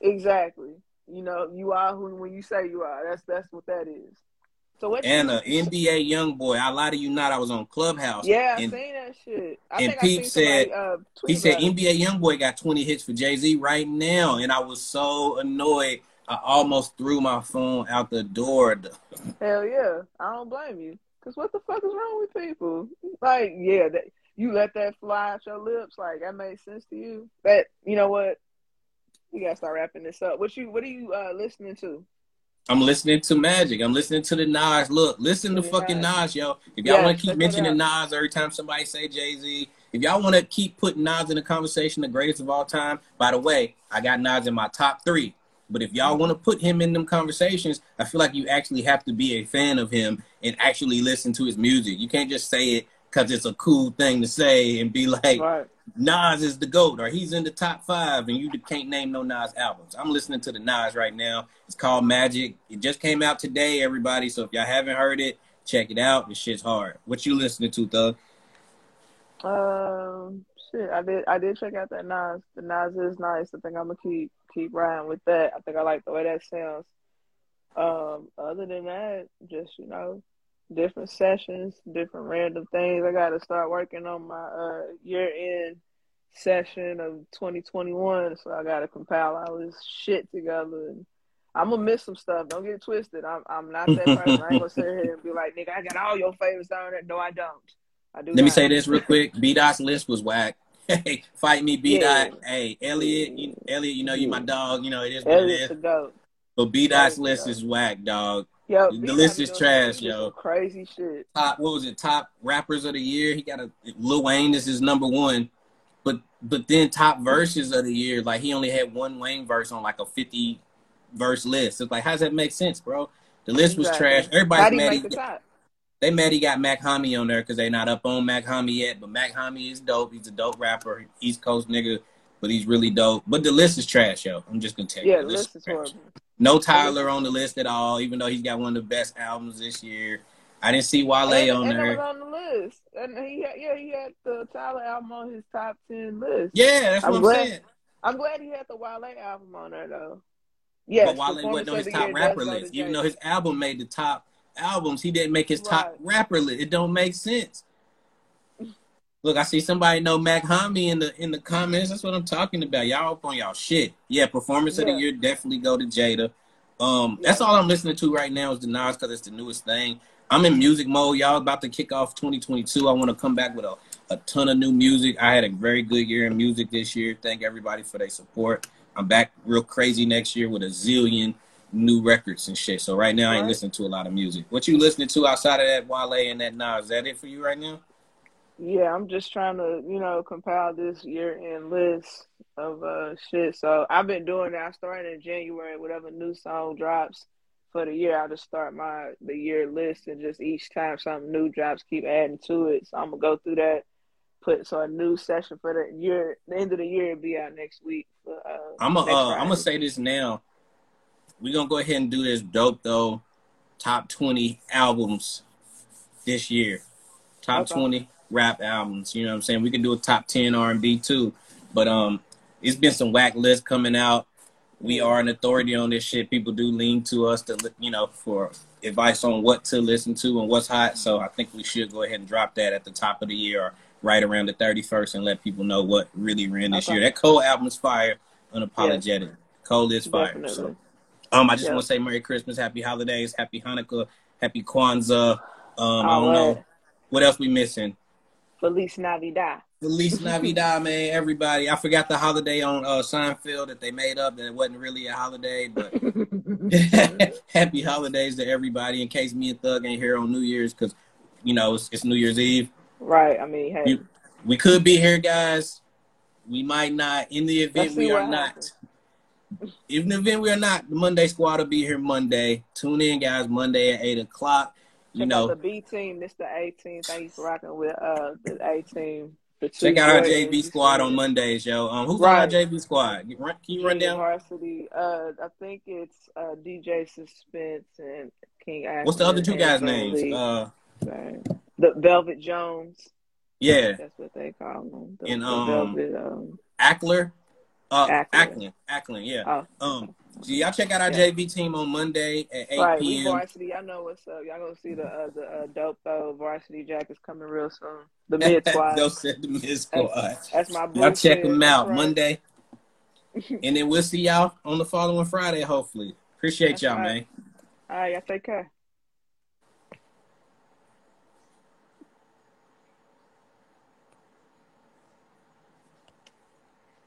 Exactly. 0.00 0.70
You 1.12 1.22
know, 1.22 1.50
you 1.52 1.72
are 1.72 1.94
who 1.94 2.14
when 2.14 2.32
you 2.32 2.42
say 2.42 2.68
you 2.68 2.82
are. 2.82 3.02
That's 3.08 3.22
that's 3.26 3.52
what 3.52 3.66
that 3.66 3.88
is. 3.88 4.16
So 4.80 4.88
what? 4.88 5.04
and 5.04 5.28
you- 5.28 5.34
a 5.36 5.62
NBA 5.64 6.10
YoungBoy. 6.10 6.58
I 6.58 6.70
lie 6.70 6.90
to 6.90 6.96
you 6.96 7.10
not. 7.10 7.32
I 7.32 7.38
was 7.38 7.50
on 7.50 7.66
Clubhouse. 7.66 8.26
Yeah, 8.26 8.56
I 8.58 8.62
and 8.62 8.72
seen 8.72 8.94
that 8.94 9.14
shit. 9.24 9.60
I 9.70 9.82
and 9.82 9.98
Peep 10.00 10.24
somebody, 10.24 10.28
said- 10.28 10.70
uh, 10.70 10.96
he 11.26 11.34
said 11.36 11.60
it. 11.60 11.74
NBA 11.74 11.98
YoungBoy 12.00 12.38
got 12.38 12.56
20 12.56 12.82
hits 12.84 13.04
for 13.04 13.12
Jay 13.12 13.36
Z 13.36 13.56
right 13.56 13.86
now, 13.86 14.36
and 14.38 14.50
I 14.50 14.60
was 14.60 14.80
so 14.82 15.38
annoyed. 15.38 16.00
I 16.26 16.38
almost 16.42 16.96
threw 16.96 17.20
my 17.20 17.40
phone 17.40 17.88
out 17.88 18.08
the 18.08 18.22
door. 18.22 18.80
Hell 19.40 19.66
yeah, 19.66 20.02
I 20.18 20.34
don't 20.34 20.48
blame 20.48 20.80
you. 20.80 20.98
Cause 21.22 21.36
what 21.36 21.52
the 21.52 21.60
fuck 21.60 21.78
is 21.84 21.92
wrong 21.92 22.20
with 22.20 22.32
people? 22.42 22.88
Like, 23.20 23.52
yeah, 23.58 23.88
that 23.88 24.04
you 24.36 24.52
let 24.52 24.72
that 24.74 24.94
fly 25.00 25.32
out 25.32 25.44
your 25.44 25.58
lips. 25.58 25.98
Like 25.98 26.20
that 26.20 26.34
made 26.34 26.58
sense 26.60 26.86
to 26.86 26.96
you. 26.96 27.28
But 27.42 27.66
you 27.84 27.96
know 27.96 28.08
what? 28.08 28.38
We 29.30 29.40
gotta 29.40 29.56
start 29.56 29.74
wrapping 29.74 30.04
this 30.04 30.22
up. 30.22 30.38
What 30.38 30.56
you? 30.56 30.70
What 30.70 30.82
are 30.82 30.86
you 30.86 31.12
uh, 31.12 31.32
listening 31.34 31.76
to? 31.76 32.04
I'm 32.68 32.80
listening 32.80 33.20
to 33.22 33.34
Magic. 33.34 33.80
I'm 33.80 33.92
listening 33.92 34.22
to 34.22 34.36
the 34.36 34.46
Nas. 34.46 34.90
Look, 34.90 35.16
listen 35.18 35.56
to 35.56 35.62
Yeah. 35.62 35.70
fucking 35.70 36.00
Nas, 36.00 36.36
yo. 36.36 36.58
If 36.76 36.84
y'all 36.84 36.98
Yeah, 36.98 37.04
want 37.04 37.18
to 37.18 37.26
keep 37.26 37.36
mentioning 37.36 37.76
Nas 37.76 38.12
every 38.12 38.28
time 38.28 38.50
somebody 38.52 38.84
say 38.84 39.08
Jay 39.08 39.36
Z, 39.36 39.68
if 39.92 40.02
y'all 40.02 40.22
want 40.22 40.36
to 40.36 40.42
keep 40.42 40.76
putting 40.76 41.02
Nas 41.02 41.30
in 41.30 41.36
the 41.36 41.42
conversation, 41.42 42.02
the 42.02 42.08
greatest 42.08 42.40
of 42.40 42.48
all 42.48 42.64
time. 42.64 43.00
By 43.18 43.32
the 43.32 43.38
way, 43.38 43.74
I 43.90 44.00
got 44.00 44.20
Nas 44.20 44.46
in 44.46 44.54
my 44.54 44.68
top 44.68 45.04
three. 45.04 45.34
But 45.68 45.82
if 45.82 45.92
y'all 45.92 46.16
want 46.16 46.30
to 46.30 46.34
put 46.36 46.60
him 46.60 46.80
in 46.80 46.92
them 46.92 47.06
conversations, 47.06 47.80
I 47.98 48.04
feel 48.04 48.18
like 48.18 48.34
you 48.34 48.46
actually 48.48 48.82
have 48.82 49.04
to 49.04 49.12
be 49.12 49.34
a 49.36 49.44
fan 49.44 49.78
of 49.78 49.90
him 49.90 50.22
and 50.42 50.54
actually 50.58 51.00
listen 51.00 51.32
to 51.34 51.44
his 51.44 51.56
music. 51.56 51.98
You 51.98 52.08
can't 52.08 52.28
just 52.28 52.50
say 52.50 52.74
it 52.74 52.86
because 53.10 53.30
it's 53.30 53.44
a 53.46 53.54
cool 53.54 53.90
thing 53.92 54.20
to 54.20 54.28
say 54.28 54.80
and 54.80 54.92
be 54.92 55.06
like, 55.06 55.40
Right. 55.40 55.66
Nas 55.96 56.42
is 56.42 56.58
the 56.58 56.66
GOAT 56.66 57.00
or 57.00 57.08
he's 57.08 57.32
in 57.32 57.44
the 57.44 57.50
top 57.50 57.84
five 57.84 58.28
and 58.28 58.36
you 58.36 58.50
can't 58.50 58.88
name 58.88 59.12
no 59.12 59.22
Nas 59.22 59.54
albums. 59.56 59.94
I'm 59.98 60.10
listening 60.10 60.40
to 60.42 60.52
the 60.52 60.58
Nas 60.58 60.94
right 60.94 61.14
now. 61.14 61.48
It's 61.66 61.74
called 61.74 62.04
Magic. 62.06 62.56
It 62.68 62.80
just 62.80 63.00
came 63.00 63.22
out 63.22 63.38
today, 63.38 63.82
everybody. 63.82 64.28
So 64.28 64.44
if 64.44 64.52
y'all 64.52 64.64
haven't 64.64 64.96
heard 64.96 65.20
it, 65.20 65.38
check 65.64 65.90
it 65.90 65.98
out. 65.98 66.28
This 66.28 66.38
shit's 66.38 66.62
hard. 66.62 66.98
What 67.04 67.24
you 67.26 67.34
listening 67.34 67.70
to, 67.72 67.86
Thug? 67.86 68.16
Um, 69.42 70.44
shit, 70.70 70.90
I 70.90 71.02
did. 71.02 71.24
I 71.26 71.38
did 71.38 71.58
check 71.58 71.74
out 71.74 71.90
that 71.90 72.04
Nas. 72.04 72.42
The 72.54 72.62
Nas 72.62 72.96
is 72.96 73.18
nice. 73.18 73.48
I 73.54 73.58
think 73.60 73.76
I'm 73.76 73.88
gonna 73.88 73.96
keep 74.02 74.30
keep 74.52 74.74
riding 74.74 75.08
with 75.08 75.20
that. 75.26 75.52
I 75.56 75.60
think 75.60 75.76
I 75.76 75.82
like 75.82 76.04
the 76.04 76.12
way 76.12 76.24
that 76.24 76.42
sounds. 76.44 76.84
Um, 77.76 78.28
other 78.36 78.66
than 78.66 78.84
that, 78.84 79.28
just 79.48 79.72
you 79.78 79.86
know, 79.86 80.22
different 80.74 81.10
sessions, 81.10 81.74
different 81.92 82.26
random 82.26 82.66
things. 82.70 83.04
I 83.04 83.12
got 83.12 83.30
to 83.30 83.40
start 83.40 83.70
working 83.70 84.06
on 84.06 84.28
my 84.28 84.40
uh 84.40 84.82
year 85.02 85.30
end 85.66 85.76
session 86.32 87.00
of 87.00 87.24
2021. 87.32 88.36
So 88.36 88.52
I 88.52 88.62
got 88.62 88.80
to 88.80 88.88
compile 88.88 89.36
all 89.36 89.58
this 89.58 89.76
shit 89.84 90.30
together. 90.30 90.88
And 90.88 91.06
I'm 91.54 91.70
gonna 91.70 91.82
miss 91.82 92.04
some 92.04 92.16
stuff. 92.16 92.48
Don't 92.48 92.64
get 92.64 92.74
it 92.74 92.82
twisted. 92.82 93.24
I'm 93.24 93.42
I'm 93.48 93.72
not 93.72 93.86
that 93.86 94.04
person. 94.16 94.42
I 94.42 94.50
ain't 94.50 94.58
gonna 94.58 94.70
sit 94.70 94.84
here 94.84 95.14
and 95.14 95.22
be 95.22 95.32
like, 95.32 95.56
nigga, 95.56 95.70
I 95.76 95.82
got 95.82 95.96
all 95.96 96.16
your 96.16 96.32
favorites 96.34 96.68
down 96.68 96.92
there. 96.92 97.02
No, 97.02 97.18
I 97.18 97.30
don't. 97.30 97.50
I 98.14 98.22
do. 98.22 98.32
Let 98.32 98.44
me 98.44 98.50
say 98.50 98.68
this 98.68 98.86
real 98.88 99.00
quick. 99.00 99.32
B 99.38 99.54
Dot's 99.54 99.80
list 99.80 100.08
was 100.08 100.22
whack. 100.22 100.56
Hey, 100.90 101.22
fight 101.34 101.62
me, 101.62 101.76
B 101.76 102.00
Dot. 102.00 102.32
Yeah. 102.42 102.48
Hey, 102.48 102.78
Elliot, 102.82 103.38
you, 103.38 103.54
Elliot, 103.68 103.94
you 103.94 104.02
know 104.02 104.14
you 104.14 104.26
my 104.26 104.40
dog. 104.40 104.84
You 104.84 104.90
know 104.90 105.04
it 105.04 105.12
is 105.12 105.24
what 105.24 105.34
it 105.34 105.42
Elliot's 105.42 105.62
is. 105.62 105.68
the 105.68 105.74
goat. 105.76 106.16
But 106.56 106.64
B 106.66 106.88
Dot's 106.88 107.16
list 107.16 107.46
is 107.46 107.64
whack, 107.64 108.02
dog. 108.02 108.48
Yo, 108.70 108.88
The 108.92 109.12
list 109.12 109.40
is 109.40 109.50
trash, 109.58 110.00
yo. 110.00 110.30
Crazy 110.30 110.84
shit. 110.84 111.26
top 111.34 111.58
what 111.58 111.72
was 111.72 111.84
it? 111.84 111.98
Top 111.98 112.30
rappers 112.40 112.84
of 112.84 112.92
the 112.92 113.00
year. 113.00 113.34
He 113.34 113.42
got 113.42 113.58
a 113.58 113.68
lil 113.98 114.22
wayne 114.22 114.54
is 114.54 114.64
his 114.64 114.80
number 114.80 115.08
one. 115.08 115.50
But 116.04 116.20
but 116.40 116.68
then 116.68 116.88
top 116.88 117.20
verses 117.20 117.72
of 117.72 117.84
the 117.84 117.92
year 117.92 118.22
like 118.22 118.42
he 118.42 118.54
only 118.54 118.70
had 118.70 118.94
one 118.94 119.18
wayne 119.18 119.44
verse 119.44 119.72
on 119.72 119.82
like 119.82 119.98
a 119.98 120.06
50 120.06 120.60
verse 121.12 121.44
list. 121.44 121.80
It's 121.80 121.90
like 121.90 122.04
how 122.04 122.12
does 122.12 122.20
that 122.20 122.32
make 122.32 122.52
sense 122.52 122.78
bro? 122.78 123.10
The 123.44 123.52
list 123.52 123.76
was 123.76 123.90
trash. 123.96 124.26
How 124.26 124.36
everybody's 124.36 124.78
mad 124.78 124.92
he, 124.92 124.98
the 125.00 125.08
top? 125.08 125.42
they 125.98 126.12
mad 126.12 126.30
he 126.30 126.38
got 126.38 126.60
Mach-Hommy 126.60 127.16
on 127.16 127.26
there 127.26 127.40
because 127.40 127.56
they 127.56 127.70
not 127.70 127.88
up 127.88 128.06
on 128.06 128.24
Mach-Hommy 128.24 128.72
yet. 128.72 129.00
But 129.00 129.08
Mach-Hommy 129.08 129.72
is 129.72 129.80
dope. 129.80 130.12
He's 130.12 130.28
a 130.28 130.30
dope 130.30 130.60
rapper. 130.60 131.06
East 131.20 131.42
coast 131.42 131.68
nigga 131.68 131.98
but 132.40 132.50
he's 132.50 132.66
really 132.66 132.90
dope. 132.90 133.24
But 133.26 133.42
the 133.42 133.50
list 133.50 133.78
is 133.78 133.86
trash 133.86 134.24
yo. 134.24 134.44
I'm 134.48 134.60
just 134.60 134.76
gonna 134.76 134.88
tell 134.88 135.04
you. 135.04 135.10
Yeah, 135.10 135.22
the 135.22 135.26
the 135.26 135.32
list 135.32 135.56
is 135.56 135.64
trash. 135.64 135.74
horrible. 135.74 136.00
No 136.40 136.58
tyler 136.58 137.08
on 137.08 137.22
the 137.22 137.30
list 137.30 137.56
at 137.58 137.66
all 137.66 138.00
even 138.00 138.18
though 138.18 138.26
he's 138.26 138.42
got 138.42 138.58
one 138.58 138.76
of 138.76 138.82
the 138.82 138.88
best 138.88 139.16
albums 139.16 139.60
this 139.60 139.82
year 139.82 140.20
i 140.60 140.72
didn't 140.72 140.84
see 140.84 141.04
wale 141.04 141.32
and, 141.32 141.50
on 141.50 141.68
and 141.68 141.78
there 141.78 141.90
was 141.90 141.98
on 141.98 142.18
the 142.18 142.26
list. 142.30 142.80
And 142.98 143.16
he 143.18 143.42
had, 143.42 143.54
yeah, 143.56 143.76
he 143.76 143.90
had 143.90 144.12
the 144.24 144.46
Tyler 144.52 144.82
album 144.82 145.12
on 145.12 145.32
his 145.32 145.44
top 145.52 145.76
ten 145.88 146.20
list. 146.20 146.50
Yeah, 146.54 146.92
that's 146.92 147.04
I'm 147.04 147.12
what 147.12 147.16
I'm 147.16 147.22
glad- 147.22 147.46
saying. 147.48 147.60
I'm 148.02 148.16
glad 148.16 148.40
he 148.40 148.48
had 148.48 148.66
the 148.68 148.76
Wale 148.76 149.04
album 149.20 149.54
on 149.54 149.72
there 149.72 149.86
though. 149.86 150.22
Yeah, 150.86 151.04
but 151.06 151.16
Wale 151.16 151.50
wasn't 151.50 151.68
on 151.68 151.76
his 151.76 151.86
top 151.88 152.12
rapper 152.14 152.40
does 152.40 152.46
go 152.46 152.54
to 152.54 152.60
list. 152.60 152.74
Even 152.74 152.92
though 152.92 153.02
his 153.02 153.16
album 153.22 153.58
made 153.58 153.78
the 153.78 153.84
top 153.84 154.26
albums, 154.56 155.02
he 155.02 155.10
didn't 155.10 155.32
make 155.32 155.48
his 155.48 155.60
top 155.60 155.96
rapper 156.00 156.40
list. 156.40 156.60
It 156.60 156.70
don't 156.70 156.92
make 156.92 157.14
sense. 157.14 157.62
Look, 159.22 159.36
I 159.36 159.42
see 159.42 159.60
somebody 159.60 160.00
know 160.00 160.16
Mach-Hommy 160.16 160.88
in 160.88 160.98
the 160.98 161.14
in 161.22 161.30
the 161.30 161.38
comments. 161.38 161.90
That's 161.90 162.02
what 162.02 162.14
I'm 162.14 162.24
talking 162.24 162.62
about. 162.62 162.86
Y'all 162.86 163.12
up 163.12 163.24
on 163.24 163.36
y'all 163.36 163.52
shit. 163.52 163.92
Yeah, 164.08 164.26
performance 164.26 164.78
of 164.78 164.86
the 164.86 164.92
year 164.92 165.12
definitely 165.12 165.58
go 165.58 165.76
to 165.76 165.84
Jada. 165.84 166.30
Um, 166.80 167.18
that's 167.20 167.42
all 167.42 167.54
I'm 167.54 167.68
listening 167.68 167.96
to 167.96 168.14
right 168.14 168.32
now 168.32 168.52
is 168.52 168.60
the 168.60 168.66
Nas 168.66 168.96
because 168.96 169.12
it's 169.12 169.20
the 169.20 169.30
newest 169.30 169.66
thing. 169.66 170.00
I'm 170.30 170.46
in 170.46 170.58
music 170.58 170.86
mode. 170.88 171.18
Y'all 171.18 171.36
about 171.36 171.60
to 171.62 171.68
kick 171.68 171.92
off 171.92 172.14
2022. 172.14 172.88
I 172.88 172.92
want 172.92 173.10
to 173.10 173.14
come 173.14 173.34
back 173.34 173.54
with 173.54 173.66
a, 173.66 173.74
a 174.08 174.16
ton 174.18 174.48
of 174.48 174.56
new 174.56 174.72
music. 174.72 175.16
I 175.20 175.34
had 175.34 175.44
a 175.44 175.50
very 175.50 175.82
good 175.82 176.08
year 176.08 176.26
in 176.26 176.36
music 176.36 176.70
this 176.70 176.96
year. 176.96 177.18
Thank 177.20 177.42
everybody 177.42 177.82
for 177.82 177.98
their 177.98 178.08
support. 178.08 178.66
I'm 178.96 179.06
back 179.06 179.32
real 179.44 179.62
crazy 179.62 180.06
next 180.06 180.34
year 180.34 180.48
with 180.48 180.62
a 180.62 180.66
zillion 180.66 181.34
new 181.72 182.00
records 182.00 182.48
and 182.48 182.56
shit. 182.56 182.80
So 182.80 182.96
right 182.96 183.14
now 183.14 183.32
I 183.32 183.34
ain't 183.34 183.42
Right. 183.42 183.48
listening 183.48 183.72
to 183.72 183.82
a 183.84 183.88
lot 183.88 184.06
of 184.06 184.14
music. 184.14 184.46
What 184.48 184.66
you 184.66 184.78
listening 184.78 185.08
to 185.08 185.26
outside 185.26 185.60
of 185.60 185.66
that 185.66 185.86
Wale 185.86 186.30
and 186.30 186.40
that 186.40 186.54
Nas? 186.54 186.84
Is 186.84 186.88
that 186.88 187.06
it 187.06 187.18
for 187.18 187.26
you 187.26 187.44
right 187.44 187.58
now? 187.58 187.80
Yeah, 188.62 188.94
I'm 188.94 189.08
just 189.08 189.32
trying 189.32 189.56
to, 189.56 189.82
you 189.88 189.98
know, 190.00 190.22
compile 190.22 190.74
this 190.74 191.02
year 191.04 191.38
end 191.56 191.70
list 191.70 192.26
of 192.56 192.82
uh 192.82 193.14
shit. 193.30 193.56
So 193.56 193.86
I've 193.88 194.06
been 194.06 194.24
doing 194.24 194.52
that. 194.52 194.66
I 194.66 194.70
started 194.72 195.12
in 195.12 195.20
January, 195.22 195.78
whatever 195.78 196.10
new 196.10 196.34
song 196.34 196.76
drops 196.76 197.26
for 197.72 197.84
the 197.84 197.94
year, 197.94 198.18
I'll 198.18 198.28
just 198.28 198.44
start 198.44 198.74
my 198.74 199.12
the 199.20 199.34
year 199.34 199.70
list 199.70 200.08
and 200.08 200.20
just 200.20 200.40
each 200.40 200.70
time 200.72 200.98
something 200.98 201.30
new 201.30 201.48
drops, 201.48 201.84
keep 201.88 202.04
adding 202.04 202.38
to 202.46 202.66
it. 202.66 202.88
So 202.88 202.96
I'm 202.96 203.10
gonna 203.10 203.20
go 203.20 203.36
through 203.36 203.56
that, 203.56 203.84
put 204.42 204.66
so 204.66 204.80
a 204.80 204.88
new 204.88 205.16
session 205.16 205.58
for 205.60 205.72
the 205.72 205.96
year 205.96 206.36
the 206.48 206.56
end 206.56 206.72
of 206.72 206.78
the 206.78 206.86
year 206.86 207.14
will 207.14 207.22
be 207.22 207.38
out 207.38 207.54
next 207.54 207.84
week. 207.84 208.06
For, 208.24 208.36
uh, 208.36 208.58
I'm 208.78 208.94
gonna 208.94 209.12
uh, 209.12 209.34
I'm 209.34 209.44
gonna 209.44 209.56
say 209.56 209.78
this 209.78 209.98
now. 209.98 210.42
We're 211.40 211.54
gonna 211.54 211.68
go 211.68 211.78
ahead 211.78 211.96
and 211.96 212.10
do 212.10 212.22
this 212.24 212.42
dope 212.42 212.82
though. 212.82 213.22
Top 213.78 214.08
20 214.08 214.60
albums 214.70 215.42
this 216.26 216.50
year. 216.50 216.82
Top 217.40 217.62
Okay. 217.62 217.80
20 217.80 218.08
rap 218.30 218.60
albums. 218.60 219.14
You 219.14 219.24
know 219.24 219.30
what 219.32 219.36
I'm 219.36 219.42
saying? 219.42 219.62
We 219.62 219.70
can 219.70 219.82
do 219.82 219.92
a 219.92 219.96
top 219.96 220.26
10 220.26 220.54
R&B 220.54 220.98
too. 220.98 221.32
But 221.74 221.88
um, 221.88 222.20
it's 222.62 222.76
been 222.76 222.92
some 222.92 223.12
whack 223.12 223.34
lists 223.34 223.64
coming 223.64 223.96
out. 223.96 224.26
We 224.80 225.00
are 225.00 225.20
an 225.20 225.28
authority 225.28 225.74
on 225.74 225.90
this 225.90 226.02
shit. 226.04 226.30
People 226.30 226.52
do 226.52 226.66
lean 226.66 227.02
to 227.04 227.26
us 227.26 227.42
to 227.42 227.56
you 227.78 227.90
know 227.90 228.06
for 228.06 228.50
advice 228.82 229.24
on 229.24 229.42
what 229.42 229.62
to 229.66 229.80
listen 229.80 230.14
to 230.14 230.40
and 230.40 230.48
what's 230.48 230.68
hot. 230.68 230.96
So 230.96 231.20
I 231.20 231.28
think 231.28 231.50
we 231.54 231.62
should 231.62 231.92
go 231.92 232.02
ahead 232.02 232.20
and 232.20 232.28
drop 232.28 232.54
that 232.54 232.72
at 232.72 232.84
the 232.84 232.90
top 232.90 233.20
of 233.20 233.28
the 233.28 233.34
year 233.34 233.62
or 233.62 233.74
right 234.02 234.22
around 234.22 234.46
the 234.46 234.54
31st 234.54 235.16
and 235.16 235.24
let 235.24 235.44
people 235.44 235.64
know 235.64 235.82
what 235.82 236.08
really 236.14 236.48
ran 236.48 236.70
this 236.70 236.88
Okay. 236.88 236.94
year. 236.94 237.04
That 237.04 237.14
Cole 237.14 237.42
album 237.42 237.66
is 237.66 237.76
fire, 237.76 238.16
unapologetic. 238.54 239.36
Cole 239.64 239.92
is 239.92 240.06
fire. 240.06 240.28
Definitely. 240.28 240.54
So 240.54 240.76
um, 241.32 241.50
I 241.50 241.56
just 241.56 241.66
Yeah. 241.66 241.74
want 241.74 241.82
to 241.82 241.86
say 241.86 241.98
Merry 241.98 242.20
Christmas, 242.20 242.56
Happy 242.56 242.80
Holidays, 242.80 243.34
Happy 243.36 243.60
Hanukkah, 243.60 244.06
Happy 244.40 244.62
Kwanzaa. 244.62 245.38
Um, 245.76 246.06
I 246.06 246.20
don't 246.20 246.32
know 246.32 246.64
what 247.10 247.22
else 247.22 247.38
we 247.38 247.48
missing. 247.48 247.96
Feliz 248.60 248.98
Navidad. 248.98 249.62
Feliz 249.80 250.20
Navidad, 250.24 250.82
man, 250.82 251.10
everybody. 251.12 251.70
I 251.70 251.76
forgot 251.76 252.08
the 252.08 252.18
holiday 252.18 252.60
on 252.62 252.84
uh, 252.84 252.98
Seinfeld 253.02 253.68
that 253.68 253.80
they 253.80 253.90
made 253.90 254.18
up 254.18 254.36
that 254.36 254.46
it 254.46 254.54
wasn't 254.54 254.78
really 254.78 255.06
a 255.06 255.14
holiday, 255.14 255.68
but 255.68 255.92
happy 257.48 257.82
holidays 257.82 258.36
to 258.36 258.46
everybody. 258.46 259.00
In 259.02 259.08
case 259.08 259.32
me 259.32 259.50
and 259.50 259.62
Thug 259.62 259.86
ain't 259.86 260.00
here 260.02 260.18
on 260.18 260.30
New 260.30 260.40
Year's, 260.40 260.74
because 260.74 260.94
you 261.42 261.54
know 261.54 261.74
it's, 261.74 261.88
it's 261.92 262.04
New 262.04 262.14
Year's 262.16 262.38
Eve. 262.38 262.68
right. 263.00 263.40
I 263.40 263.46
mean, 263.46 263.72
hey, 263.72 263.82
You- 263.86 264.06
We 264.44 264.56
could 264.56 264.84
be 264.84 264.96
here, 264.96 265.18
guys. 265.18 265.80
We 266.48 266.62
might 266.62 266.92
not. 266.92 267.30
In 267.30 267.46
the 267.46 267.62
event 267.62 267.94
we 267.94 268.10
are 268.10 268.26
not. 268.28 268.70
In 269.88 270.08
the 270.08 270.16
event 270.16 270.40
we 270.42 270.50
are 270.50 270.56
not, 270.56 270.88
the 270.88 270.94
Monday 270.96 271.26
Squad 271.26 271.58
will 271.58 271.66
be 271.66 271.84
here 271.84 271.98
Monday. 271.98 272.62
Tune 272.74 273.00
in, 273.00 273.18
guys. 273.18 273.48
Monday 273.48 273.92
at 273.94 274.00
eight 274.02 274.18
o'clock. 274.18 274.74
You 275.12 275.20
check 275.20 275.28
know, 275.28 275.48
the 275.48 275.56
B 275.56 275.80
team. 275.80 276.20
This 276.20 276.34
the 276.34 276.44
A 276.44 276.70
team. 276.70 277.02
Thank 277.02 277.22
you 277.24 277.28
for 277.30 277.44
rocking 277.44 277.74
with 277.76 277.94
uh 278.00 278.32
the 278.44 278.58
A 278.64 278.82
team. 278.82 279.36
Check 279.72 279.98
out 279.98 280.08
our. 280.10 280.22
JV 280.22 280.64
squad 280.64 281.00
on 281.02 281.14
Mondays, 281.14 281.66
yo. 281.66 281.88
Um, 281.88 282.06
who's 282.06 282.18
Right. 282.20 282.32
on 282.34 282.40
our 282.40 282.46
JV 282.46 282.80
squad? 282.80 283.20
Can 283.20 283.30
you 283.30 283.36
run 283.38 283.98
King 283.98 283.98
down? 283.98 284.16
Varsity. 284.16 284.88
Uh, 284.90 285.32
I 285.42 285.48
think 285.58 285.82
it's 285.86 286.16
uh 286.34 286.54
DJ 286.64 287.06
Suspense 287.08 287.84
and 287.98 288.32
King. 288.64 288.86
What's 289.04 289.18
the 289.18 289.26
other 289.26 289.42
two 289.42 289.56
guys' 289.56 289.82
names? 289.82 290.22
Uh, 290.32 290.70
the 291.78 291.92
Velvet 291.96 292.40
Jones. 292.40 293.08
yeah, 293.58 293.92
That's 293.92 294.18
what 294.18 294.32
they 294.34 294.52
call 294.58 294.82
them. 294.84 295.18
The, 295.20 295.26
And, 295.26 295.42
the 295.42 295.46
um, 295.46 295.66
Velvet. 295.96 296.14
Um, 296.16 296.58
Ackler. 296.78 297.32
Uh, 297.90 298.24
yeah. 299.18 299.64
Oh. 299.80 299.86
Um, 299.98 300.14
so 300.42 300.52
y'all 300.52 300.72
check 300.72 300.90
out 300.90 301.00
our 301.00 301.10
Yeah. 301.10 301.30
JV 301.30 301.52
team 301.52 301.74
on 301.74 301.88
Monday 301.88 302.46
at 302.52 302.66
8 302.70 302.78
Right, 302.78 303.00
we 303.00 303.06
p.m. 303.22 303.24
varsity. 303.32 303.66
Y'all 303.66 303.82
know 303.82 304.02
what's 304.04 304.26
up. 304.28 304.40
Y'all 304.46 304.58
gonna 304.60 304.76
see 304.82 304.94
the 304.94 305.04
uh, 305.04 305.30
the 305.34 305.42
uh, 305.42 305.66
dope 305.74 305.98
though 306.04 306.34
varsity 306.38 306.82
jackets 306.82 307.18
coming 307.24 307.48
real 307.48 307.70
soon. 307.70 307.98
The 308.28 308.38
mid 308.46 308.66
squad. 308.68 309.12
Set 309.12 309.42
the 309.42 309.48
mid 309.48 309.78
squad. 309.80 310.38
That's 310.52 310.70
my 310.72 310.86
boy. 310.86 311.00
Y'all 311.00 311.12
check 311.12 311.42
them 311.42 311.62
out 311.62 311.88
right. 311.88 311.96
Monday, 311.96 312.40
and 313.62 313.76
then 313.76 313.88
we'll 313.88 314.02
see 314.02 314.20
y'all 314.22 314.54
on 314.64 314.78
the 314.78 314.84
following 314.84 315.26
Friday. 315.26 315.62
Hopefully, 315.62 316.14
appreciate 316.36 316.70
That's 316.70 316.82
y'all, 316.82 316.96
right. 316.96 317.04
man. 317.04 317.26
All 317.90 317.96
right, 317.96 318.12
y'all 318.12 318.22
take 318.26 318.44
care. 318.44 318.70